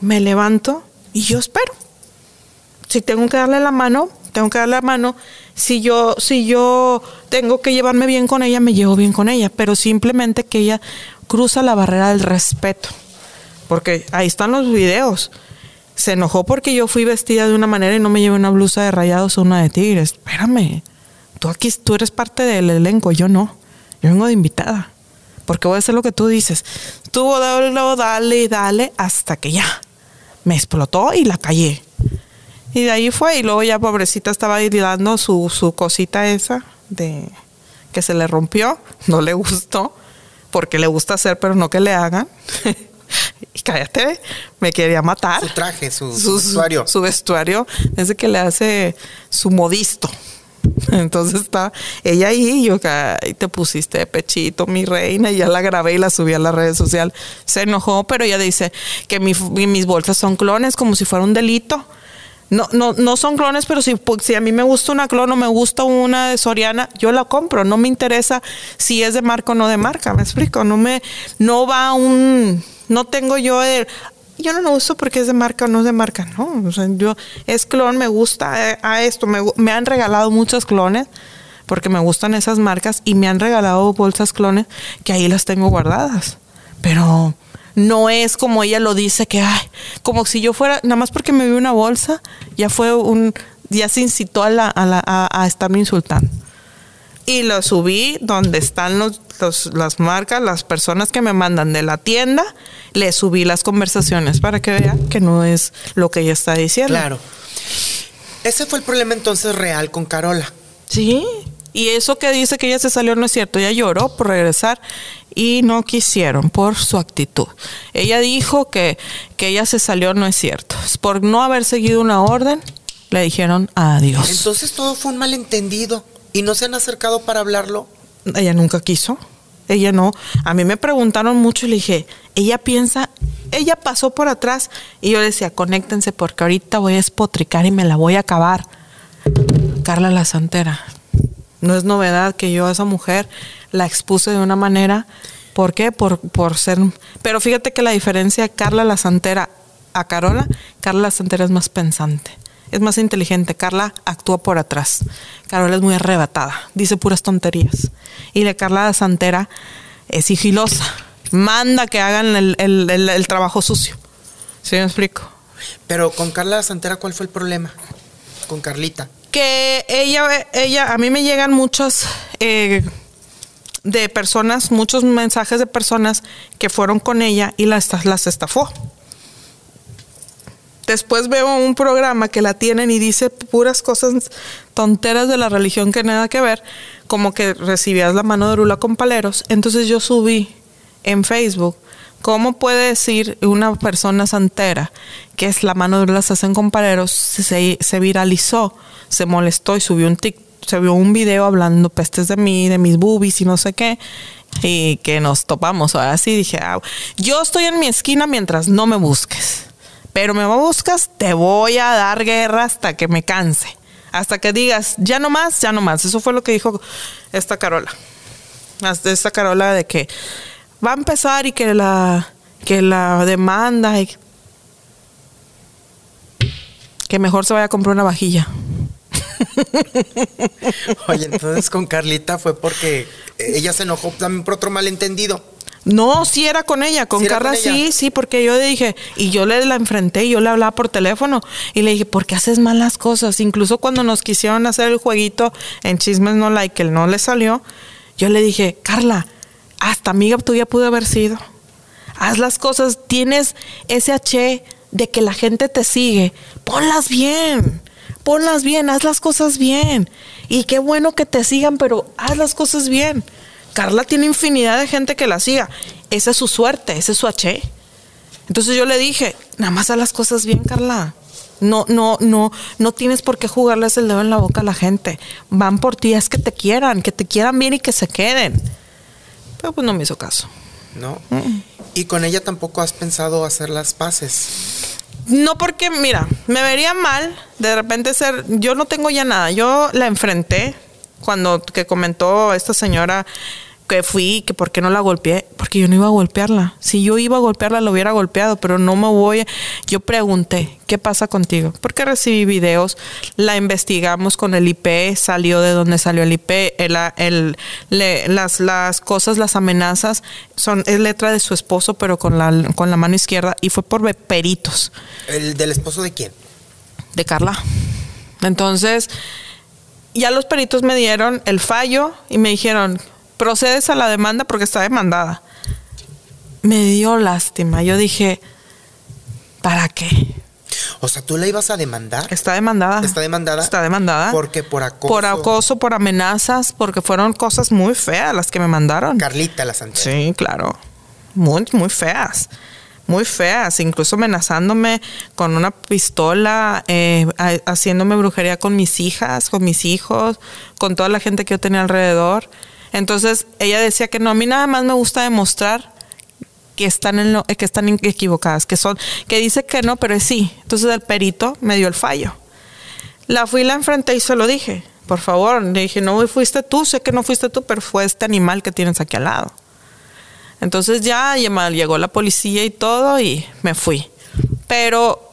me 0.00 0.20
levanto 0.20 0.82
y 1.12 1.22
yo 1.22 1.38
espero. 1.38 1.72
Si 2.88 3.00
tengo 3.00 3.28
que 3.28 3.36
darle 3.36 3.60
la 3.60 3.70
mano, 3.70 4.10
tengo 4.30 4.50
que 4.50 4.58
darle 4.58 4.76
la 4.76 4.82
mano. 4.82 5.16
Si 5.54 5.80
yo, 5.80 6.14
si 6.18 6.46
yo 6.46 7.02
tengo 7.28 7.60
que 7.60 7.72
llevarme 7.72 8.06
bien 8.06 8.26
con 8.26 8.42
ella, 8.42 8.60
me 8.60 8.74
llevo 8.74 8.96
bien 8.96 9.12
con 9.12 9.28
ella. 9.28 9.50
Pero 9.50 9.76
simplemente 9.76 10.44
que 10.44 10.58
ella 10.58 10.80
cruza 11.26 11.62
la 11.62 11.74
barrera 11.74 12.10
del 12.10 12.20
respeto. 12.20 12.88
Porque 13.68 14.06
ahí 14.12 14.26
están 14.26 14.52
los 14.52 14.70
videos. 14.70 15.30
Se 15.94 16.12
enojó 16.12 16.44
porque 16.44 16.74
yo 16.74 16.88
fui 16.88 17.04
vestida 17.04 17.46
de 17.46 17.54
una 17.54 17.66
manera 17.66 17.94
y 17.94 18.00
no 18.00 18.08
me 18.08 18.20
llevé 18.20 18.36
una 18.36 18.50
blusa 18.50 18.82
de 18.82 18.90
rayados 18.90 19.38
o 19.38 19.42
una 19.42 19.62
de 19.62 19.70
tigres. 19.70 20.12
Espérame. 20.12 20.82
Tú 21.38 21.48
aquí, 21.48 21.70
tú 21.72 21.94
eres 21.94 22.10
parte 22.10 22.42
del 22.42 22.70
elenco, 22.70 23.12
yo 23.12 23.28
no. 23.28 23.54
Yo 24.02 24.10
vengo 24.10 24.26
de 24.26 24.32
invitada. 24.32 24.90
Porque 25.46 25.68
voy 25.68 25.76
a 25.76 25.78
hacer 25.78 25.94
lo 25.94 26.02
que 26.02 26.12
tú 26.12 26.26
dices. 26.26 26.64
Estuvo 27.02 27.38
dale, 27.38 27.72
dale 27.72 28.48
dale 28.48 28.92
hasta 28.96 29.36
que 29.36 29.52
ya. 29.52 29.64
Me 30.44 30.54
explotó 30.54 31.12
y 31.12 31.24
la 31.24 31.38
callé. 31.38 31.82
Y 32.74 32.84
de 32.84 32.90
ahí 32.90 33.10
fue. 33.10 33.38
Y 33.38 33.42
luego 33.42 33.62
ya 33.62 33.78
pobrecita 33.78 34.30
estaba 34.30 34.56
ahí 34.56 34.68
dando 34.68 35.18
su, 35.18 35.50
su 35.50 35.72
cosita 35.72 36.28
esa 36.28 36.64
de 36.88 37.28
que 37.92 38.02
se 38.02 38.14
le 38.14 38.26
rompió. 38.26 38.78
No 39.06 39.20
le 39.20 39.32
gustó. 39.32 39.94
Porque 40.50 40.78
le 40.80 40.88
gusta 40.88 41.14
hacer, 41.14 41.38
pero 41.38 41.54
no 41.54 41.70
que 41.70 41.78
le 41.80 41.92
hagan. 41.94 42.28
y 43.54 43.60
cállate, 43.60 44.20
me 44.58 44.72
quería 44.72 45.00
matar. 45.00 45.40
Su 45.40 45.48
traje, 45.54 45.90
su, 45.92 46.12
su 46.12 46.20
Su, 46.20 46.34
vestuario. 46.36 46.86
Su 46.88 47.00
vestuario 47.00 47.66
es 47.96 48.10
el 48.10 48.16
que 48.16 48.26
le 48.28 48.38
hace 48.40 48.96
su 49.28 49.50
modisto. 49.50 50.10
Entonces 50.90 51.42
está 51.42 51.72
ella 52.02 52.28
ahí 52.28 52.48
y 52.50 52.64
yo, 52.64 52.78
"Ay, 52.82 53.34
te 53.34 53.46
pusiste 53.48 53.98
de 53.98 54.06
pechito, 54.06 54.66
mi 54.66 54.84
reina, 54.84 55.30
y 55.30 55.36
ya 55.36 55.46
la 55.48 55.60
grabé 55.60 55.94
y 55.94 55.98
la 55.98 56.10
subí 56.10 56.34
a 56.34 56.38
las 56.40 56.54
redes 56.54 56.76
sociales. 56.76 57.14
Se 57.44 57.62
enojó, 57.62 58.04
pero 58.08 58.24
ella 58.24 58.36
dice 58.38 58.72
que 59.06 59.20
mi- 59.20 59.34
mis 59.34 59.86
bolsas 59.86 60.16
son 60.16 60.34
clones, 60.36 60.74
como 60.76 60.96
si 60.96 61.04
fuera 61.04 61.24
un 61.24 61.32
delito. 61.32 61.84
No, 62.50 62.68
no, 62.72 62.92
no 62.94 63.16
son 63.16 63.36
clones, 63.36 63.64
pero 63.66 63.80
si, 63.80 63.92
pu- 63.94 64.20
si 64.20 64.34
a 64.34 64.40
mí 64.40 64.50
me 64.50 64.64
gusta 64.64 64.90
una 64.92 65.06
clon 65.06 65.30
o 65.30 65.36
me 65.36 65.46
gusta 65.46 65.84
una 65.84 66.28
de 66.30 66.36
Soriana, 66.38 66.88
yo 66.98 67.12
la 67.12 67.24
compro. 67.24 67.64
No 67.64 67.76
me 67.76 67.86
interesa 67.88 68.42
si 68.76 69.02
es 69.04 69.14
de 69.14 69.22
marca 69.22 69.52
o 69.52 69.54
no 69.54 69.68
de 69.68 69.76
marca. 69.76 70.14
Me 70.14 70.22
explico. 70.22 70.64
No 70.64 70.76
me, 70.76 71.00
no 71.38 71.66
va 71.66 71.92
un, 71.92 72.62
no 72.88 73.04
tengo 73.04 73.38
yo 73.38 73.62
el, 73.62 73.86
yo 74.36 74.52
no 74.52 74.62
lo 74.62 74.72
uso 74.72 74.96
porque 74.96 75.20
es 75.20 75.28
de 75.28 75.32
marca 75.32 75.66
o 75.66 75.68
no 75.68 75.78
es 75.78 75.84
de 75.84 75.92
marca. 75.92 76.24
No, 76.36 76.62
o 76.66 76.72
sea, 76.72 76.86
yo 76.90 77.14
es 77.46 77.66
clon, 77.66 77.96
me 77.98 78.08
gusta 78.08 78.72
eh, 78.72 78.78
a 78.82 79.02
esto. 79.02 79.28
Me, 79.28 79.38
me 79.56 79.70
han 79.70 79.86
regalado 79.86 80.30
muchos 80.32 80.66
clones 80.66 81.06
porque 81.66 81.88
me 81.88 82.00
gustan 82.00 82.34
esas 82.34 82.58
marcas 82.58 83.00
y 83.04 83.14
me 83.14 83.28
han 83.28 83.38
regalado 83.38 83.92
bolsas 83.92 84.32
clones 84.32 84.66
que 85.04 85.12
ahí 85.12 85.28
las 85.28 85.44
tengo 85.44 85.68
guardadas. 85.68 86.38
Pero 86.82 87.34
no 87.86 88.10
es 88.10 88.36
como 88.36 88.62
ella 88.62 88.80
lo 88.80 88.94
dice 88.94 89.26
que 89.26 89.40
ay, 89.40 89.60
como 90.02 90.24
si 90.26 90.40
yo 90.40 90.52
fuera 90.52 90.80
nada 90.82 90.96
más 90.96 91.10
porque 91.10 91.32
me 91.32 91.46
vi 91.46 91.52
una 91.52 91.72
bolsa 91.72 92.22
ya 92.56 92.68
fue 92.70 92.94
un 92.94 93.32
ya 93.68 93.88
se 93.88 94.00
incitó 94.00 94.42
a 94.42 94.50
la, 94.50 94.68
a, 94.68 94.84
la- 94.86 95.02
a- 95.06 95.42
a 95.42 95.46
estarme 95.46 95.78
insultando 95.78 96.28
y 97.26 97.42
lo 97.44 97.62
subí 97.62 98.18
donde 98.20 98.58
están 98.58 98.98
los, 98.98 99.20
los- 99.40 99.70
las 99.74 100.00
marcas, 100.00 100.42
las 100.42 100.64
personas 100.64 101.12
que 101.12 101.22
me 101.22 101.32
mandan 101.32 101.72
de 101.72 101.82
la 101.82 101.96
tienda. 101.98 102.42
Le 102.92 103.12
subí 103.12 103.44
las 103.44 103.62
conversaciones 103.62 104.40
para 104.40 104.60
que 104.60 104.72
vea 104.72 104.96
que 105.10 105.20
no 105.20 105.44
es 105.44 105.72
lo 105.94 106.10
que 106.10 106.20
ella 106.20 106.32
está 106.32 106.54
diciendo. 106.54 106.92
Claro. 106.94 107.20
Ese 108.42 108.66
fue 108.66 108.80
el 108.80 108.84
problema 108.84 109.14
entonces 109.14 109.54
real 109.54 109.92
con 109.92 110.06
Carola. 110.06 110.52
Sí. 110.88 111.24
Y 111.72 111.88
eso 111.90 112.18
que 112.18 112.32
dice 112.32 112.58
que 112.58 112.66
ella 112.66 112.80
se 112.80 112.90
salió 112.90 113.14
no 113.14 113.26
es 113.26 113.32
cierto. 113.32 113.60
Ella 113.60 113.70
lloró 113.70 114.16
por 114.16 114.26
regresar 114.26 114.80
y 115.34 115.62
no 115.62 115.82
quisieron 115.82 116.50
por 116.50 116.76
su 116.76 116.96
actitud. 116.96 117.46
Ella 117.92 118.20
dijo 118.20 118.70
que, 118.70 118.98
que 119.36 119.48
ella 119.48 119.66
se 119.66 119.78
salió 119.78 120.14
no 120.14 120.26
es 120.26 120.36
cierto. 120.36 120.76
Por 121.00 121.22
no 121.22 121.42
haber 121.42 121.64
seguido 121.64 122.00
una 122.00 122.22
orden, 122.22 122.60
le 123.10 123.22
dijeron 123.22 123.70
adiós. 123.74 124.30
Entonces 124.30 124.72
todo 124.72 124.94
fue 124.94 125.12
un 125.12 125.18
malentendido 125.18 126.04
y 126.32 126.42
no 126.42 126.54
se 126.54 126.66
han 126.66 126.74
acercado 126.74 127.20
para 127.22 127.40
hablarlo. 127.40 127.88
ella 128.34 128.54
nunca 128.54 128.80
quiso. 128.80 129.18
Ella 129.68 129.92
no. 129.92 130.12
A 130.44 130.52
mí 130.52 130.64
me 130.64 130.76
preguntaron 130.76 131.36
mucho 131.36 131.66
y 131.66 131.68
le 131.68 131.76
dije, 131.76 132.06
ella 132.34 132.58
piensa, 132.58 133.08
ella 133.52 133.76
pasó 133.76 134.10
por 134.10 134.26
atrás 134.26 134.68
y 135.00 135.10
yo 135.10 135.20
decía, 135.20 135.50
conéctense 135.50 136.12
porque 136.12 136.42
ahorita 136.42 136.80
voy 136.80 136.94
a 136.94 136.98
espotricar 136.98 137.66
y 137.66 137.70
me 137.70 137.84
la 137.84 137.94
voy 137.94 138.16
a 138.16 138.20
acabar. 138.20 138.66
Carla 139.84 140.10
la 140.10 140.24
Santera. 140.24 140.80
No 141.60 141.76
es 141.76 141.84
novedad 141.84 142.34
que 142.34 142.52
yo 142.52 142.66
a 142.66 142.72
esa 142.72 142.84
mujer 142.84 143.28
la 143.72 143.86
expuse 143.86 144.30
de 144.30 144.38
una 144.38 144.56
manera. 144.56 145.06
¿Por 145.54 145.74
qué? 145.74 145.92
Por, 145.92 146.18
por 146.20 146.56
ser... 146.56 146.78
Pero 147.22 147.40
fíjate 147.40 147.72
que 147.72 147.82
la 147.82 147.90
diferencia 147.90 148.48
Carla 148.48 148.84
la 148.84 148.96
Santera 148.96 149.50
a 149.92 150.04
Carola, 150.06 150.46
Carla 150.80 151.02
la 151.02 151.10
Santera 151.10 151.44
es 151.44 151.50
más 151.50 151.68
pensante. 151.68 152.30
Es 152.70 152.80
más 152.80 152.98
inteligente. 152.98 153.56
Carla 153.56 153.92
actúa 154.04 154.38
por 154.42 154.56
atrás. 154.58 155.00
Carola 155.48 155.74
es 155.76 155.82
muy 155.82 155.94
arrebatada. 155.94 156.54
Dice 156.74 156.96
puras 156.96 157.22
tonterías. 157.22 157.90
Y 158.32 158.44
de 158.44 158.54
Carla 158.56 158.84
la 158.84 158.92
Santera 158.92 159.48
es 160.08 160.26
sigilosa. 160.26 160.84
Manda 161.32 161.86
que 161.88 162.00
hagan 162.00 162.36
el, 162.36 162.54
el- 162.58 162.88
el- 162.88 163.26
trabajo 163.26 163.60
sucio. 163.60 163.96
¿Sí 164.62 164.76
me 164.76 164.84
explico? 164.84 165.22
Pero 165.86 166.10
con 166.12 166.30
Carla 166.30 166.62
Santera, 166.62 166.96
¿cuál 166.96 167.12
fue 167.12 167.26
el 167.26 167.30
problema? 167.30 167.72
Con 168.46 168.60
Carlita. 168.60 169.08
Que 169.30 169.84
ella, 169.88 170.46
ella, 170.52 170.92
a 170.92 170.98
mí 170.98 171.10
me 171.10 171.22
llegan 171.22 171.52
muchos 171.52 172.04
eh, 172.40 172.82
de 173.84 174.08
personas, 174.08 174.70
muchos 174.70 175.04
mensajes 175.04 175.58
de 175.58 175.66
personas 175.66 176.22
que 176.58 176.68
fueron 176.68 177.00
con 177.00 177.22
ella 177.22 177.54
y 177.56 177.66
las, 177.66 178.04
las 178.04 178.26
estafó. 178.26 178.70
Después 180.86 181.28
veo 181.28 181.56
un 181.56 181.76
programa 181.76 182.28
que 182.28 182.42
la 182.42 182.54
tienen 182.54 182.90
y 182.90 182.98
dice 182.98 183.30
puras 183.30 183.80
cosas 183.80 184.30
tonteras 184.74 185.28
de 185.28 185.36
la 185.36 185.48
religión 185.48 185.92
que 185.92 186.02
nada 186.02 186.28
que 186.28 186.40
ver, 186.40 186.62
como 187.06 187.32
que 187.32 187.54
recibías 187.54 188.14
la 188.14 188.24
mano 188.24 188.50
de 188.50 188.56
Rula 188.56 188.76
con 188.76 188.96
paleros. 188.96 189.44
Entonces 189.48 189.86
yo 189.86 190.00
subí 190.00 190.52
en 191.04 191.22
Facebook 191.22 191.76
cómo 192.22 192.54
puede 192.54 192.88
decir 192.88 193.38
una 193.42 193.74
persona 193.74 194.26
santera 194.26 194.92
que 195.36 195.46
es 195.46 195.62
la 195.62 195.72
mano 195.72 196.00
de 196.00 196.06
Rula 196.06 196.20
se 196.20 196.34
hacen 196.34 196.52
con 196.52 196.70
paleros, 196.70 197.10
se, 197.10 197.78
se 197.80 198.00
viralizó, 198.00 198.76
se 199.08 199.24
molestó 199.24 199.74
y 199.74 199.80
subió 199.80 200.06
un 200.06 200.16
tic, 200.16 200.36
se 200.66 200.78
vio 200.80 200.92
un 200.92 201.14
video 201.14 201.46
hablando 201.46 201.88
pestes 201.88 202.28
de 202.28 202.36
mí, 202.36 202.68
de 202.68 202.76
mis 202.76 202.98
boobies 202.98 203.40
y 203.40 203.46
no 203.46 203.56
sé 203.56 203.72
qué. 203.72 203.98
Y 204.62 204.98
que 204.98 205.20
nos 205.20 205.46
topamos. 205.46 205.94
Ahora 205.94 206.18
sí 206.18 206.36
dije, 206.36 206.58
"Ah, 206.60 206.78
yo 207.16 207.40
estoy 207.40 207.64
en 207.64 207.78
mi 207.78 207.86
esquina 207.86 208.26
mientras 208.26 208.68
no 208.68 208.86
me 208.86 208.96
busques. 208.96 209.62
Pero 210.12 210.34
me 210.34 210.44
buscas, 210.44 211.08
te 211.16 211.32
voy 211.32 211.78
a 211.78 211.86
dar 211.86 212.22
guerra 212.24 212.64
hasta 212.64 212.96
que 212.96 213.08
me 213.08 213.22
canse. 213.22 213.74
Hasta 214.12 214.38
que 214.38 214.52
digas, 214.52 214.96
ya 214.98 215.18
no 215.20 215.30
más, 215.30 215.60
ya 215.60 215.72
no 215.72 215.80
más. 215.80 216.04
Eso 216.04 216.20
fue 216.20 216.32
lo 216.32 216.42
que 216.42 216.52
dijo 216.52 216.82
esta 217.32 217.56
Carola. 217.56 217.90
Esta 219.04 219.30
Carola 219.30 219.72
de 219.72 219.86
que 219.86 220.08
va 220.84 220.92
a 220.92 220.94
empezar 220.94 221.46
y 221.46 221.52
que 221.52 221.74
la, 221.74 222.32
que 222.64 222.82
la 222.82 223.24
demanda 223.24 224.00
y 224.00 224.08
que 227.08 227.18
mejor 227.18 227.44
se 227.44 227.54
vaya 227.54 227.64
a 227.64 227.68
comprar 227.68 227.94
una 227.94 228.04
vajilla. 228.04 228.46
Oye, 231.08 231.26
entonces 231.26 231.70
con 231.70 231.86
Carlita 231.86 232.38
fue 232.38 232.58
porque 232.58 233.08
ella 233.38 233.72
se 233.72 233.82
enojó 233.82 234.10
también 234.10 234.44
por 234.44 234.54
otro 234.54 234.70
malentendido. 234.70 235.42
No, 235.84 236.24
sí 236.26 236.46
era 236.46 236.62
con 236.62 236.82
ella, 236.82 237.06
con 237.06 237.20
¿Sí 237.20 237.26
era 237.26 237.36
Carla 237.36 237.50
con 237.50 237.58
ella? 237.58 237.72
sí, 237.72 237.92
sí, 237.92 238.10
porque 238.10 238.44
yo 238.44 238.54
le 238.54 238.66
dije, 238.66 238.94
y 239.16 239.30
yo 239.30 239.46
le 239.46 239.64
la 239.64 239.76
enfrenté, 239.76 240.24
y 240.26 240.30
yo 240.30 240.40
le 240.40 240.50
hablaba 240.50 240.72
por 240.72 240.90
teléfono, 240.90 241.40
y 241.72 241.82
le 241.82 241.92
dije, 241.92 242.04
¿por 242.04 242.26
qué 242.26 242.34
haces 242.34 242.58
malas 242.58 242.98
cosas? 242.98 243.40
Incluso 243.40 243.78
cuando 243.78 244.02
nos 244.02 244.20
quisieron 244.20 244.66
hacer 244.66 244.92
el 244.92 244.98
jueguito 244.98 245.54
en 245.82 245.96
Chismes 245.96 246.34
No 246.34 246.50
Like, 246.50 246.74
que 246.74 246.84
no 246.84 247.06
le 247.06 247.18
salió, 247.18 247.62
yo 248.18 248.28
le 248.28 248.42
dije, 248.42 248.76
Carla, 248.82 249.26
hasta 249.80 250.12
amiga 250.12 250.38
tuya 250.38 250.66
pudo 250.66 250.86
haber 250.86 251.04
sido. 251.04 251.38
Haz 252.16 252.38
las 252.38 252.58
cosas, 252.58 252.98
tienes 253.08 253.56
ese 253.88 254.12
H 254.12 254.62
de 254.92 255.10
que 255.10 255.22
la 255.22 255.32
gente 255.32 255.68
te 255.68 255.84
sigue, 255.84 256.32
ponlas 256.64 257.08
bien, 257.08 257.80
ponlas 258.22 258.62
bien, 258.62 258.90
haz 258.90 259.04
las 259.04 259.20
cosas 259.20 259.58
bien. 259.58 260.08
Y 260.48 260.64
qué 260.64 260.78
bueno 260.78 261.12
que 261.12 261.26
te 261.26 261.42
sigan, 261.44 261.78
pero 261.78 262.06
haz 262.16 262.36
las 262.36 262.54
cosas 262.54 262.88
bien. 262.88 263.24
Carla 263.72 264.04
tiene 264.04 264.26
infinidad 264.26 264.78
de 264.78 264.86
gente 264.86 265.16
que 265.16 265.26
la 265.26 265.40
siga. 265.40 265.70
Esa 266.10 266.32
es 266.32 266.36
su 266.36 266.48
suerte, 266.48 266.96
ese 266.96 267.12
es 267.12 267.18
su 267.18 267.26
H. 267.26 267.62
Entonces 268.48 268.76
yo 268.76 268.84
le 268.84 268.98
dije, 268.98 269.34
nada 269.58 269.70
más 269.70 269.90
haz 269.90 269.96
las 269.96 270.12
cosas 270.12 270.44
bien, 270.44 270.58
Carla. 270.58 271.14
No, 271.60 271.84
no, 271.88 272.16
no, 272.20 272.50
no 272.78 272.92
tienes 272.92 273.22
por 273.22 273.38
qué 273.38 273.46
jugarles 273.46 273.96
el 273.96 274.08
dedo 274.08 274.20
en 274.20 274.30
la 274.30 274.38
boca 274.38 274.62
a 274.62 274.64
la 274.64 274.74
gente. 274.74 275.20
Van 275.50 275.78
por 275.78 275.94
ti, 275.94 276.14
es 276.14 276.28
que 276.28 276.38
te 276.38 276.52
quieran, 276.52 277.02
que 277.02 277.12
te 277.12 277.26
quieran 277.26 277.58
bien 277.58 277.74
y 277.74 277.80
que 277.80 277.92
se 277.92 278.08
queden. 278.08 278.60
Pero 279.60 279.72
pues 279.72 279.84
no 279.84 279.92
me 279.92 280.02
hizo 280.02 280.16
caso. 280.16 280.48
¿No? 280.96 281.20
Y 281.94 282.04
con 282.06 282.24
ella 282.24 282.42
tampoco 282.42 282.80
has 282.80 282.92
pensado 282.92 283.44
hacer 283.44 283.70
las 283.70 283.94
paces. 283.94 284.96
No 285.26 285.56
porque, 285.56 285.90
mira, 285.90 286.26
me 286.46 286.62
vería 286.62 286.94
mal 286.94 287.36
de 287.58 287.74
repente 287.74 288.14
ser, 288.14 288.44
yo 288.48 288.74
no 288.74 288.86
tengo 288.86 289.10
ya 289.10 289.24
nada, 289.24 289.50
yo 289.50 289.90
la 289.92 290.06
enfrenté 290.06 290.74
cuando 291.20 291.62
que 291.62 291.86
comentó 291.86 292.54
esta 292.54 292.74
señora 292.74 293.26
que 293.90 294.02
fui, 294.04 294.42
que 294.46 294.54
por 294.54 294.70
qué 294.70 294.80
no 294.80 294.88
la 294.88 295.00
golpeé, 295.00 295.46
porque 295.56 295.80
yo 295.80 295.88
no 295.88 295.96
iba 295.96 296.06
a 296.06 296.10
golpearla. 296.10 296.74
Si 296.78 297.02
yo 297.02 297.18
iba 297.18 297.36
a 297.36 297.40
golpearla, 297.40 297.80
la 297.80 297.90
hubiera 297.90 298.12
golpeado, 298.12 298.56
pero 298.56 298.78
no 298.78 298.94
me 298.94 299.08
voy. 299.08 299.44
Yo 299.88 299.98
pregunté, 299.98 300.78
¿qué 300.86 300.96
pasa 300.96 301.26
contigo? 301.26 301.74
Porque 301.80 302.04
recibí 302.04 302.44
videos, 302.44 302.96
la 303.36 303.56
investigamos 303.56 304.36
con 304.36 304.54
el 304.54 304.68
IP, 304.68 305.16
salió 305.16 305.60
de 305.60 305.72
donde 305.72 305.98
salió 305.98 306.22
el 306.22 306.32
IP, 306.32 306.50
el, 306.78 306.96
el- 307.16 307.56
le- 307.90 308.28
las, 308.28 308.60
las 308.60 309.00
cosas, 309.00 309.36
las 309.38 309.56
amenazas, 309.56 310.22
son, 310.54 310.84
es 310.86 311.00
letra 311.00 311.32
de 311.32 311.40
su 311.40 311.52
esposo, 311.52 311.94
pero 311.94 312.16
con 312.18 312.38
la, 312.38 312.72
con 312.76 312.90
la 312.90 312.96
mano 312.96 313.16
izquierda, 313.16 313.56
y 313.60 313.70
fue 313.70 313.82
por 313.82 314.14
peritos 314.14 314.92
¿El 315.26 315.56
del 315.56 315.72
esposo 315.72 316.00
de 316.02 316.12
quién? 316.12 316.32
de 317.14 317.24
Carla. 317.24 317.58
Entonces, 318.42 319.10
ya 320.14 320.30
los 320.30 320.44
peritos 320.44 320.82
me 320.84 320.94
dieron 320.94 321.42
el 321.44 321.58
fallo 321.60 322.12
y 322.28 322.38
me 322.38 322.50
dijeron, 322.50 323.00
procedes 323.40 323.88
a 323.88 323.94
la 323.94 324.06
demanda 324.08 324.44
porque 324.44 324.64
está 324.64 324.82
demandada. 324.82 325.42
Me 326.60 326.76
dio 326.84 327.16
lástima. 327.16 327.82
Yo 327.82 327.96
dije, 327.96 328.38
¿para 329.62 329.88
qué? 329.88 330.34
O 331.00 331.08
sea, 331.08 331.22
tú 331.22 331.38
la 331.38 331.46
ibas 331.46 331.70
a 331.70 331.78
demandar. 331.78 332.26
Está 332.30 332.52
demandada. 332.52 333.00
¿Está 333.04 333.22
demandada? 333.22 333.62
Está 333.62 333.80
demandada. 333.82 334.30
¿Por 334.30 334.50
qué? 334.50 334.62
Por 334.62 334.82
acoso. 334.82 335.08
Por 335.14 335.24
acoso, 335.24 335.76
por 335.76 335.94
amenazas, 335.94 336.72
porque 336.76 337.00
fueron 337.00 337.32
cosas 337.32 337.72
muy 337.72 337.94
feas 337.94 338.34
las 338.34 338.50
que 338.50 338.60
me 338.60 338.68
mandaron. 338.68 339.16
Carlita 339.16 339.64
la 339.64 339.72
Santera. 339.72 340.02
Sí, 340.04 340.34
claro. 340.36 340.78
Muy, 341.34 341.64
muy 341.72 341.88
feas. 341.88 342.50
Muy 343.06 343.24
feas. 343.24 343.80
Incluso 343.80 344.16
amenazándome 344.16 345.00
con 345.34 345.56
una 345.56 345.70
pistola, 345.70 346.84
eh, 346.88 347.26
ha- 347.38 347.58
haciéndome 347.72 348.16
brujería 348.16 348.58
con 348.58 348.76
mis 348.76 349.00
hijas, 349.00 349.48
con 349.48 349.64
mis 349.64 349.86
hijos, 349.86 350.38
con 350.78 350.94
toda 350.94 351.08
la 351.08 351.20
gente 351.20 351.46
que 351.46 351.54
yo 351.54 351.58
tenía 351.58 351.80
alrededor. 351.80 352.50
Entonces 352.92 353.46
ella 353.58 353.80
decía 353.80 354.08
que 354.08 354.18
no, 354.18 354.30
a 354.30 354.34
mí 354.34 354.46
nada 354.46 354.66
más 354.66 354.84
me 354.84 354.92
gusta 354.92 355.22
demostrar 355.22 355.92
que 356.76 356.86
están 356.86 357.18
en 357.18 357.32
lo- 357.32 357.44
que 357.44 357.64
están 357.64 357.88
equivocadas, 357.88 358.66
que 358.66 358.76
son, 358.76 358.98
que 359.28 359.38
dice 359.38 359.64
que 359.64 359.82
no, 359.82 359.96
pero 359.96 360.14
es 360.14 360.22
sí. 360.22 360.50
Entonces 360.62 360.90
el 360.92 361.00
perito 361.00 361.56
me 361.60 361.76
dio 361.76 361.88
el 361.88 361.94
fallo. 361.94 362.34
La 363.26 363.46
fui, 363.46 363.64
la 363.64 363.74
enfrenté 363.74 364.14
y 364.16 364.20
se 364.20 364.34
lo 364.34 364.46
dije. 364.46 364.82
Por 365.06 365.20
favor, 365.20 365.62
le 365.62 365.80
dije, 365.82 366.00
no 366.00 366.26
fuiste 366.28 366.62
tú, 366.62 366.84
sé 366.84 367.00
que 367.00 367.12
no 367.12 367.22
fuiste 367.22 367.48
tú, 367.50 367.62
pero 367.64 367.80
fue 367.80 368.04
este 368.04 368.24
animal 368.24 368.62
que 368.62 368.72
tienes 368.72 369.00
aquí 369.00 369.16
al 369.16 369.24
lado. 369.24 369.52
Entonces 370.60 371.00
ya 371.00 371.36
llegó 371.36 371.96
la 371.98 372.08
policía 372.08 372.64
y 372.64 372.70
todo 372.70 373.18
y 373.20 373.44
me 373.62 373.74
fui. 373.74 374.08
Pero 374.66 375.30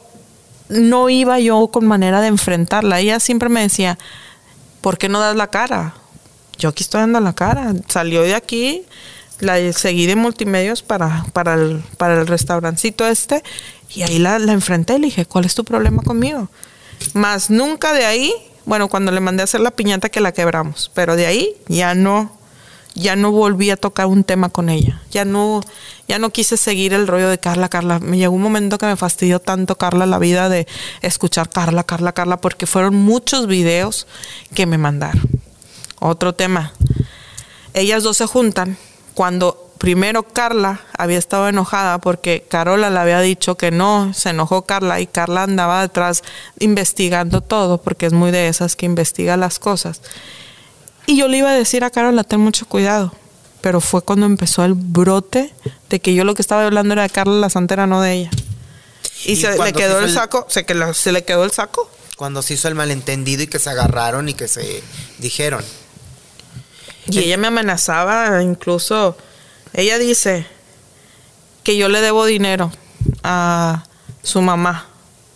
no 0.68 1.08
iba 1.08 1.38
yo 1.38 1.68
con 1.68 1.86
manera 1.86 2.20
de 2.20 2.28
enfrentarla. 2.28 3.00
Ella 3.00 3.20
siempre 3.20 3.48
me 3.48 3.60
decía, 3.62 3.98
¿por 4.80 4.98
qué 4.98 5.08
no 5.08 5.20
das 5.20 5.36
la 5.36 5.48
cara? 5.48 5.94
Yo 6.58 6.68
aquí 6.68 6.82
estoy 6.82 7.00
dando 7.00 7.20
la 7.20 7.32
cara. 7.32 7.72
Salió 7.88 8.22
de 8.22 8.34
aquí, 8.34 8.82
la 9.40 9.72
seguí 9.72 10.06
de 10.06 10.16
multimedios 10.16 10.82
para, 10.82 11.24
para, 11.32 11.54
el, 11.54 11.82
para 11.96 12.20
el 12.20 12.26
restaurancito 12.26 13.06
este 13.06 13.42
y 13.94 14.02
ahí 14.02 14.18
la, 14.18 14.36
enfrenté. 14.36 14.98
Le 14.98 15.06
dije, 15.06 15.26
¿cuál 15.26 15.44
es 15.44 15.54
tu 15.54 15.64
problema 15.64 16.02
conmigo? 16.02 16.48
Más 17.14 17.48
nunca 17.48 17.92
de 17.92 18.04
ahí 18.04 18.32
Bueno, 18.64 18.88
cuando 18.88 19.12
le 19.12 19.20
mandé 19.20 19.42
a 19.42 19.44
hacer 19.44 19.60
la 19.60 19.70
piñata 19.70 20.08
que 20.08 20.20
la 20.20 20.32
quebramos, 20.32 20.90
pero 20.94 21.14
de 21.14 21.26
ahí 21.26 21.54
ya 21.68 21.94
no, 21.94 22.36
ya 22.94 23.14
no 23.14 23.30
volví 23.30 23.70
a 23.70 23.76
tocar 23.76 24.06
un 24.06 24.24
tema 24.24 24.48
con 24.48 24.68
ella. 24.68 25.00
Ya 25.12 25.24
no, 25.24 25.60
ya 26.08 26.18
no 26.18 26.30
quise 26.30 26.56
seguir 26.56 26.92
el 26.92 27.06
rollo 27.06 27.28
de 27.28 27.38
Carla, 27.38 27.68
Carla. 27.68 28.00
Me 28.00 28.18
llegó 28.18 28.34
un 28.34 28.42
momento 28.42 28.76
que 28.78 28.86
me 28.86 28.96
fastidió 28.96 29.38
tanto 29.38 29.78
Carla 29.78 30.06
la 30.06 30.18
vida 30.18 30.48
de 30.48 30.66
escuchar 31.02 31.48
Carla, 31.48 31.84
Carla, 31.84 32.12
Carla, 32.12 32.40
porque 32.40 32.66
fueron 32.66 32.96
muchos 32.96 33.46
videos 33.46 34.08
que 34.54 34.66
me 34.66 34.76
mandaron. 34.76 35.22
Otro 36.00 36.34
tema. 36.34 36.72
Ellas 37.74 38.02
dos 38.02 38.16
se 38.16 38.26
juntan 38.26 38.76
cuando 39.14 39.70
primero 39.78 40.22
Carla 40.24 40.80
había 40.96 41.18
estado 41.18 41.48
enojada 41.48 41.98
porque 41.98 42.44
Carola 42.48 42.90
le 42.90 42.98
había 42.98 43.20
dicho 43.20 43.56
que 43.56 43.70
no, 43.70 44.12
se 44.14 44.30
enojó 44.30 44.62
Carla 44.62 45.00
y 45.00 45.06
Carla 45.06 45.44
andaba 45.44 45.82
detrás 45.82 46.22
investigando 46.58 47.40
todo 47.40 47.78
porque 47.78 48.06
es 48.06 48.12
muy 48.12 48.30
de 48.30 48.48
esas 48.48 48.74
que 48.76 48.86
investiga 48.86 49.36
las 49.36 49.58
cosas. 49.58 50.00
Y 51.06 51.16
yo 51.16 51.28
le 51.28 51.38
iba 51.38 51.50
a 51.50 51.54
decir 51.54 51.84
a 51.84 51.90
Carola, 51.90 52.24
ten 52.24 52.40
mucho 52.40 52.66
cuidado. 52.66 53.12
Pero 53.60 53.80
fue 53.80 54.02
cuando 54.02 54.26
empezó 54.26 54.64
el 54.64 54.74
brote 54.74 55.52
de 55.90 56.00
que 56.00 56.14
yo 56.14 56.22
lo 56.24 56.34
que 56.34 56.42
estaba 56.42 56.64
hablando 56.64 56.92
era 56.94 57.02
de 57.02 57.10
Carla 57.10 57.34
la 57.40 57.50
Santera, 57.50 57.86
no 57.86 58.00
de 58.00 58.12
ella. 58.12 58.30
Y, 59.24 59.32
Y 59.32 59.36
se 59.36 59.50
le 59.58 59.72
quedó 59.72 59.94
se 59.98 60.04
el 60.04 60.04
el- 60.10 60.14
saco, 60.14 60.46
se, 60.48 60.64
que 60.64 60.74
la- 60.74 60.94
se 60.94 61.10
le 61.12 61.24
quedó 61.24 61.44
el 61.44 61.50
saco. 61.50 61.90
Cuando 62.16 62.42
se 62.42 62.54
hizo 62.54 62.68
el 62.68 62.74
malentendido 62.74 63.42
y 63.42 63.46
que 63.48 63.58
se 63.58 63.70
agarraron 63.70 64.28
y 64.28 64.34
que 64.34 64.46
se 64.48 64.82
dijeron. 65.18 65.64
Y 67.10 67.18
ella 67.20 67.36
me 67.38 67.46
amenazaba, 67.46 68.42
incluso, 68.42 69.16
ella 69.72 69.98
dice 69.98 70.46
que 71.64 71.76
yo 71.76 71.88
le 71.88 72.00
debo 72.00 72.26
dinero 72.26 72.70
a 73.22 73.84
su 74.22 74.42
mamá. 74.42 74.86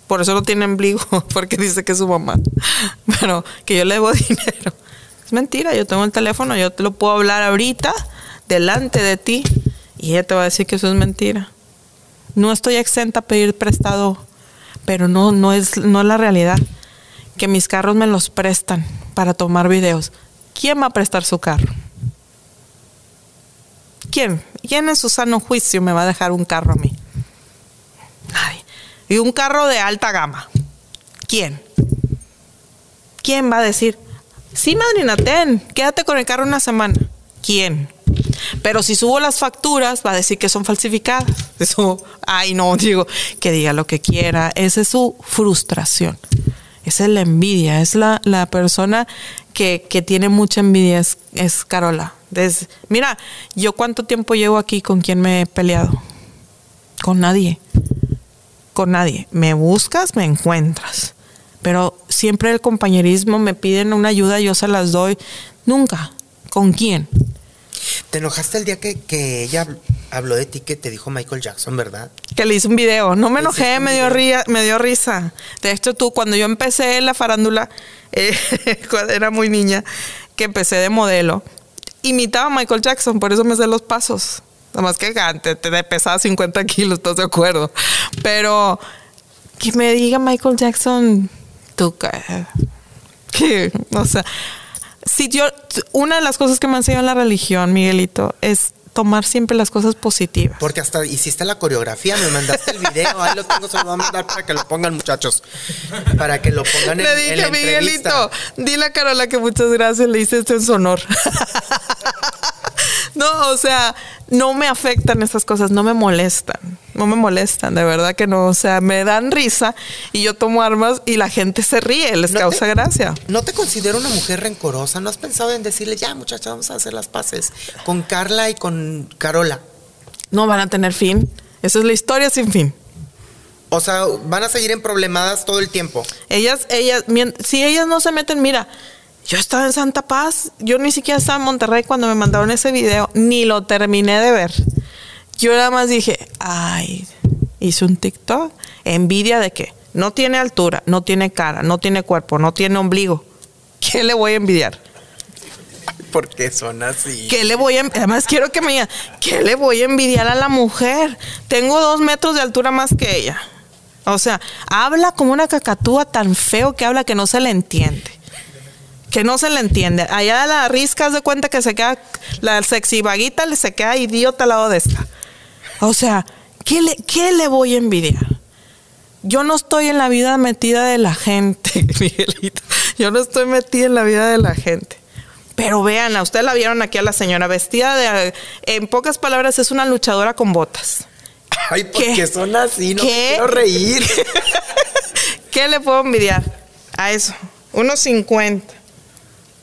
Por 0.06 0.20
eso 0.20 0.34
lo 0.34 0.42
tiene 0.42 0.64
en 0.64 0.76
bligo, 0.76 1.00
porque 1.32 1.56
dice 1.56 1.84
que 1.84 1.92
es 1.92 1.98
su 1.98 2.08
mamá. 2.08 2.38
Pero 3.20 3.44
que 3.64 3.76
yo 3.78 3.84
le 3.84 3.94
debo 3.94 4.12
dinero. 4.12 4.74
Es 5.24 5.32
mentira, 5.32 5.74
yo 5.74 5.86
tengo 5.86 6.04
el 6.04 6.12
teléfono, 6.12 6.56
yo 6.56 6.70
te 6.70 6.82
lo 6.82 6.92
puedo 6.92 7.14
hablar 7.14 7.42
ahorita, 7.42 7.92
delante 8.48 9.02
de 9.02 9.16
ti, 9.16 9.44
y 9.98 10.10
ella 10.10 10.24
te 10.24 10.34
va 10.34 10.42
a 10.42 10.44
decir 10.44 10.66
que 10.66 10.76
eso 10.76 10.88
es 10.88 10.94
mentira. 10.94 11.50
No 12.34 12.52
estoy 12.52 12.76
exenta 12.76 13.20
a 13.20 13.22
pedir 13.22 13.56
prestado, 13.56 14.18
pero 14.84 15.08
no, 15.08 15.32
no, 15.32 15.52
es, 15.52 15.78
no 15.78 16.00
es 16.00 16.06
la 16.06 16.16
realidad. 16.16 16.58
Que 17.36 17.48
mis 17.48 17.68
carros 17.68 17.96
me 17.96 18.06
los 18.06 18.30
prestan 18.30 18.84
para 19.14 19.34
tomar 19.34 19.68
videos. 19.68 20.12
¿Quién 20.58 20.80
va 20.80 20.86
a 20.86 20.90
prestar 20.90 21.24
su 21.24 21.38
carro? 21.38 21.72
¿Quién? 24.10 24.42
¿Quién 24.66 24.88
en 24.88 24.96
su 24.96 25.08
sano 25.08 25.40
juicio 25.40 25.80
me 25.80 25.92
va 25.92 26.02
a 26.02 26.06
dejar 26.06 26.32
un 26.32 26.44
carro 26.44 26.72
a 26.72 26.76
mí? 26.76 26.92
Nadie. 28.32 28.64
Y 29.08 29.18
un 29.18 29.32
carro 29.32 29.66
de 29.66 29.78
alta 29.78 30.12
gama. 30.12 30.48
¿Quién? 31.26 31.62
¿Quién 33.22 33.50
va 33.50 33.58
a 33.58 33.62
decir? 33.62 33.98
Sí, 34.52 34.76
madrina, 34.76 35.16
ten, 35.16 35.60
quédate 35.74 36.04
con 36.04 36.18
el 36.18 36.26
carro 36.26 36.44
una 36.44 36.60
semana. 36.60 36.94
¿Quién? 37.42 37.88
Pero 38.62 38.82
si 38.82 38.94
subo 38.94 39.18
las 39.18 39.38
facturas, 39.38 40.02
va 40.04 40.12
a 40.12 40.16
decir 40.16 40.38
que 40.38 40.48
son 40.48 40.64
falsificadas. 40.64 41.30
Eso, 41.58 42.04
ay, 42.26 42.54
no, 42.54 42.76
digo, 42.76 43.06
que 43.40 43.50
diga 43.50 43.72
lo 43.72 43.86
que 43.86 44.00
quiera. 44.00 44.52
Esa 44.54 44.82
es 44.82 44.88
su 44.88 45.16
frustración. 45.20 46.18
Es 47.00 47.08
la 47.08 47.22
envidia. 47.22 47.80
Es 47.80 47.94
la, 47.94 48.20
la 48.24 48.46
persona 48.46 49.06
que, 49.52 49.86
que 49.88 50.02
tiene 50.02 50.28
mucha 50.28 50.60
envidia, 50.60 51.00
es, 51.34 51.64
Carola. 51.66 52.14
Mira, 52.88 53.18
yo 53.54 53.72
cuánto 53.74 54.04
tiempo 54.04 54.34
llevo 54.34 54.58
aquí 54.58 54.80
con 54.80 55.00
quien 55.00 55.20
me 55.20 55.42
he 55.42 55.46
peleado. 55.46 56.02
Con 57.02 57.20
nadie. 57.20 57.58
Con 58.72 58.92
nadie. 58.92 59.28
Me 59.30 59.54
buscas, 59.54 60.16
me 60.16 60.24
encuentras. 60.24 61.14
Pero 61.60 61.98
siempre 62.08 62.50
el 62.50 62.60
compañerismo 62.60 63.38
me 63.38 63.54
piden 63.54 63.92
una 63.92 64.08
ayuda, 64.08 64.40
yo 64.40 64.54
se 64.54 64.68
las 64.68 64.92
doy. 64.92 65.18
Nunca. 65.66 66.12
¿Con 66.50 66.72
quién? 66.72 67.08
¿Te 68.12 68.18
enojaste 68.18 68.58
el 68.58 68.64
día 68.66 68.78
que, 68.78 69.00
que 69.00 69.42
ella 69.42 69.66
habl- 69.66 69.78
habló 70.10 70.36
de 70.36 70.44
ti 70.46 70.60
que 70.60 70.76
te 70.76 70.90
dijo 70.90 71.08
Michael 71.10 71.40
Jackson, 71.40 71.76
verdad? 71.76 72.10
Que 72.36 72.44
le 72.44 72.54
hice 72.54 72.68
un 72.68 72.76
video. 72.76 73.16
No 73.16 73.30
me 73.30 73.40
enojé, 73.40 73.80
me 73.80 73.94
dio, 73.94 74.10
ría- 74.10 74.44
me 74.48 74.62
dio 74.62 74.76
risa. 74.78 75.32
De 75.62 75.70
hecho, 75.72 75.94
tú, 75.94 76.12
cuando 76.12 76.36
yo 76.36 76.44
empecé 76.44 76.98
en 76.98 77.06
la 77.06 77.14
farándula, 77.14 77.70
eh, 78.12 78.36
cuando 78.90 79.14
era 79.14 79.30
muy 79.30 79.48
niña, 79.48 79.82
que 80.36 80.44
empecé 80.44 80.76
de 80.76 80.90
modelo, 80.90 81.42
imitaba 82.02 82.46
a 82.46 82.50
Michael 82.58 82.82
Jackson, 82.82 83.18
por 83.18 83.32
eso 83.32 83.44
me 83.44 83.56
sé 83.56 83.66
los 83.66 83.80
pasos. 83.82 84.42
Nada 84.74 84.82
más 84.82 84.98
que 84.98 85.18
antes 85.18 85.58
te 85.60 85.84
pesaba 85.84 86.18
50 86.18 86.64
kilos, 86.66 86.98
¿estás 86.98 87.16
de 87.16 87.22
acuerdo? 87.24 87.72
Pero 88.22 88.78
que 89.58 89.72
me 89.72 89.92
diga 89.94 90.18
Michael 90.18 90.56
Jackson, 90.56 91.30
tú, 91.76 91.96
que, 93.32 93.72
o 93.94 94.04
sea, 94.04 94.24
si 95.04 95.28
yo, 95.28 95.46
una 95.92 96.16
de 96.16 96.22
las 96.22 96.38
cosas 96.38 96.58
que 96.60 96.66
me 96.68 96.74
ha 96.74 96.76
enseñado 96.78 97.00
en 97.00 97.06
la 97.06 97.14
religión, 97.14 97.72
Miguelito, 97.72 98.34
es 98.40 98.72
tomar 98.92 99.24
siempre 99.24 99.56
las 99.56 99.70
cosas 99.70 99.94
positivas. 99.94 100.58
Porque 100.60 100.80
hasta 100.80 101.04
hiciste 101.04 101.44
la 101.44 101.58
coreografía, 101.58 102.16
me 102.16 102.28
mandaste 102.28 102.72
el 102.72 102.78
video, 102.78 103.22
ahí 103.22 103.34
lo 103.34 103.44
tengo, 103.44 103.68
se 103.68 103.78
lo 103.78 103.84
voy 103.84 103.94
a 103.94 103.96
mandar 103.96 104.26
para 104.26 104.44
que 104.44 104.52
lo 104.52 104.66
pongan 104.68 104.94
muchachos. 104.94 105.42
Para 106.18 106.42
que 106.42 106.50
lo 106.50 106.62
pongan 106.62 107.00
en, 107.00 107.06
Le 107.06 107.12
en 107.12 107.16
dije, 107.16 107.36
la 107.36 107.46
entrevista. 107.46 107.80
Miguelito, 107.80 108.30
dile 108.56 108.84
a 108.84 108.92
Carola 108.92 109.26
que 109.28 109.38
muchas 109.38 109.70
gracias, 109.72 110.08
le 110.08 110.20
hice 110.20 110.38
esto 110.38 110.54
en 110.54 110.62
su 110.62 110.72
honor. 110.72 111.00
no, 113.14 113.48
o 113.50 113.56
sea, 113.56 113.94
no 114.28 114.54
me 114.54 114.66
afectan 114.68 115.22
esas 115.22 115.44
cosas, 115.44 115.70
no 115.70 115.82
me 115.82 115.94
molestan, 115.94 116.78
no 116.94 117.06
me 117.06 117.16
molestan, 117.16 117.74
de 117.74 117.84
verdad 117.84 118.14
que 118.14 118.26
no, 118.26 118.46
o 118.46 118.54
sea, 118.54 118.80
me 118.80 119.04
dan 119.04 119.30
risa 119.30 119.74
y 120.12 120.22
yo 120.22 120.34
tomo 120.34 120.62
armas 120.62 121.02
y 121.06 121.16
la 121.16 121.28
gente 121.28 121.62
se 121.62 121.80
ríe, 121.80 122.16
les 122.16 122.32
No 122.32 122.40
causa 122.40 122.60
te- 122.66 122.68
gracia. 122.74 123.14
¿No 123.28 123.42
te 123.42 123.52
considero 123.52 123.98
una 123.98 124.08
mujer 124.08 124.40
rencorosa? 124.40 125.00
¿No 125.00 125.10
has 125.10 125.18
pensado 125.18 125.52
en 125.52 125.62
decirle, 125.62 125.96
ya 125.96 126.14
muchacha, 126.14 126.50
vamos 126.50 126.70
a 126.70 126.74
hacer 126.74 126.92
las 126.94 127.08
paces 127.08 127.52
con 127.84 128.02
Carla 128.02 128.48
y 128.50 128.54
con 128.54 129.08
Carola? 129.18 129.60
No 130.30 130.46
van 130.46 130.60
a 130.60 130.66
tener 130.68 130.92
fin, 130.94 131.30
esa 131.62 131.78
es 131.78 131.84
la 131.84 131.92
historia 131.92 132.30
sin 132.30 132.50
fin. 132.50 132.74
O 133.74 133.80
sea, 133.80 134.04
van 134.26 134.42
a 134.42 134.48
seguir 134.50 134.70
en 134.70 134.82
problemadas 134.82 135.46
todo 135.46 135.58
el 135.58 135.70
tiempo. 135.70 136.02
Ellas, 136.28 136.66
ellas, 136.68 137.04
si 137.42 137.64
ellas 137.64 137.86
no 137.86 138.00
se 138.00 138.12
meten, 138.12 138.42
mira, 138.42 138.68
yo 139.26 139.38
estaba 139.38 139.66
en 139.66 139.72
Santa 139.72 140.02
Paz, 140.02 140.52
yo 140.58 140.78
ni 140.78 140.92
siquiera 140.92 141.18
estaba 141.18 141.38
en 141.38 141.44
Monterrey 141.44 141.84
cuando 141.84 142.06
me 142.06 142.14
mandaron 142.14 142.50
ese 142.50 142.72
video, 142.72 143.10
ni 143.14 143.44
lo 143.44 143.62
terminé 143.62 144.20
de 144.20 144.32
ver. 144.32 144.52
Yo 145.38 145.52
nada 145.52 145.70
más 145.70 145.88
dije, 145.88 146.18
ay, 146.38 147.06
hice 147.60 147.84
un 147.84 147.96
TikTok, 147.96 148.52
envidia 148.84 149.38
de 149.38 149.52
que 149.52 149.74
no 149.94 150.12
tiene 150.12 150.38
altura, 150.38 150.82
no 150.86 151.02
tiene 151.02 151.32
cara, 151.32 151.62
no 151.62 151.78
tiene 151.78 152.02
cuerpo, 152.02 152.38
no 152.38 152.52
tiene 152.52 152.78
ombligo. 152.78 153.24
¿Qué 153.80 154.04
le 154.04 154.14
voy 154.14 154.32
a 154.32 154.36
envidiar? 154.36 154.78
Porque 156.12 156.50
son 156.50 156.82
así. 156.82 157.26
¿Qué 157.28 157.44
le 157.44 157.54
voy 157.54 157.78
a, 157.78 157.80
además 157.80 158.26
quiero 158.26 158.52
que 158.52 158.60
me 158.60 158.72
digan, 158.72 158.88
¿qué 159.20 159.42
le 159.42 159.54
voy 159.54 159.82
a 159.82 159.86
envidiar 159.86 160.28
a 160.28 160.34
la 160.34 160.48
mujer? 160.48 161.16
Tengo 161.48 161.80
dos 161.80 162.00
metros 162.00 162.34
de 162.34 162.42
altura 162.42 162.70
más 162.70 162.90
que 162.96 163.16
ella. 163.16 163.40
O 164.04 164.18
sea, 164.18 164.40
habla 164.66 165.12
como 165.12 165.32
una 165.32 165.48
cacatúa 165.48 166.04
tan 166.04 166.34
feo 166.34 166.74
que 166.74 166.84
habla 166.84 167.04
que 167.04 167.14
no 167.14 167.26
se 167.26 167.40
le 167.40 167.50
entiende. 167.50 168.21
Que 169.12 169.22
no 169.22 169.38
se 169.38 169.50
le 169.50 169.60
entiende. 169.60 170.06
Allá 170.10 170.46
la 170.46 170.68
risca 170.68 171.10
de 171.10 171.20
cuenta 171.20 171.48
que 171.48 171.62
se 171.62 171.74
queda, 171.74 171.98
la 172.40 172.62
sexy 172.62 173.02
vaguita 173.02 173.46
le 173.46 173.56
se 173.56 173.74
queda 173.74 173.96
idiota 173.96 174.44
al 174.44 174.48
lado 174.48 174.68
de 174.70 174.78
esta. 174.78 175.06
O 175.80 175.92
sea, 175.94 176.24
¿qué 176.64 176.80
le, 176.80 176.96
qué 177.06 177.32
le 177.32 177.46
voy 177.46 177.74
a 177.74 177.78
envidiar? 177.78 178.26
Yo 179.22 179.44
no 179.44 179.54
estoy 179.54 179.88
en 179.88 179.98
la 179.98 180.08
vida 180.08 180.36
metida 180.38 180.86
de 180.86 180.98
la 180.98 181.14
gente, 181.14 181.84
Miguelito. 182.00 182.62
Yo 182.98 183.10
no 183.10 183.20
estoy 183.20 183.46
metida 183.46 183.86
en 183.86 183.94
la 183.94 184.02
vida 184.02 184.28
de 184.30 184.38
la 184.38 184.54
gente. 184.54 184.96
Pero 185.54 185.82
vean, 185.82 186.16
a 186.16 186.22
usted 186.22 186.42
la 186.42 186.54
vieron 186.54 186.82
aquí 186.82 186.98
a 186.98 187.02
la 187.02 187.12
señora 187.12 187.46
vestida 187.46 187.94
de, 187.94 188.32
en 188.62 188.88
pocas 188.88 189.18
palabras, 189.18 189.58
es 189.58 189.70
una 189.70 189.84
luchadora 189.84 190.34
con 190.34 190.52
botas. 190.52 191.06
Ay, 191.70 191.84
porque 191.84 192.14
¿Qué? 192.14 192.26
son 192.26 192.56
así, 192.56 192.94
no 192.94 193.04
me 193.04 193.10
¿Qué? 193.10 193.28
quiero 193.30 193.46
reír. 193.46 194.04
¿Qué 195.50 195.68
le 195.68 195.80
puedo 195.80 196.00
envidiar 196.00 196.42
a 196.96 197.12
eso? 197.12 197.34
Unos 197.72 198.00
50. 198.00 198.81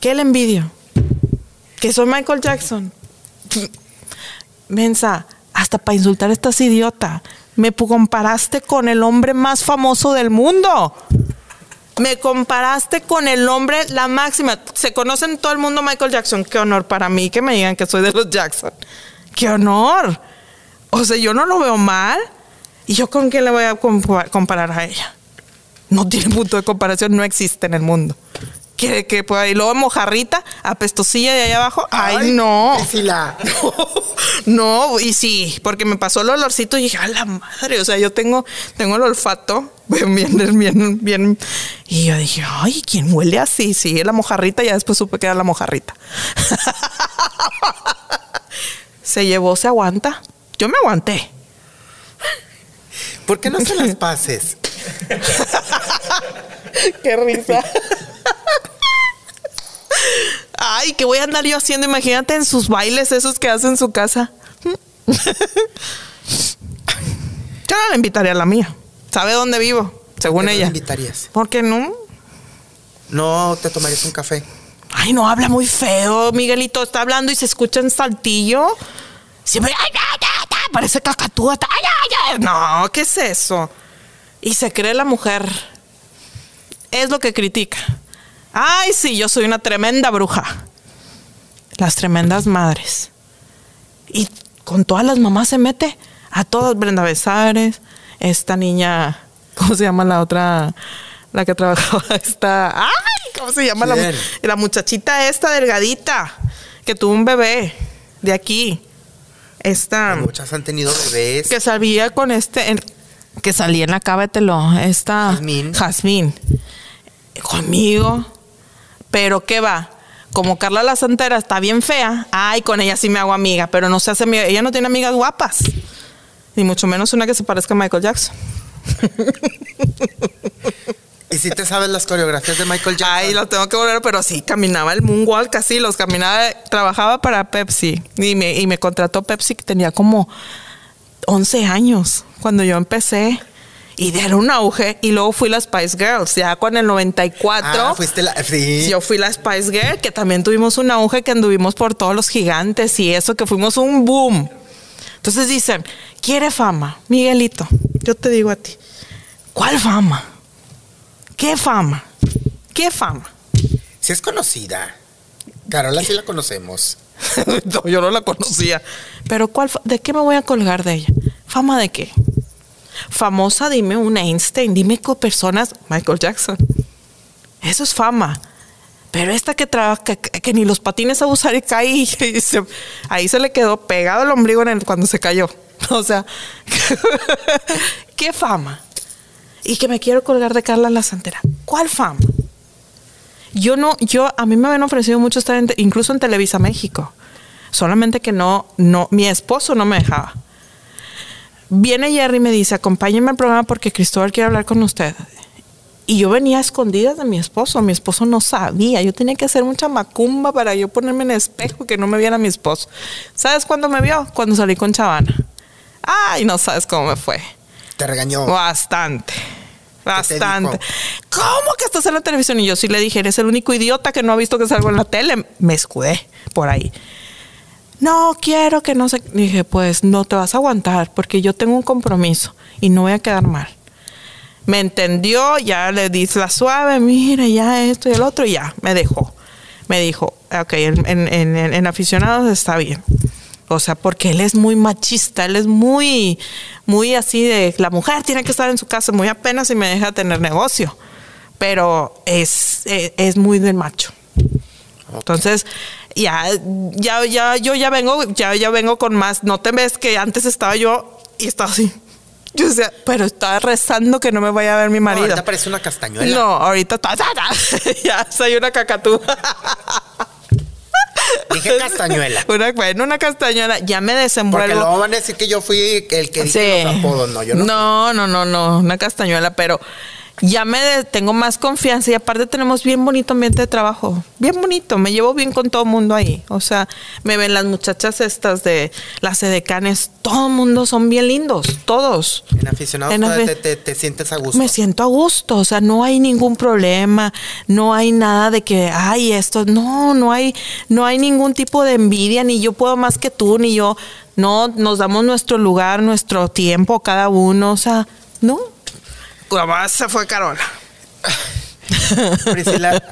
¿Qué 0.00 0.14
le 0.14 0.22
envidio? 0.22 0.70
Que 1.80 1.92
soy 1.92 2.06
Michael 2.06 2.40
Jackson. 2.40 2.92
Mensa, 4.68 5.26
hasta 5.52 5.78
para 5.78 5.96
insultar 5.96 6.30
estás 6.30 6.60
idiota. 6.60 7.22
Me 7.56 7.72
comparaste 7.72 8.60
con 8.60 8.88
el 8.88 9.02
hombre 9.02 9.34
más 9.34 9.64
famoso 9.64 10.12
del 10.12 10.30
mundo. 10.30 10.94
Me 11.98 12.18
comparaste 12.18 13.02
con 13.02 13.28
el 13.28 13.48
hombre, 13.48 13.86
la 13.90 14.08
máxima. 14.08 14.58
Se 14.74 14.94
conocen 14.94 15.36
todo 15.38 15.52
el 15.52 15.58
mundo 15.58 15.82
Michael 15.82 16.10
Jackson. 16.12 16.44
Qué 16.44 16.58
honor 16.58 16.86
para 16.86 17.08
mí 17.08 17.28
que 17.28 17.42
me 17.42 17.54
digan 17.54 17.76
que 17.76 17.84
soy 17.86 18.00
de 18.02 18.12
los 18.12 18.30
Jackson. 18.30 18.72
Qué 19.34 19.48
honor. 19.50 20.18
O 20.90 21.04
sea, 21.04 21.16
yo 21.18 21.34
no 21.34 21.44
lo 21.44 21.58
veo 21.58 21.76
mal. 21.76 22.18
¿Y 22.86 22.94
yo 22.94 23.08
con 23.08 23.28
qué 23.28 23.42
le 23.42 23.50
voy 23.50 23.64
a 23.64 23.78
compa- 23.78 24.28
comparar 24.30 24.72
a 24.72 24.84
ella? 24.84 25.14
No 25.90 26.08
tiene 26.08 26.34
punto 26.34 26.56
de 26.56 26.62
comparación, 26.62 27.14
no 27.16 27.22
existe 27.22 27.66
en 27.66 27.74
el 27.74 27.82
mundo. 27.82 28.16
Que, 28.80 29.06
que 29.06 29.24
pueda 29.24 29.46
y 29.46 29.54
luego 29.54 29.74
mojarrita, 29.74 30.42
apestosilla 30.62 31.34
de 31.34 31.42
allá 31.42 31.56
abajo. 31.58 31.86
Ay, 31.90 32.32
no. 32.32 32.74
Priscila. 32.78 33.36
No, 34.46 34.98
y 34.98 35.12
sí, 35.12 35.58
porque 35.62 35.84
me 35.84 35.96
pasó 35.96 36.22
el 36.22 36.30
olorcito 36.30 36.78
y 36.78 36.84
dije, 36.84 36.96
a 36.96 37.08
la 37.08 37.26
madre, 37.26 37.78
o 37.78 37.84
sea, 37.84 37.98
yo 37.98 38.10
tengo, 38.10 38.46
tengo 38.76 38.96
el 38.96 39.02
olfato 39.02 39.70
bien, 39.88 40.14
bien, 40.14 40.58
bien, 40.58 40.98
bien. 41.02 41.38
Y 41.88 42.06
yo 42.06 42.16
dije, 42.16 42.42
ay, 42.46 42.82
¿quién 42.86 43.12
huele 43.12 43.38
así? 43.38 43.74
Sí, 43.74 44.02
la 44.02 44.12
mojarrita, 44.12 44.62
ya 44.62 44.74
después 44.74 44.96
supe 44.96 45.18
que 45.18 45.26
era 45.26 45.34
la 45.34 45.44
mojarrita. 45.44 45.94
se 49.02 49.26
llevó, 49.26 49.56
se 49.56 49.68
aguanta. 49.68 50.22
Yo 50.58 50.68
me 50.68 50.78
aguanté. 50.78 51.30
¿Por 53.26 53.40
qué 53.40 53.50
no 53.50 53.60
se 53.60 53.74
las 53.74 53.94
pases? 53.96 54.56
Qué 57.02 57.16
risa. 57.16 57.62
Ay, 60.58 60.92
¿qué 60.94 61.04
voy 61.04 61.18
a 61.18 61.24
andar 61.24 61.44
yo 61.44 61.56
haciendo? 61.56 61.86
Imagínate 61.86 62.34
en 62.34 62.44
sus 62.44 62.68
bailes 62.68 63.12
esos 63.12 63.38
que 63.38 63.48
hace 63.48 63.66
en 63.66 63.76
su 63.76 63.92
casa. 63.92 64.32
Yo 65.06 65.16
no 67.76 67.88
la 67.90 67.96
invitaría 67.96 68.32
a 68.32 68.34
la 68.34 68.46
mía. 68.46 68.74
¿Sabe 69.10 69.32
dónde 69.32 69.58
vivo? 69.58 70.02
Según 70.18 70.42
¿Por 70.42 70.44
qué 70.44 70.46
no 70.46 70.50
ella. 70.52 70.60
la 70.62 70.66
invitarías? 70.68 71.28
¿Por 71.32 71.48
qué 71.48 71.62
no? 71.62 71.92
No 73.08 73.58
te 73.60 73.70
tomarías 73.70 74.04
un 74.04 74.12
café. 74.12 74.44
Ay, 74.92 75.12
no, 75.12 75.28
habla 75.28 75.48
muy 75.48 75.66
feo. 75.66 76.32
Miguelito 76.32 76.82
está 76.82 77.00
hablando 77.02 77.32
y 77.32 77.36
se 77.36 77.44
escucha 77.46 77.80
en 77.80 77.90
saltillo. 77.90 78.76
Siempre, 79.44 79.72
ay, 79.78 79.90
ay, 79.94 80.18
ay, 80.20 80.46
ay, 80.50 80.68
parece 80.72 81.00
cacatúa. 81.00 81.56
Ay, 81.68 81.82
ay, 81.84 82.08
ay. 82.32 82.38
No, 82.40 82.88
¿qué 82.92 83.02
es 83.02 83.16
eso? 83.18 83.70
Y 84.40 84.54
se 84.54 84.72
cree 84.72 84.94
la 84.94 85.04
mujer. 85.04 85.48
Es 86.90 87.08
lo 87.10 87.18
que 87.20 87.32
critica. 87.32 87.78
Ay, 88.52 88.92
sí, 88.92 89.16
yo 89.16 89.28
soy 89.28 89.44
una 89.44 89.58
tremenda 89.58 90.10
bruja. 90.10 90.64
Las 91.76 91.94
tremendas 91.94 92.46
madres. 92.46 93.10
Y 94.08 94.28
con 94.64 94.84
todas 94.84 95.04
las 95.04 95.18
mamás 95.18 95.48
se 95.48 95.58
mete. 95.58 95.96
A 96.30 96.44
todas, 96.44 96.76
Brenda 96.76 97.02
Besares, 97.02 97.80
esta 98.20 98.56
niña, 98.56 99.18
¿cómo 99.54 99.74
se 99.74 99.84
llama 99.84 100.04
la 100.04 100.20
otra? 100.20 100.74
La 101.32 101.44
que 101.44 101.54
trabajaba, 101.54 102.04
esta. 102.22 102.70
¡Ay! 102.86 102.90
¿Cómo 103.38 103.52
se 103.52 103.64
llama 103.64 103.86
la, 103.86 104.12
la 104.42 104.56
muchachita 104.56 105.28
esta 105.28 105.50
delgadita? 105.52 106.34
Que 106.84 106.94
tuvo 106.94 107.12
un 107.12 107.24
bebé 107.24 107.72
de 108.22 108.32
aquí. 108.32 108.82
Esta. 109.60 110.16
Muchas 110.16 110.52
han 110.52 110.64
tenido 110.64 110.92
bebés. 111.12 111.48
Que 111.48 111.60
salía 111.60 112.10
con 112.10 112.30
este. 112.30 112.70
en- 112.70 112.84
que 113.42 113.52
salía 113.52 113.84
en 113.84 113.90
la 113.92 114.00
cábetelo. 114.00 114.72
Esta. 114.80 115.32
Jazmín. 115.32 115.72
Jazmín. 115.72 116.34
Conmigo. 117.42 118.26
Pero 119.10 119.44
¿qué 119.44 119.60
va? 119.60 119.90
Como 120.32 120.58
Carla 120.58 120.82
la 120.82 120.96
Santera 120.96 121.36
está 121.36 121.58
bien 121.60 121.82
fea, 121.82 122.26
ay, 122.30 122.62
con 122.62 122.80
ella 122.80 122.96
sí 122.96 123.08
me 123.08 123.18
hago 123.18 123.32
amiga, 123.32 123.66
pero 123.66 123.88
no 123.88 123.98
se 123.98 124.12
hace 124.12 124.24
amiga. 124.24 124.44
Ella 124.44 124.62
no 124.62 124.70
tiene 124.70 124.86
amigas 124.86 125.12
guapas. 125.12 125.58
Ni 126.54 126.64
mucho 126.64 126.86
menos 126.86 127.12
una 127.12 127.26
que 127.26 127.34
se 127.34 127.42
parezca 127.42 127.74
a 127.74 127.76
Michael 127.76 128.02
Jackson. 128.02 128.34
¿Y 131.32 131.38
si 131.38 131.50
te 131.50 131.64
sabes 131.64 131.88
las 131.90 132.06
coreografías 132.06 132.58
de 132.58 132.64
Michael 132.64 132.96
Jackson? 132.96 133.16
Ay, 133.16 133.34
lo 133.34 133.46
tengo 133.46 133.68
que 133.68 133.76
volver, 133.76 134.02
pero 134.02 134.20
sí, 134.22 134.42
caminaba 134.42 134.92
el 134.92 135.02
moonwalk 135.02 135.54
así, 135.54 135.78
los 135.78 135.96
caminaba, 135.96 136.50
trabajaba 136.68 137.20
para 137.20 137.50
Pepsi 137.50 138.02
y 138.16 138.34
me, 138.34 138.54
y 138.54 138.66
me 138.66 138.78
contrató 138.78 139.22
Pepsi 139.22 139.54
que 139.54 139.62
tenía 139.62 139.92
como 139.92 140.28
11 141.26 141.66
años 141.66 142.24
cuando 142.40 142.64
yo 142.64 142.76
empecé 142.76 143.40
y 144.00 144.18
era 144.18 144.34
un 144.34 144.50
auge 144.50 144.96
y 145.02 145.12
luego 145.12 145.30
fui 145.30 145.50
la 145.50 145.60
Spice 145.60 145.98
Girls, 145.98 146.34
ya 146.34 146.56
con 146.56 146.74
el 146.74 146.86
94. 146.86 147.68
Ah, 147.70 147.94
fuiste 147.94 148.22
la... 148.22 148.32
Sí. 148.42 148.88
Yo 148.88 149.02
fui 149.02 149.18
la 149.18 149.30
Spice 149.30 149.70
Girl, 149.70 150.00
que 150.00 150.10
también 150.10 150.42
tuvimos 150.42 150.78
un 150.78 150.90
auge 150.90 151.22
que 151.22 151.32
anduvimos 151.32 151.74
por 151.74 151.94
todos 151.94 152.14
los 152.14 152.30
gigantes 152.30 152.98
y 152.98 153.12
eso, 153.12 153.34
que 153.34 153.44
fuimos 153.44 153.76
un 153.76 154.06
boom. 154.06 154.48
Entonces 155.16 155.48
dicen, 155.48 155.84
quiere 156.22 156.50
fama, 156.50 156.98
Miguelito, 157.08 157.68
yo 158.02 158.14
te 158.14 158.30
digo 158.30 158.48
a 158.48 158.56
ti, 158.56 158.72
¿cuál 159.52 159.78
fama? 159.78 160.24
¿Qué 161.36 161.58
fama? 161.58 162.02
¿Qué 162.72 162.90
fama? 162.90 163.30
Sí 164.00 164.14
es 164.14 164.22
conocida. 164.22 164.96
Carola 165.68 166.02
sí 166.02 166.14
la 166.14 166.22
conocemos. 166.22 166.96
No, 167.66 167.82
yo 167.84 168.00
no 168.00 168.10
la 168.10 168.22
conocía. 168.22 168.80
Pero 169.28 169.48
¿cuál 169.48 169.70
¿de 169.84 169.98
qué 169.98 170.14
me 170.14 170.20
voy 170.20 170.36
a 170.36 170.42
colgar 170.42 170.84
de 170.84 170.94
ella? 170.94 171.08
¿Fama 171.46 171.78
de 171.78 171.90
qué? 171.90 172.10
Famosa, 173.08 173.68
dime 173.68 173.96
un 173.96 174.16
Einstein, 174.16 174.74
dime 174.74 175.00
con 175.00 175.16
personas, 175.16 175.74
Michael 175.88 176.18
Jackson. 176.18 176.56
Eso 177.62 177.84
es 177.84 177.94
fama. 177.94 178.40
Pero 179.10 179.32
esta 179.32 179.54
que 179.54 179.66
trabaja, 179.66 180.02
que, 180.04 180.52
ni 180.52 180.64
los 180.64 180.78
patines 180.78 181.20
a 181.20 181.26
usar 181.26 181.54
y 181.54 181.62
cae, 181.62 181.86
y 181.88 182.08
ahí 183.08 183.28
se 183.28 183.40
le 183.40 183.50
quedó 183.50 183.76
pegado 183.86 184.22
el 184.22 184.30
ombligo 184.30 184.62
cuando 184.84 185.06
se 185.06 185.18
cayó. 185.18 185.48
O 185.88 186.02
sea, 186.02 186.26
¿qué 188.16 188.34
fama? 188.34 188.80
Y 189.64 189.78
que 189.78 189.88
me 189.88 189.98
quiero 189.98 190.22
colgar 190.22 190.52
de 190.52 190.62
Carla 190.62 190.90
la 190.90 191.02
Santera. 191.02 191.40
¿Cuál 191.64 191.88
fama? 191.88 192.20
Yo 193.54 193.76
no, 193.76 193.96
yo, 193.98 194.28
a 194.36 194.44
mí 194.44 194.56
me 194.58 194.68
habían 194.68 194.82
ofrecido 194.82 195.18
mucho 195.18 195.38
estar 195.38 195.64
incluso 195.78 196.12
en 196.12 196.20
Televisa 196.20 196.58
México. 196.58 197.14
Solamente 197.70 198.20
que 198.20 198.30
no, 198.30 198.66
no, 198.76 199.08
mi 199.10 199.26
esposo 199.26 199.74
no 199.74 199.86
me 199.86 199.98
dejaba. 199.98 200.34
Viene 201.70 202.10
Jerry 202.10 202.38
y 202.38 202.40
me 202.40 202.50
dice, 202.50 202.74
acompáñenme 202.74 203.30
al 203.30 203.36
programa 203.36 203.62
porque 203.62 203.92
Cristóbal 203.92 204.32
quiere 204.32 204.48
hablar 204.48 204.64
con 204.64 204.82
usted. 204.82 205.14
Y 206.06 206.18
yo 206.18 206.28
venía 206.28 206.58
a 206.58 206.60
escondidas 206.60 207.16
de 207.16 207.24
mi 207.24 207.38
esposo. 207.38 207.80
Mi 207.82 207.92
esposo 207.92 208.26
no 208.26 208.40
sabía. 208.40 209.00
Yo 209.02 209.12
tenía 209.12 209.36
que 209.36 209.44
hacer 209.44 209.62
mucha 209.62 209.86
macumba 209.86 210.52
para 210.52 210.74
yo 210.74 210.88
ponerme 210.88 211.22
en 211.22 211.30
el 211.30 211.36
espejo 211.36 211.84
y 211.84 211.86
que 211.86 211.96
no 211.96 212.08
me 212.08 212.18
viera 212.18 212.36
mi 212.36 212.48
esposo. 212.48 212.88
¿Sabes 213.36 213.64
cuándo 213.64 213.88
me 213.88 214.00
vio? 214.00 214.26
Cuando 214.34 214.56
salí 214.56 214.74
con 214.74 214.92
Chavana. 214.92 215.32
Ay, 216.02 216.44
no 216.44 216.58
sabes 216.58 216.84
cómo 216.84 217.06
me 217.06 217.14
fue. 217.14 217.40
Te 217.96 218.08
regañó. 218.08 218.44
Bastante. 218.46 219.32
te 219.32 219.40
Bastante. 220.04 220.80
¿Cómo 221.30 221.74
que 221.78 221.84
estás 221.84 222.04
en 222.06 222.14
la 222.14 222.20
televisión? 222.22 222.58
Y 222.58 222.66
yo 222.66 222.74
sí 222.74 222.88
le 222.88 222.98
dije, 222.98 223.20
eres 223.20 223.38
el 223.38 223.46
único 223.46 223.72
idiota 223.72 224.10
que 224.10 224.24
no 224.24 224.32
ha 224.32 224.36
visto 224.36 224.58
que 224.58 224.66
salgo 224.66 224.90
en 224.90 224.96
la 224.96 225.04
tele. 225.04 225.46
Me 225.60 225.74
escudé 225.74 226.26
por 226.54 226.68
ahí. 226.68 226.90
No 228.00 228.36
quiero 228.40 228.82
que 228.82 228.94
no 228.94 229.08
se. 229.08 229.20
Dije, 229.34 229.64
pues 229.64 230.04
no 230.04 230.24
te 230.24 230.36
vas 230.36 230.54
a 230.54 230.58
aguantar 230.58 231.12
porque 231.14 231.42
yo 231.42 231.54
tengo 231.54 231.76
un 231.76 231.82
compromiso 231.82 232.54
y 232.80 232.88
no 232.88 233.02
voy 233.02 233.12
a 233.12 233.18
quedar 233.18 233.46
mal. 233.46 233.68
Me 234.66 234.80
entendió, 234.80 235.58
ya 235.58 235.90
le 235.92 236.10
di 236.10 236.28
la 236.34 236.48
suave, 236.48 237.00
mira, 237.00 237.46
ya 237.46 237.82
esto 237.84 238.08
y 238.08 238.12
el 238.12 238.22
otro, 238.22 238.44
y 238.46 238.52
ya, 238.52 238.74
me 238.82 238.94
dejó. 238.94 239.34
Me 239.88 240.00
dijo, 240.00 240.34
ok, 240.52 240.72
en, 240.74 241.06
en- 241.06 241.28
en- 241.32 241.74
en 241.74 241.86
aficionados 241.86 242.48
está 242.50 242.76
bien. 242.76 243.02
O 243.68 243.80
sea, 243.80 243.94
porque 243.94 244.30
él 244.30 244.40
es 244.40 244.54
muy 244.54 244.76
machista, 244.76 245.44
él 245.44 245.56
es 245.56 245.66
muy, 245.66 246.38
muy 246.86 247.14
así 247.14 247.42
de 247.46 247.74
la 247.78 247.90
mujer 247.90 248.22
tiene 248.22 248.44
que 248.44 248.50
estar 248.50 248.68
en 248.70 248.78
su 248.78 248.86
casa 248.86 249.12
muy 249.12 249.28
apenas 249.28 249.70
y 249.70 249.74
me 249.74 249.88
deja 249.88 250.12
tener 250.12 250.40
negocio. 250.40 250.96
Pero 251.58 252.14
es, 252.26 252.82
es, 252.86 253.12
es 253.16 253.36
muy 253.36 253.58
del 253.58 253.74
macho. 253.74 254.12
Entonces, 255.12 255.66
ya, 256.14 256.44
ya, 256.92 257.24
ya, 257.24 257.56
yo 257.56 257.74
ya 257.74 257.90
vengo, 257.90 258.24
ya, 258.34 258.54
ya 258.54 258.70
vengo 258.70 258.98
con 258.98 259.14
más. 259.14 259.42
No 259.44 259.60
te 259.60 259.72
ves 259.72 259.98
que 259.98 260.18
antes 260.18 260.44
estaba 260.44 260.76
yo 260.76 261.18
y 261.38 261.46
estaba 261.48 261.70
así. 261.70 261.92
Yo 262.52 262.68
decía, 262.68 262.92
pero 263.06 263.24
estaba 263.24 263.60
rezando 263.60 264.18
que 264.18 264.32
no 264.32 264.40
me 264.40 264.50
vaya 264.50 264.74
a 264.74 264.80
ver 264.80 264.90
mi 264.90 264.98
No, 264.98 265.04
marido. 265.04 265.24
ahorita 265.26 265.44
parece 265.44 265.68
una 265.68 265.80
castañuela. 265.80 266.34
No, 266.36 266.42
ahorita 266.56 266.98
ta, 266.98 267.16
ta, 267.16 267.26
ta. 267.34 267.48
ya 268.04 268.26
soy 268.30 268.56
una 268.56 268.70
cacatúa. 268.72 269.20
Dije 271.54 271.76
castañuela. 271.78 272.44
Una, 272.48 272.72
bueno, 272.72 273.04
una 273.04 273.18
castañuela. 273.18 273.78
Ya 273.80 274.00
me 274.00 274.12
Porque 274.12 274.22
desenvuelvo. 274.24 274.74
luego 274.80 274.98
van 274.98 275.12
a 275.12 275.16
decir 275.16 275.36
que 275.36 275.46
yo 275.48 275.60
fui 275.60 276.06
el 276.10 276.30
que 276.30 276.42
dije 276.44 276.84
los 276.84 276.96
apodos. 276.96 277.30
No, 277.30 277.42
yo 277.42 277.54
no. 277.54 277.64
No, 277.64 278.12
no, 278.14 278.26
no, 278.26 278.44
no, 278.44 278.78
una 278.78 278.98
castañuela, 278.98 279.50
pero 279.54 279.80
ya 280.40 280.64
me 280.64 280.78
de- 280.80 281.04
tengo 281.04 281.32
más 281.32 281.58
confianza 281.58 282.10
y 282.10 282.14
aparte 282.14 282.46
tenemos 282.46 282.82
bien 282.82 283.04
bonito 283.04 283.34
ambiente 283.34 283.62
de 283.62 283.66
trabajo, 283.66 284.22
bien 284.38 284.54
bonito, 284.60 284.96
me 284.98 285.12
llevo 285.12 285.34
bien 285.34 285.52
con 285.52 285.68
todo 285.70 285.82
el 285.82 285.88
mundo 285.88 286.14
ahí, 286.14 286.42
o 286.48 286.60
sea, 286.60 286.88
me 287.24 287.36
ven 287.36 287.52
las 287.54 287.64
muchachas 287.64 288.20
estas 288.20 288.62
de 288.64 288.90
las 289.20 289.42
edecanes, 289.42 290.10
todo 290.22 290.46
el 290.46 290.52
mundo 290.52 290.86
son 290.86 291.08
bien 291.08 291.28
lindos, 291.28 291.66
todos. 291.84 292.44
En 292.58 292.68
aficionados 292.68 293.14
En 293.14 293.22
te, 293.46 293.54
te- 293.56 293.76
te 293.76 293.94
sientes 293.94 294.32
a 294.32 294.36
gusto. 294.36 294.58
Me 294.58 294.68
siento 294.68 295.02
a 295.02 295.06
gusto, 295.06 295.56
o 295.56 295.64
sea, 295.64 295.80
no 295.80 296.04
hay 296.04 296.20
ningún 296.20 296.56
problema, 296.56 297.32
no 297.66 297.92
hay 297.94 298.12
nada 298.12 298.50
de 298.50 298.62
que, 298.62 298.90
ay, 298.92 299.32
esto, 299.32 299.64
no, 299.66 300.14
no 300.14 300.32
hay, 300.32 300.54
no 300.88 301.04
hay 301.04 301.18
ningún 301.18 301.54
tipo 301.54 301.82
de 301.84 301.94
envidia, 301.94 302.44
ni 302.44 302.60
yo 302.60 302.72
puedo 302.72 302.96
más 302.96 303.18
que 303.18 303.30
tú, 303.30 303.58
ni 303.58 303.74
yo, 303.74 303.96
no, 304.36 304.68
nos 304.68 304.98
damos 304.98 305.24
nuestro 305.24 305.58
lugar, 305.58 306.02
nuestro 306.02 306.48
tiempo, 306.48 307.00
cada 307.00 307.28
uno, 307.28 307.72
o 307.72 307.76
sea, 307.76 308.08
no. 308.40 308.58
Se 309.88 310.08
fue 310.08 310.26
Carola. 310.26 310.60
Priscila, 312.52 313.02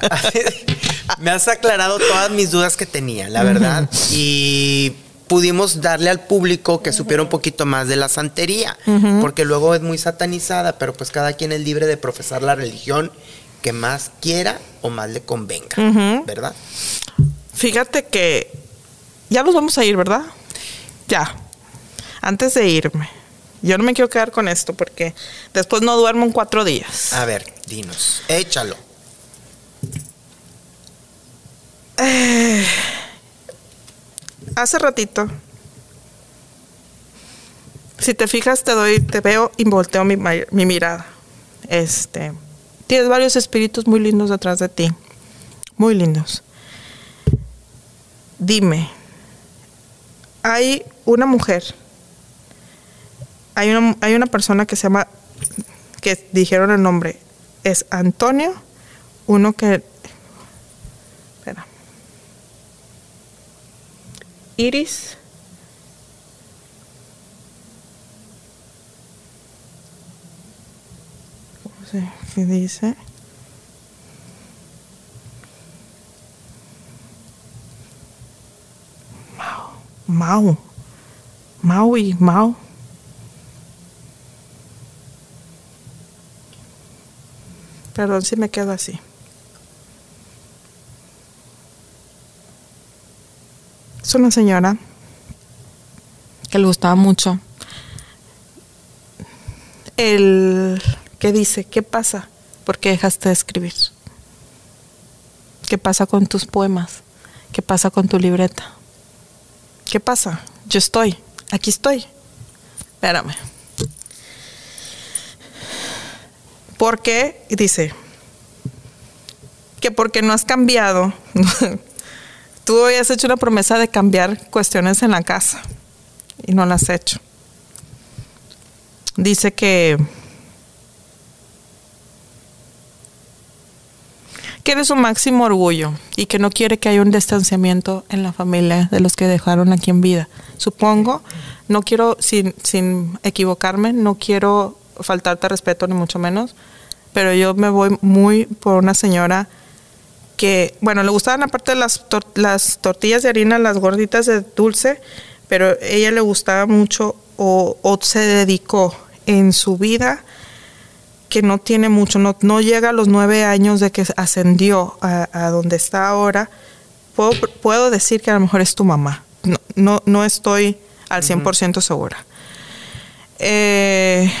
me 1.19 1.31
has 1.31 1.47
aclarado 1.47 1.99
todas 1.99 2.31
mis 2.31 2.51
dudas 2.51 2.77
que 2.77 2.85
tenía, 2.85 3.29
la 3.29 3.43
verdad. 3.43 3.89
Y 4.11 4.93
pudimos 5.27 5.81
darle 5.81 6.09
al 6.09 6.21
público 6.21 6.81
que 6.81 6.91
supiera 6.91 7.21
un 7.21 7.29
poquito 7.29 7.65
más 7.65 7.87
de 7.87 7.95
la 7.95 8.09
santería, 8.09 8.77
porque 9.21 9.45
luego 9.45 9.75
es 9.75 9.81
muy 9.81 9.97
satanizada, 9.97 10.77
pero 10.77 10.93
pues 10.93 11.11
cada 11.11 11.33
quien 11.33 11.51
es 11.51 11.61
libre 11.61 11.85
de 11.85 11.97
profesar 11.97 12.41
la 12.41 12.55
religión 12.55 13.11
que 13.61 13.73
más 13.73 14.11
quiera 14.21 14.59
o 14.81 14.89
más 14.89 15.09
le 15.09 15.21
convenga, 15.21 15.75
¿verdad? 16.25 16.55
Fíjate 17.53 18.05
que 18.05 18.51
ya 19.29 19.43
nos 19.43 19.53
vamos 19.53 19.77
a 19.77 19.83
ir, 19.83 19.97
¿verdad? 19.97 20.23
Ya. 21.07 21.35
Antes 22.21 22.53
de 22.53 22.67
irme, 22.67 23.09
Yo 23.61 23.77
no 23.77 23.83
me 23.83 23.93
quiero 23.93 24.09
quedar 24.09 24.31
con 24.31 24.47
esto 24.47 24.73
porque 24.73 25.13
después 25.53 25.81
no 25.81 25.97
duermo 25.97 26.25
en 26.25 26.31
cuatro 26.31 26.63
días. 26.63 27.13
A 27.13 27.25
ver, 27.25 27.45
dinos. 27.67 28.21
Échalo. 28.27 28.75
Hace 34.55 34.79
ratito, 34.79 35.29
si 37.97 38.13
te 38.13 38.27
fijas, 38.27 38.63
te 38.63 38.71
doy, 38.71 39.01
te 39.01 39.19
veo 39.19 39.51
y 39.57 39.65
volteo 39.65 40.05
mi, 40.05 40.15
mi 40.15 40.65
mirada. 40.65 41.05
Este, 41.67 42.33
tienes 42.87 43.09
varios 43.09 43.35
espíritus 43.35 43.85
muy 43.85 43.99
lindos 43.99 44.29
detrás 44.29 44.59
de 44.59 44.69
ti, 44.69 44.89
muy 45.75 45.93
lindos. 45.93 46.43
Dime, 48.37 48.89
hay 50.41 50.83
una 51.05 51.25
mujer, 51.25 51.63
hay 53.59 53.71
una, 53.71 53.97
hay 53.99 54.15
una 54.15 54.25
persona 54.25 54.65
que 54.65 54.77
se 54.77 54.83
llama, 54.83 55.07
que 56.01 56.29
dijeron 56.31 56.71
el 56.71 56.81
nombre, 56.81 57.19
es 57.65 57.85
Antonio, 57.89 58.53
uno 59.27 59.51
que, 59.51 59.83
espera, 61.39 61.65
Iris. 64.55 65.17
¿Cómo 71.63 71.85
se 71.85 72.09
qué 72.33 72.45
dice? 72.45 72.95
Mau. 79.37 79.67
Mau. 80.07 80.57
Maui. 81.61 82.15
Mau. 82.21 82.55
Perdón 87.99 88.21
si 88.21 88.37
me 88.37 88.47
quedo 88.47 88.71
así. 88.71 88.97
Es 94.01 94.15
una 94.15 94.31
señora 94.31 94.77
que 96.49 96.59
le 96.59 96.65
gustaba 96.65 96.95
mucho. 96.95 97.41
El 99.97 100.81
que 101.19 101.33
dice, 101.33 101.65
¿qué 101.65 101.83
pasa? 101.83 102.29
¿Por 102.63 102.77
qué 102.77 102.91
dejaste 102.91 103.27
de 103.27 103.33
escribir? 103.33 103.73
¿Qué 105.67 105.77
pasa 105.77 106.05
con 106.05 106.25
tus 106.25 106.45
poemas? 106.45 107.01
¿Qué 107.51 107.61
pasa 107.61 107.89
con 107.89 108.07
tu 108.07 108.17
libreta? 108.17 108.75
¿Qué 109.83 109.99
pasa? 109.99 110.39
Yo 110.69 110.77
estoy, 110.77 111.17
aquí 111.51 111.69
estoy. 111.69 112.05
Espérame. 112.93 113.35
¿Por 116.79 117.01
qué? 117.01 117.43
Y 117.49 117.57
dice 117.57 117.93
que 119.81 119.91
porque 119.91 120.21
no 120.21 120.31
has 120.31 120.45
cambiado. 120.45 121.11
Tú 122.63 122.85
habías 122.85 123.09
hecho 123.09 123.27
una 123.27 123.35
promesa 123.35 123.77
de 123.77 123.89
cambiar 123.89 124.49
cuestiones 124.49 125.03
en 125.03 125.11
la 125.11 125.21
casa 125.21 125.61
y 126.47 126.53
no 126.53 126.65
las 126.65 126.83
has 126.83 126.89
hecho. 126.91 127.19
Dice 129.17 129.53
que 129.53 129.97
que 134.63 134.71
eres 134.71 134.87
su 134.87 134.95
máximo 134.95 135.43
orgullo 135.43 135.91
y 136.15 136.27
que 136.27 136.39
no 136.39 136.49
quiere 136.49 136.79
que 136.79 136.87
haya 136.87 137.01
un 137.01 137.11
distanciamiento 137.11 138.05
en 138.07 138.23
la 138.23 138.31
familia 138.31 138.87
de 138.89 139.01
los 139.01 139.17
que 139.17 139.27
dejaron 139.27 139.73
aquí 139.73 139.89
en 139.89 139.99
vida. 139.99 140.29
Supongo, 140.55 141.23
no 141.67 141.81
quiero, 141.81 142.15
sin, 142.21 142.55
sin 142.63 143.19
equivocarme, 143.23 143.91
no 143.91 144.15
quiero 144.15 144.78
faltarte 145.01 145.47
respeto 145.47 145.87
ni 145.87 145.93
mucho 145.93 146.19
menos, 146.19 146.55
pero 147.13 147.33
yo 147.33 147.53
me 147.53 147.69
voy 147.69 147.97
muy 148.01 148.45
por 148.45 148.75
una 148.75 148.93
señora 148.93 149.47
que, 150.37 150.75
bueno, 150.81 151.03
le 151.03 151.09
gustaban 151.09 151.43
aparte 151.43 151.75
las, 151.75 152.07
tor- 152.09 152.25
las 152.35 152.79
tortillas 152.79 153.23
de 153.23 153.29
harina, 153.29 153.59
las 153.59 153.77
gorditas 153.77 154.25
de 154.25 154.41
dulce, 154.55 155.01
pero 155.47 155.75
ella 155.81 156.11
le 156.11 156.21
gustaba 156.21 156.65
mucho 156.65 157.15
o, 157.37 157.77
o 157.81 157.99
se 158.01 158.19
dedicó 158.19 158.95
en 159.25 159.51
su 159.53 159.77
vida 159.77 160.23
que 161.27 161.41
no 161.41 161.57
tiene 161.57 161.89
mucho, 161.89 162.17
no, 162.19 162.35
no 162.41 162.61
llega 162.61 162.89
a 162.89 162.93
los 162.93 163.07
nueve 163.07 163.43
años 163.43 163.79
de 163.79 163.91
que 163.91 164.03
ascendió 164.15 164.97
a, 165.01 165.27
a 165.31 165.49
donde 165.49 165.75
está 165.75 166.07
ahora, 166.07 166.49
puedo, 167.15 167.31
puedo 167.61 167.91
decir 167.91 168.21
que 168.21 168.31
a 168.31 168.35
lo 168.35 168.39
mejor 168.39 168.61
es 168.61 168.73
tu 168.75 168.83
mamá. 168.83 169.23
No, 169.43 169.57
no, 169.75 170.01
no 170.05 170.25
estoy 170.25 170.77
al 171.09 171.21
100% 171.23 171.81
segura. 171.81 172.25
Eh, 173.39 174.31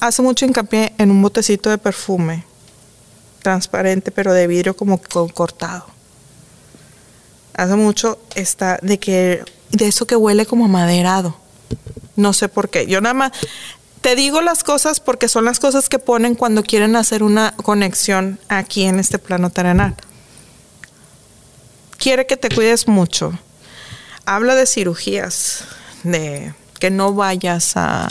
hace 0.00 0.22
mucho 0.22 0.46
hincapié 0.46 0.94
en 0.98 1.10
un 1.10 1.22
botecito 1.22 1.70
de 1.70 1.78
perfume, 1.78 2.44
transparente, 3.42 4.10
pero 4.10 4.32
de 4.32 4.46
vidrio 4.46 4.74
como 4.74 5.00
con 5.00 5.28
cortado. 5.28 5.86
Hace 7.54 7.76
mucho 7.76 8.18
está 8.34 8.78
de 8.82 8.98
que, 8.98 9.44
de 9.70 9.86
eso 9.88 10.06
que 10.06 10.16
huele 10.16 10.46
como 10.46 10.64
amaderado. 10.64 11.36
No 12.16 12.32
sé 12.32 12.48
por 12.48 12.70
qué. 12.70 12.86
Yo 12.86 13.00
nada 13.00 13.14
más 13.14 13.32
te 14.00 14.16
digo 14.16 14.40
las 14.40 14.64
cosas 14.64 15.00
porque 15.00 15.28
son 15.28 15.44
las 15.44 15.60
cosas 15.60 15.88
que 15.88 15.98
ponen 15.98 16.34
cuando 16.34 16.62
quieren 16.62 16.96
hacer 16.96 17.22
una 17.22 17.54
conexión 17.56 18.40
aquí 18.48 18.84
en 18.84 18.98
este 18.98 19.18
plano 19.18 19.50
terrenal. 19.50 19.94
Quiere 21.98 22.26
que 22.26 22.38
te 22.38 22.48
cuides 22.48 22.88
mucho. 22.88 23.38
Habla 24.24 24.54
de 24.54 24.66
cirugías, 24.66 25.64
de 26.02 26.54
que 26.78 26.90
no 26.90 27.12
vayas 27.12 27.76
a, 27.76 28.08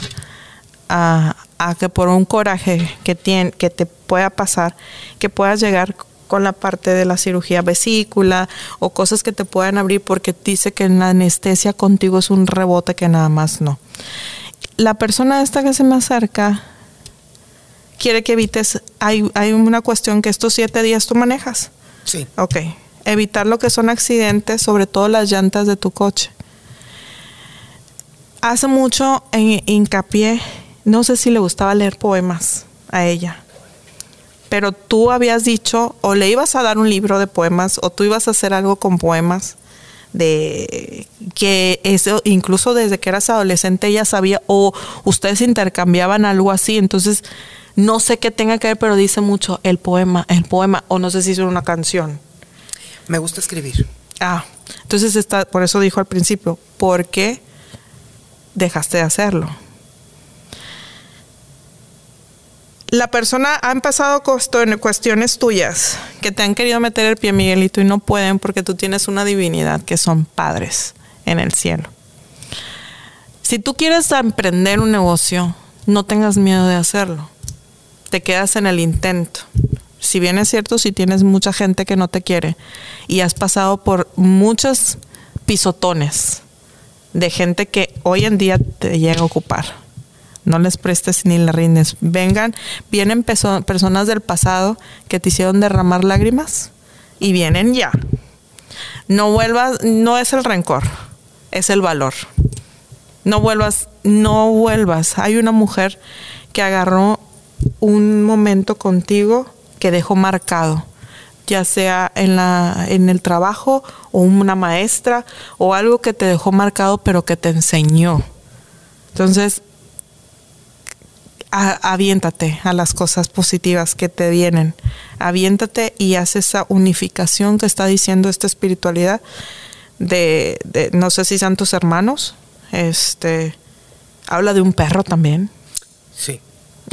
a, 0.90 1.36
a 1.60 1.76
que 1.76 1.90
por 1.90 2.08
un 2.10 2.26
coraje 2.26 2.90
que, 3.04 3.16
tien- 3.16 3.52
que 3.52 3.70
te 3.70 3.86
pueda 3.86 4.32
pasar, 4.32 4.76
que 5.20 5.30
puedas 5.30 5.60
llegar 5.60 5.96
con 6.28 6.44
la 6.44 6.54
parte 6.54 6.92
de 6.92 7.06
la 7.06 7.18
cirugía 7.18 7.62
vesícula 7.62 8.48
o 8.80 8.92
cosas 8.92 9.24
que 9.24 9.32
te 9.32 9.46
puedan 9.46 9.78
abrir 9.78 10.02
porque 10.02 10.36
dice 10.44 10.72
que 10.72 10.88
la 10.90 11.10
anestesia 11.10 11.74
contigo 11.74 12.20
es 12.20 12.30
un 12.30 12.48
rebote 12.48 12.96
que 12.96 13.08
nada 13.08 13.30
más 13.30 13.62
no. 13.62 13.78
La 14.78 14.94
persona 14.94 15.42
esta 15.42 15.64
que 15.64 15.74
se 15.74 15.84
me 15.84 15.96
acerca 15.96 16.64
quiere 17.98 18.24
que 18.24 18.34
evites, 18.34 18.82
hay, 19.00 19.30
hay 19.34 19.54
una 19.54 19.82
cuestión 19.82 20.22
que 20.22 20.30
estos 20.30 20.54
siete 20.54 20.82
días 20.84 21.06
tú 21.08 21.16
manejas. 21.16 21.72
Sí. 22.06 22.26
Ok. 22.38 22.58
Evitar 23.06 23.48
lo 23.48 23.60
que 23.60 23.70
son 23.70 23.90
accidentes, 23.90 24.62
sobre 24.62 24.86
todo 24.88 25.08
las 25.10 25.30
llantas 25.32 25.68
de 25.68 25.76
tu 25.78 25.92
coche. 25.92 26.30
Hace 28.42 28.68
mucho 28.68 29.24
en 29.32 29.62
hincapié, 29.66 30.40
no 30.90 31.04
sé 31.04 31.18
si 31.18 31.30
le 31.30 31.40
gustaba 31.40 31.76
leer 31.76 31.98
poemas 31.98 32.66
a 32.90 33.06
ella, 33.06 33.44
pero 34.50 34.72
tú 34.72 35.12
habías 35.12 35.44
dicho 35.46 35.96
o 36.02 36.16
le 36.16 36.28
ibas 36.30 36.56
a 36.56 36.64
dar 36.64 36.80
un 36.80 36.90
libro 36.90 37.20
de 37.20 37.28
poemas 37.28 37.80
o 37.84 37.92
tú 37.92 38.04
ibas 38.04 38.28
a 38.28 38.32
hacer 38.32 38.54
algo 38.54 38.78
con 38.78 38.98
poemas 38.98 39.58
de 40.14 41.08
que 41.36 41.80
eso 41.84 42.22
incluso 42.26 42.74
desde 42.74 43.00
que 43.00 43.10
eras 43.10 43.30
adolescente 43.30 43.86
ella 43.86 44.06
sabía 44.06 44.42
o 44.48 44.74
ustedes 45.04 45.42
intercambiaban 45.42 46.26
algo 46.26 46.50
así, 46.50 46.80
entonces 46.80 47.24
no 47.76 48.00
sé 48.00 48.18
qué 48.18 48.32
tenga 48.32 48.58
que 48.58 48.70
ver, 48.70 48.80
pero 48.80 48.96
dice 48.96 49.22
mucho 49.22 49.60
el 49.62 49.78
poema, 49.78 50.26
el 50.28 50.44
poema 50.44 50.84
o 50.88 50.98
no 50.98 51.12
sé 51.12 51.22
si 51.22 51.32
es 51.32 51.38
una 51.38 51.62
canción. 51.62 52.20
Me 53.08 53.20
gusta 53.20 53.40
escribir. 53.40 53.88
Ah, 54.20 54.44
entonces 54.82 55.16
está, 55.16 55.46
por 55.46 55.62
eso 55.62 55.80
dijo 55.80 56.00
al 56.00 56.08
principio, 56.08 56.58
¿por 56.78 57.06
qué 57.06 57.42
dejaste 58.56 58.98
de 58.98 59.04
hacerlo? 59.04 59.50
La 62.92 63.12
persona 63.12 63.60
ha 63.62 63.72
empezado 63.72 64.24
cuestion- 64.24 64.80
cuestiones 64.80 65.38
tuyas 65.38 66.00
que 66.22 66.32
te 66.32 66.42
han 66.42 66.56
querido 66.56 66.80
meter 66.80 67.06
el 67.06 67.18
pie, 67.18 67.34
Miguelito, 67.34 67.82
y 67.82 67.84
no 67.84 68.00
pueden 68.00 68.40
porque 68.40 68.64
tú 68.64 68.74
tienes 68.74 69.08
una 69.08 69.26
divinidad 69.26 69.82
que 69.82 69.96
son 69.96 70.26
padres 70.26 70.96
en 71.26 71.40
el 71.40 71.54
cielo. 71.54 71.90
Si 73.44 73.60
tú 73.60 73.76
quieres 73.76 74.12
emprender 74.12 74.80
un 74.80 74.92
negocio, 74.92 75.56
no 75.86 76.04
tengas 76.04 76.38
miedo 76.38 76.68
de 76.68 76.76
hacerlo. 76.76 77.30
Te 78.10 78.24
quedas 78.24 78.56
en 78.56 78.66
el 78.66 78.80
intento. 78.80 79.42
Si 80.00 80.20
bien 80.20 80.40
es 80.40 80.50
cierto, 80.50 80.80
si 80.80 80.92
tienes 80.92 81.24
mucha 81.24 81.54
gente 81.54 81.86
que 81.86 81.96
no 81.96 82.08
te 82.08 82.24
quiere 82.24 82.58
y 83.08 83.20
has 83.20 83.36
pasado 83.36 83.84
por 83.84 84.10
muchos 84.16 84.98
pisotones 85.46 86.42
de 87.14 87.30
gente 87.30 87.68
que 87.68 87.94
hoy 88.02 88.26
en 88.26 88.40
día 88.40 88.58
te 88.58 88.98
llega 88.98 89.22
a 89.22 89.26
ocupar, 89.26 89.66
no 90.50 90.58
les 90.58 90.78
prestes 90.78 91.26
ni 91.26 91.38
le 91.38 91.52
rindes. 91.52 91.96
Vengan, 92.02 92.56
vienen 92.92 93.24
personas 93.24 94.08
del 94.08 94.20
pasado 94.20 94.78
que 95.08 95.20
te 95.20 95.30
hicieron 95.30 95.60
derramar 95.60 96.04
lágrimas 96.04 96.72
y 97.20 97.34
vienen 97.34 97.76
ya. 97.76 97.92
No 99.08 99.32
vuelvas, 99.32 99.84
no 99.84 100.18
es 100.18 100.34
el 100.34 100.44
rencor, 100.44 100.84
es 101.52 101.70
el 101.70 101.82
valor. 101.82 102.16
No 103.24 103.42
vuelvas, 103.42 103.90
no 104.04 104.52
vuelvas. 104.52 105.20
Hay 105.20 105.38
una 105.38 105.52
mujer 105.52 106.00
que 106.52 106.64
agarró 106.64 107.20
un 107.80 108.24
momento 108.24 108.76
contigo 108.76 109.46
que 109.78 109.92
dejó 109.92 110.16
marcado, 110.16 110.84
ya 111.46 111.64
sea 111.64 112.12
en 112.16 112.36
la 112.36 112.86
en 112.88 113.10
el 113.10 113.22
trabajo 113.22 113.84
o 114.12 114.22
una 114.22 114.56
maestra 114.56 115.26
o 115.60 115.76
algo 115.76 116.02
que 116.02 116.14
te 116.14 116.26
dejó 116.26 116.52
marcado 116.52 116.98
pero 116.98 117.24
que 117.24 117.38
te 117.38 117.50
enseñó. 117.50 118.24
Entonces, 119.10 119.62
a- 121.52 121.92
aviéntate 121.94 122.60
a 122.64 122.74
las 122.74 122.94
cosas 122.94 123.28
positivas 123.28 123.96
que 123.96 124.10
te 124.10 124.30
vienen. 124.30 124.74
Aviéntate 125.20 125.94
y 125.98 126.16
haz 126.16 126.36
esa 126.36 126.66
unificación 126.70 127.58
que 127.58 127.66
está 127.66 127.86
diciendo 127.86 128.30
esta 128.30 128.48
espiritualidad 128.48 129.22
de, 129.98 130.60
de- 130.64 130.92
no 130.94 131.10
sé 131.10 131.26
si 131.26 131.38
sean 131.38 131.56
tus 131.56 131.74
hermanos. 131.74 132.36
Este 132.72 133.56
habla 134.28 134.54
de 134.54 134.62
un 134.62 134.74
perro 134.74 135.04
también. 135.04 135.50
Sí. 136.16 136.40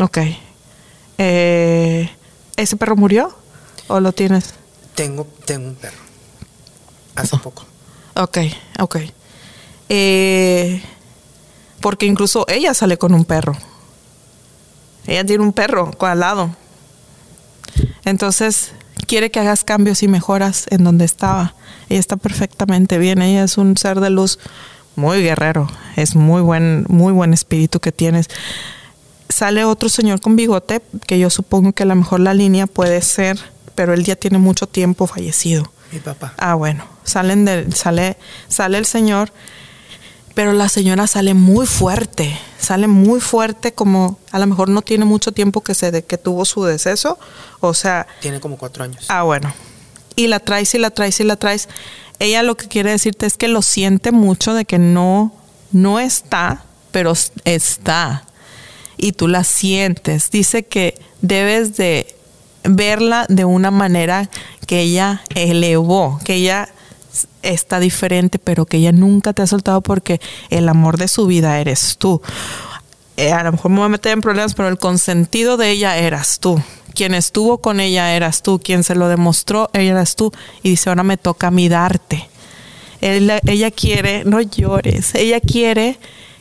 Ok. 0.01 0.19
Eh, 1.19 2.11
¿Ese 2.57 2.77
perro 2.77 2.97
murió? 2.97 3.37
¿O 3.89 4.01
lo 4.01 4.12
tienes? 4.12 4.55
Tengo, 4.95 5.27
tengo 5.45 5.69
un 5.69 5.74
perro. 5.74 5.99
Hace 7.15 7.37
poco. 7.39 7.65
Ok, 8.15 8.39
ok. 8.78 8.97
Eh, 9.89 10.83
porque 11.81 12.07
incluso 12.07 12.47
ella 12.49 12.74
sale 12.74 12.97
con 12.99 13.15
un 13.15 13.24
perro. 13.24 13.57
Ella 15.07 15.24
tiene 15.24 15.45
un 15.45 15.53
perro 15.53 15.91
al 16.01 16.20
lado. 16.20 16.55
Entonces, 18.05 18.73
quiere 19.07 19.31
que 19.31 19.41
hagas 19.41 19.65
cambios 19.65 20.03
y 20.03 20.09
mejoras 20.09 20.66
en 20.70 20.85
donde 20.85 21.05
estaba. 21.05 21.55
Ella 21.89 22.01
está 22.01 22.16
perfectamente 22.16 22.99
bien. 22.99 23.23
Ella 23.23 23.45
es 23.45 23.59
un 23.59 23.77
ser 23.77 24.01
de 24.01 24.11
luz 24.11 24.39
muy 24.97 25.23
guerrero. 25.23 25.69
Es 25.97 26.16
muy 26.16 26.43
buen, 26.43 26.85
muy 26.89 27.12
buen 27.12 27.33
espíritu 27.33 27.81
que 27.81 27.93
tienes. 27.93 28.28
Sale 29.28 29.65
otro 29.65 29.89
señor 29.89 30.20
con 30.20 30.37
bigote, 30.37 30.83
que 31.07 31.19
yo 31.19 31.31
supongo 31.31 31.73
que 31.73 31.83
a 31.83 31.87
lo 31.87 31.95
mejor 31.95 32.20
la 32.20 32.35
línea 32.35 32.66
puede 32.66 33.03
ser, 33.03 33.39
pero 33.74 33.93
él 33.93 34.05
ya 34.05 34.16
tiene 34.16 34.39
mucho 34.39 34.66
tiempo 34.66 35.07
fallecido. 35.07 35.70
Mi 35.93 35.99
papá. 36.01 36.35
Ah, 36.39 36.55
bueno, 36.55 36.85
salen 37.05 37.73
sale, 37.73 38.16
sale 38.49 38.78
el 38.78 38.87
señor, 38.87 39.33
pero 40.37 40.53
la 40.53 40.69
señora 40.69 41.07
sale 41.07 41.33
muy 41.33 41.67
fuerte, 41.67 42.39
sale 42.59 42.89
muy 42.89 43.21
fuerte, 43.21 43.73
como 43.73 44.19
a 44.33 44.39
lo 44.39 44.47
mejor 44.47 44.69
no 44.69 44.83
tiene 44.83 45.07
mucho 45.07 45.33
tiempo 45.33 45.63
que 45.63 45.73
se 45.73 45.91
de, 45.91 46.05
que 46.05 46.19
tuvo 46.19 46.45
su 46.45 46.63
deceso, 46.63 47.19
o 47.61 47.73
sea, 47.73 48.07
Tiene 48.21 48.39
como 48.39 48.59
cuatro 48.59 48.85
años. 48.85 49.07
ah, 49.09 49.23
bueno, 49.23 49.55
y 50.15 50.27
la 50.27 50.39
traes 50.39 50.75
y 50.75 50.79
la 50.79 50.91
traes 50.91 51.21
y 51.21 51.25
la 51.25 51.37
traes. 51.37 51.71
Ella 52.19 52.43
lo 52.43 52.55
que 52.55 52.69
quiere 52.69 52.91
decirte 52.91 53.25
es 53.25 53.39
que 53.39 53.49
lo 53.49 53.63
siente 53.63 54.13
mucho 54.13 54.53
de 54.53 54.67
que 54.67 54.79
no, 54.79 55.33
no 55.73 56.01
está, 56.01 56.65
pero 56.91 57.15
está. 57.47 58.27
Y 58.99 59.13
tú 59.13 59.29
la 59.29 59.43
sientes. 59.43 60.31
Dice 60.31 60.65
que 60.65 61.01
debes 61.23 61.79
de 61.79 62.15
verla 62.63 63.25
de 63.31 63.47
una 63.47 63.71
manera 63.71 64.29
que 64.67 64.81
ella 64.81 65.23
elevó, 65.35 66.21
que 66.25 66.35
ella 66.35 66.69
está 67.43 67.81
diferente, 67.81 68.39
pero 68.39 68.67
que 68.67 68.79
ella 68.79 68.93
nunca 68.93 69.33
te 69.33 69.43
ha 69.43 69.47
soltado 69.47 69.81
porque 69.81 70.21
el 70.51 70.69
amor 70.69 70.99
de 70.99 71.09
su 71.09 71.27
vida 71.27 71.61
eres 71.61 71.97
tú. 71.99 72.21
Eh, 73.17 73.33
a 73.33 73.43
lo 73.45 73.53
mejor 73.53 73.71
me 73.71 73.79
voy 73.79 73.87
a 73.87 73.91
meter 73.91 74.13
en 74.13 74.21
problemas, 74.21 74.55
pero 74.55 74.69
el 74.69 74.79
consentido 74.79 75.57
de 75.57 75.71
ella 75.71 75.97
eras 75.97 76.39
tú. 76.39 76.61
Quien 76.95 77.15
estuvo 77.15 77.59
con 77.59 77.81
ella 77.81 78.15
eras 78.15 78.43
tú. 78.43 78.61
Quien 78.63 78.85
se 78.85 78.95
lo 78.95 79.09
demostró 79.09 79.71
eras 79.73 80.17
tú. 80.17 80.33
Y 80.63 80.71
dice, 80.71 80.91
ahora 80.91 81.03
me 81.03 81.17
toca 81.17 81.49
a 81.49 81.51
mí 81.51 81.69
darte. 81.69 82.29
Ella 83.01 83.71
quiere, 83.71 84.25
no 84.25 84.41
llores, 84.41 85.15
ella 85.15 85.41
quiere 85.41 85.99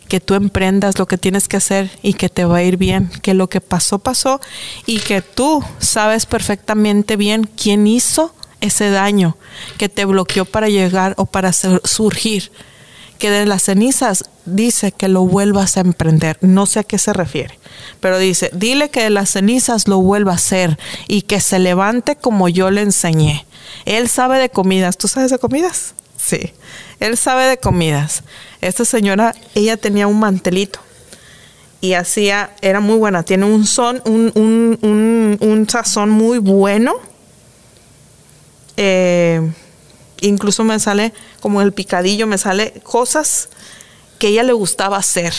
que 0.08 0.20
tú 0.20 0.36
emprendas 0.36 1.00
lo 1.00 1.08
que 1.08 1.18
tienes 1.18 1.48
que 1.48 1.58
hacer 1.58 1.90
y 2.02 2.14
que 2.14 2.30
te 2.30 2.46
va 2.46 2.58
a 2.58 2.64
ir 2.64 2.78
bien, 2.78 3.10
que 3.22 3.34
lo 3.34 3.50
que 3.50 3.62
pasó 3.62 4.00
pasó 4.00 4.40
y 4.86 5.00
que 5.00 5.22
tú 5.22 5.64
sabes 5.80 6.26
perfectamente 6.26 7.18
bien 7.18 7.50
quién 7.62 7.88
hizo 7.88 8.34
ese 8.62 8.90
daño 8.90 9.38
que 9.78 9.90
te 9.90 10.06
bloqueó 10.06 10.46
para 10.46 10.70
llegar 10.70 11.14
o 11.18 11.26
para 11.26 11.54
sur- 11.54 11.82
surgir. 11.86 12.52
Que 13.20 13.30
de 13.30 13.46
las 13.46 13.64
cenizas 13.64 14.26
dice 14.46 14.92
que 14.92 15.08
lo 15.08 15.22
vuelvas 15.26 15.78
a 15.78 15.80
emprender. 15.82 16.38
No 16.42 16.66
sé 16.66 16.80
a 16.80 16.84
qué 16.84 16.98
se 16.98 17.14
refiere, 17.14 17.58
pero 18.02 18.18
dice, 18.20 18.50
dile 18.54 18.90
que 18.90 19.04
de 19.04 19.10
las 19.10 19.30
cenizas 19.30 19.88
lo 19.88 20.00
vuelva 20.02 20.34
a 20.34 20.36
hacer 20.36 20.78
y 21.08 21.22
que 21.22 21.40
se 21.40 21.60
levante 21.60 22.18
como 22.18 22.50
yo 22.50 22.72
le 22.72 22.82
enseñé. 22.82 23.46
Él 23.86 24.10
sabe 24.10 24.38
de 24.38 24.50
comidas. 24.50 24.98
¿Tú 24.98 25.08
sabes 25.08 25.32
de 25.32 25.40
comidas? 25.40 25.94
Sí. 26.18 26.52
Él 27.00 27.16
sabe 27.18 27.46
de 27.46 27.58
comidas. 27.58 28.24
Esta 28.60 28.84
señora, 28.84 29.34
ella 29.54 29.78
tenía 29.78 30.08
un 30.08 30.20
mantelito 30.20 30.80
y 31.80 31.94
hacía, 31.94 32.52
era 32.62 32.82
muy 32.82 32.98
buena. 32.98 33.24
Tiene 33.24 33.46
un 33.46 33.66
son, 33.66 34.02
un, 34.06 34.32
un, 34.36 35.38
un 35.40 35.70
sazón 35.70 36.10
muy 36.10 36.38
bueno. 36.40 36.96
Eh, 38.78 39.42
incluso 40.22 40.64
me 40.64 40.80
sale 40.80 41.14
como 41.42 41.62
el 41.62 41.74
picadillo, 41.74 42.28
me 42.28 42.38
sale 42.38 42.72
cosas 42.84 43.50
que 44.20 44.28
ella 44.28 44.44
le 44.44 44.54
gustaba 44.54 44.98
hacer. 44.98 45.34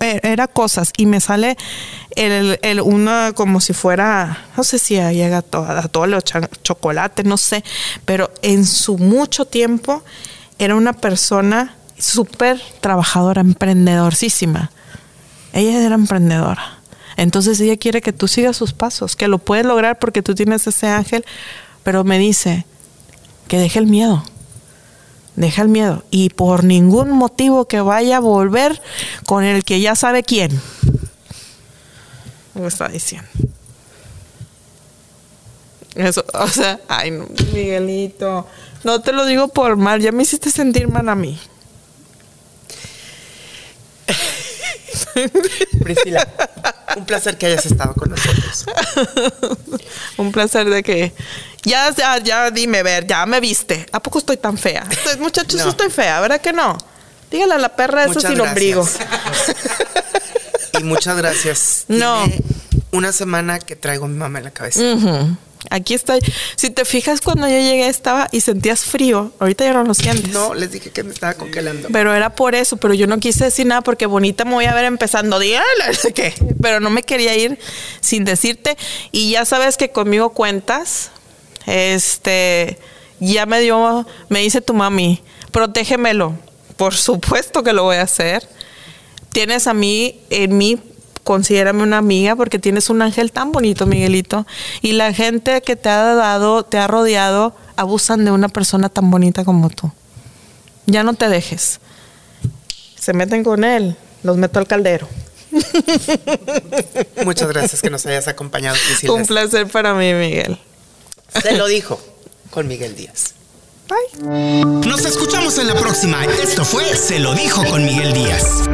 E- 0.00 0.20
era 0.22 0.48
cosas 0.48 0.90
y 0.96 1.04
me 1.04 1.20
sale 1.20 1.58
el, 2.16 2.58
el- 2.62 2.80
una 2.80 3.32
como 3.34 3.60
si 3.60 3.74
fuera, 3.74 4.46
no 4.56 4.64
sé 4.64 4.78
si 4.78 4.94
llega 4.94 5.38
a 5.38 5.42
to- 5.42 5.64
a 5.64 5.80
atole 5.80 6.16
o 6.16 6.20
chocolate, 6.22 7.24
no 7.24 7.36
sé, 7.36 7.62
pero 8.06 8.30
en 8.40 8.64
su 8.64 8.96
mucho 8.96 9.44
tiempo 9.44 10.02
era 10.58 10.74
una 10.76 10.94
persona 10.94 11.76
súper 11.98 12.60
trabajadora, 12.80 13.42
emprendedorcísima. 13.42 14.70
Ella 15.52 15.84
era 15.84 15.94
emprendedora. 15.94 16.77
Entonces 17.18 17.60
ella 17.60 17.76
quiere 17.76 18.00
que 18.00 18.12
tú 18.12 18.28
sigas 18.28 18.56
sus 18.56 18.72
pasos, 18.72 19.16
que 19.16 19.26
lo 19.26 19.38
puedes 19.38 19.66
lograr 19.66 19.98
porque 19.98 20.22
tú 20.22 20.36
tienes 20.36 20.68
ese 20.68 20.86
ángel, 20.86 21.24
pero 21.82 22.04
me 22.04 22.16
dice 22.16 22.64
que 23.48 23.58
deje 23.58 23.80
el 23.80 23.88
miedo. 23.88 24.22
Deja 25.34 25.62
el 25.62 25.68
miedo. 25.68 26.04
Y 26.12 26.30
por 26.30 26.62
ningún 26.62 27.10
motivo 27.10 27.66
que 27.66 27.80
vaya 27.80 28.18
a 28.18 28.20
volver 28.20 28.80
con 29.26 29.42
el 29.42 29.64
que 29.64 29.80
ya 29.80 29.96
sabe 29.96 30.22
quién. 30.22 30.62
Me 32.54 32.68
está 32.68 32.86
diciendo. 32.86 33.28
Eso, 35.96 36.24
o 36.34 36.46
sea, 36.46 36.78
ay, 36.86 37.10
no, 37.10 37.26
Miguelito. 37.52 38.46
No 38.84 39.00
te 39.00 39.12
lo 39.12 39.26
digo 39.26 39.48
por 39.48 39.76
mal, 39.76 40.00
ya 40.00 40.12
me 40.12 40.22
hiciste 40.22 40.52
sentir 40.52 40.86
mal 40.86 41.08
a 41.08 41.16
mí. 41.16 41.36
Priscila, 45.82 46.26
un 46.96 47.04
placer 47.04 47.36
que 47.38 47.46
hayas 47.46 47.66
estado 47.66 47.94
con 47.94 48.10
nosotros. 48.10 48.66
Un 50.16 50.32
placer 50.32 50.68
de 50.68 50.82
que. 50.82 51.12
Ya, 51.62 51.94
ya, 51.94 52.18
ya, 52.18 52.50
dime, 52.50 52.82
ver, 52.82 53.06
ya 53.06 53.24
me 53.26 53.40
viste. 53.40 53.86
¿A 53.92 54.00
poco 54.00 54.18
estoy 54.18 54.36
tan 54.36 54.56
fea? 54.58 54.84
Estoy- 54.90 55.16
muchachos, 55.20 55.60
No. 55.62 55.70
estoy 55.70 55.90
fea, 55.90 56.20
¿verdad 56.20 56.40
que 56.40 56.52
no? 56.52 56.76
Dígale 57.30 57.54
a 57.54 57.58
la 57.58 57.74
perra 57.76 58.04
eso 58.04 58.20
sin 58.20 58.40
ombligo. 58.40 58.88
Y 60.80 60.82
muchas 60.84 61.16
gracias. 61.16 61.84
No. 61.88 62.24
Tiene 62.24 62.42
una 62.92 63.12
semana 63.12 63.58
que 63.58 63.76
traigo 63.76 64.06
a 64.06 64.08
mi 64.08 64.16
mamá 64.16 64.38
en 64.38 64.44
la 64.44 64.50
cabeza. 64.50 64.80
Aquí 65.70 65.94
estoy. 65.94 66.20
Si 66.56 66.70
te 66.70 66.84
fijas, 66.84 67.20
cuando 67.20 67.48
yo 67.48 67.56
llegué 67.56 67.88
estaba 67.88 68.28
y 68.32 68.40
sentías 68.40 68.84
frío. 68.84 69.32
Ahorita 69.38 69.64
ya 69.64 69.72
no 69.74 69.84
lo 69.84 69.94
sientes. 69.94 70.32
No, 70.32 70.54
les 70.54 70.70
dije 70.70 70.90
que 70.90 71.02
me 71.02 71.12
estaba 71.12 71.34
congelando. 71.34 71.88
Pero 71.92 72.14
era 72.14 72.34
por 72.34 72.54
eso, 72.54 72.76
pero 72.76 72.94
yo 72.94 73.06
no 73.06 73.18
quise 73.18 73.44
decir 73.44 73.66
nada 73.66 73.82
porque 73.82 74.06
bonita 74.06 74.44
me 74.44 74.52
voy 74.52 74.64
a 74.64 74.74
ver 74.74 74.84
empezando. 74.84 75.38
Dígale, 75.38 75.64
¿qué? 76.14 76.34
Pero 76.60 76.80
no 76.80 76.90
me 76.90 77.02
quería 77.02 77.36
ir 77.36 77.58
sin 78.00 78.24
decirte. 78.24 78.76
Y 79.12 79.32
ya 79.32 79.44
sabes 79.44 79.76
que 79.76 79.90
conmigo 79.90 80.30
cuentas. 80.30 81.10
Este, 81.66 82.78
ya 83.20 83.44
me 83.44 83.60
dio, 83.60 84.06
me 84.28 84.40
dice 84.40 84.60
tu 84.60 84.74
mami, 84.74 85.22
protégemelo. 85.52 86.34
Por 86.76 86.94
supuesto 86.94 87.62
que 87.62 87.72
lo 87.72 87.82
voy 87.82 87.96
a 87.96 88.02
hacer. 88.02 88.48
Tienes 89.32 89.66
a 89.66 89.74
mí, 89.74 90.20
en 90.30 90.56
mí, 90.56 90.78
considérame 91.28 91.82
una 91.82 91.98
amiga 91.98 92.34
porque 92.36 92.58
tienes 92.58 92.88
un 92.88 93.02
ángel 93.02 93.32
tan 93.32 93.52
bonito, 93.52 93.84
Miguelito. 93.84 94.46
Y 94.80 94.92
la 94.92 95.12
gente 95.12 95.60
que 95.60 95.76
te 95.76 95.90
ha 95.90 96.14
dado, 96.14 96.62
te 96.62 96.78
ha 96.78 96.86
rodeado, 96.86 97.54
abusan 97.76 98.24
de 98.24 98.30
una 98.30 98.48
persona 98.48 98.88
tan 98.88 99.10
bonita 99.10 99.44
como 99.44 99.68
tú. 99.68 99.92
Ya 100.86 101.02
no 101.02 101.12
te 101.12 101.28
dejes. 101.28 101.80
Se 102.98 103.12
meten 103.12 103.44
con 103.44 103.62
él, 103.62 103.94
los 104.22 104.38
meto 104.38 104.58
al 104.58 104.66
caldero. 104.66 105.06
Muchas 107.26 107.48
gracias 107.48 107.82
que 107.82 107.90
nos 107.90 108.06
hayas 108.06 108.26
acompañado, 108.26 108.78
Priscila. 108.86 109.12
Un 109.12 109.26
placer 109.26 109.66
para 109.66 109.92
mí, 109.92 110.14
Miguel. 110.14 110.58
Se 111.42 111.52
lo 111.58 111.66
dijo 111.66 112.00
con 112.48 112.66
Miguel 112.68 112.96
Díaz. 112.96 113.34
Bye. 113.86 114.64
Nos 114.64 115.04
escuchamos 115.04 115.58
en 115.58 115.66
la 115.66 115.74
próxima. 115.74 116.24
Esto 116.24 116.64
fue 116.64 116.84
Se 116.96 117.18
lo 117.18 117.34
dijo 117.34 117.62
con 117.66 117.84
Miguel 117.84 118.14
Díaz. 118.14 118.66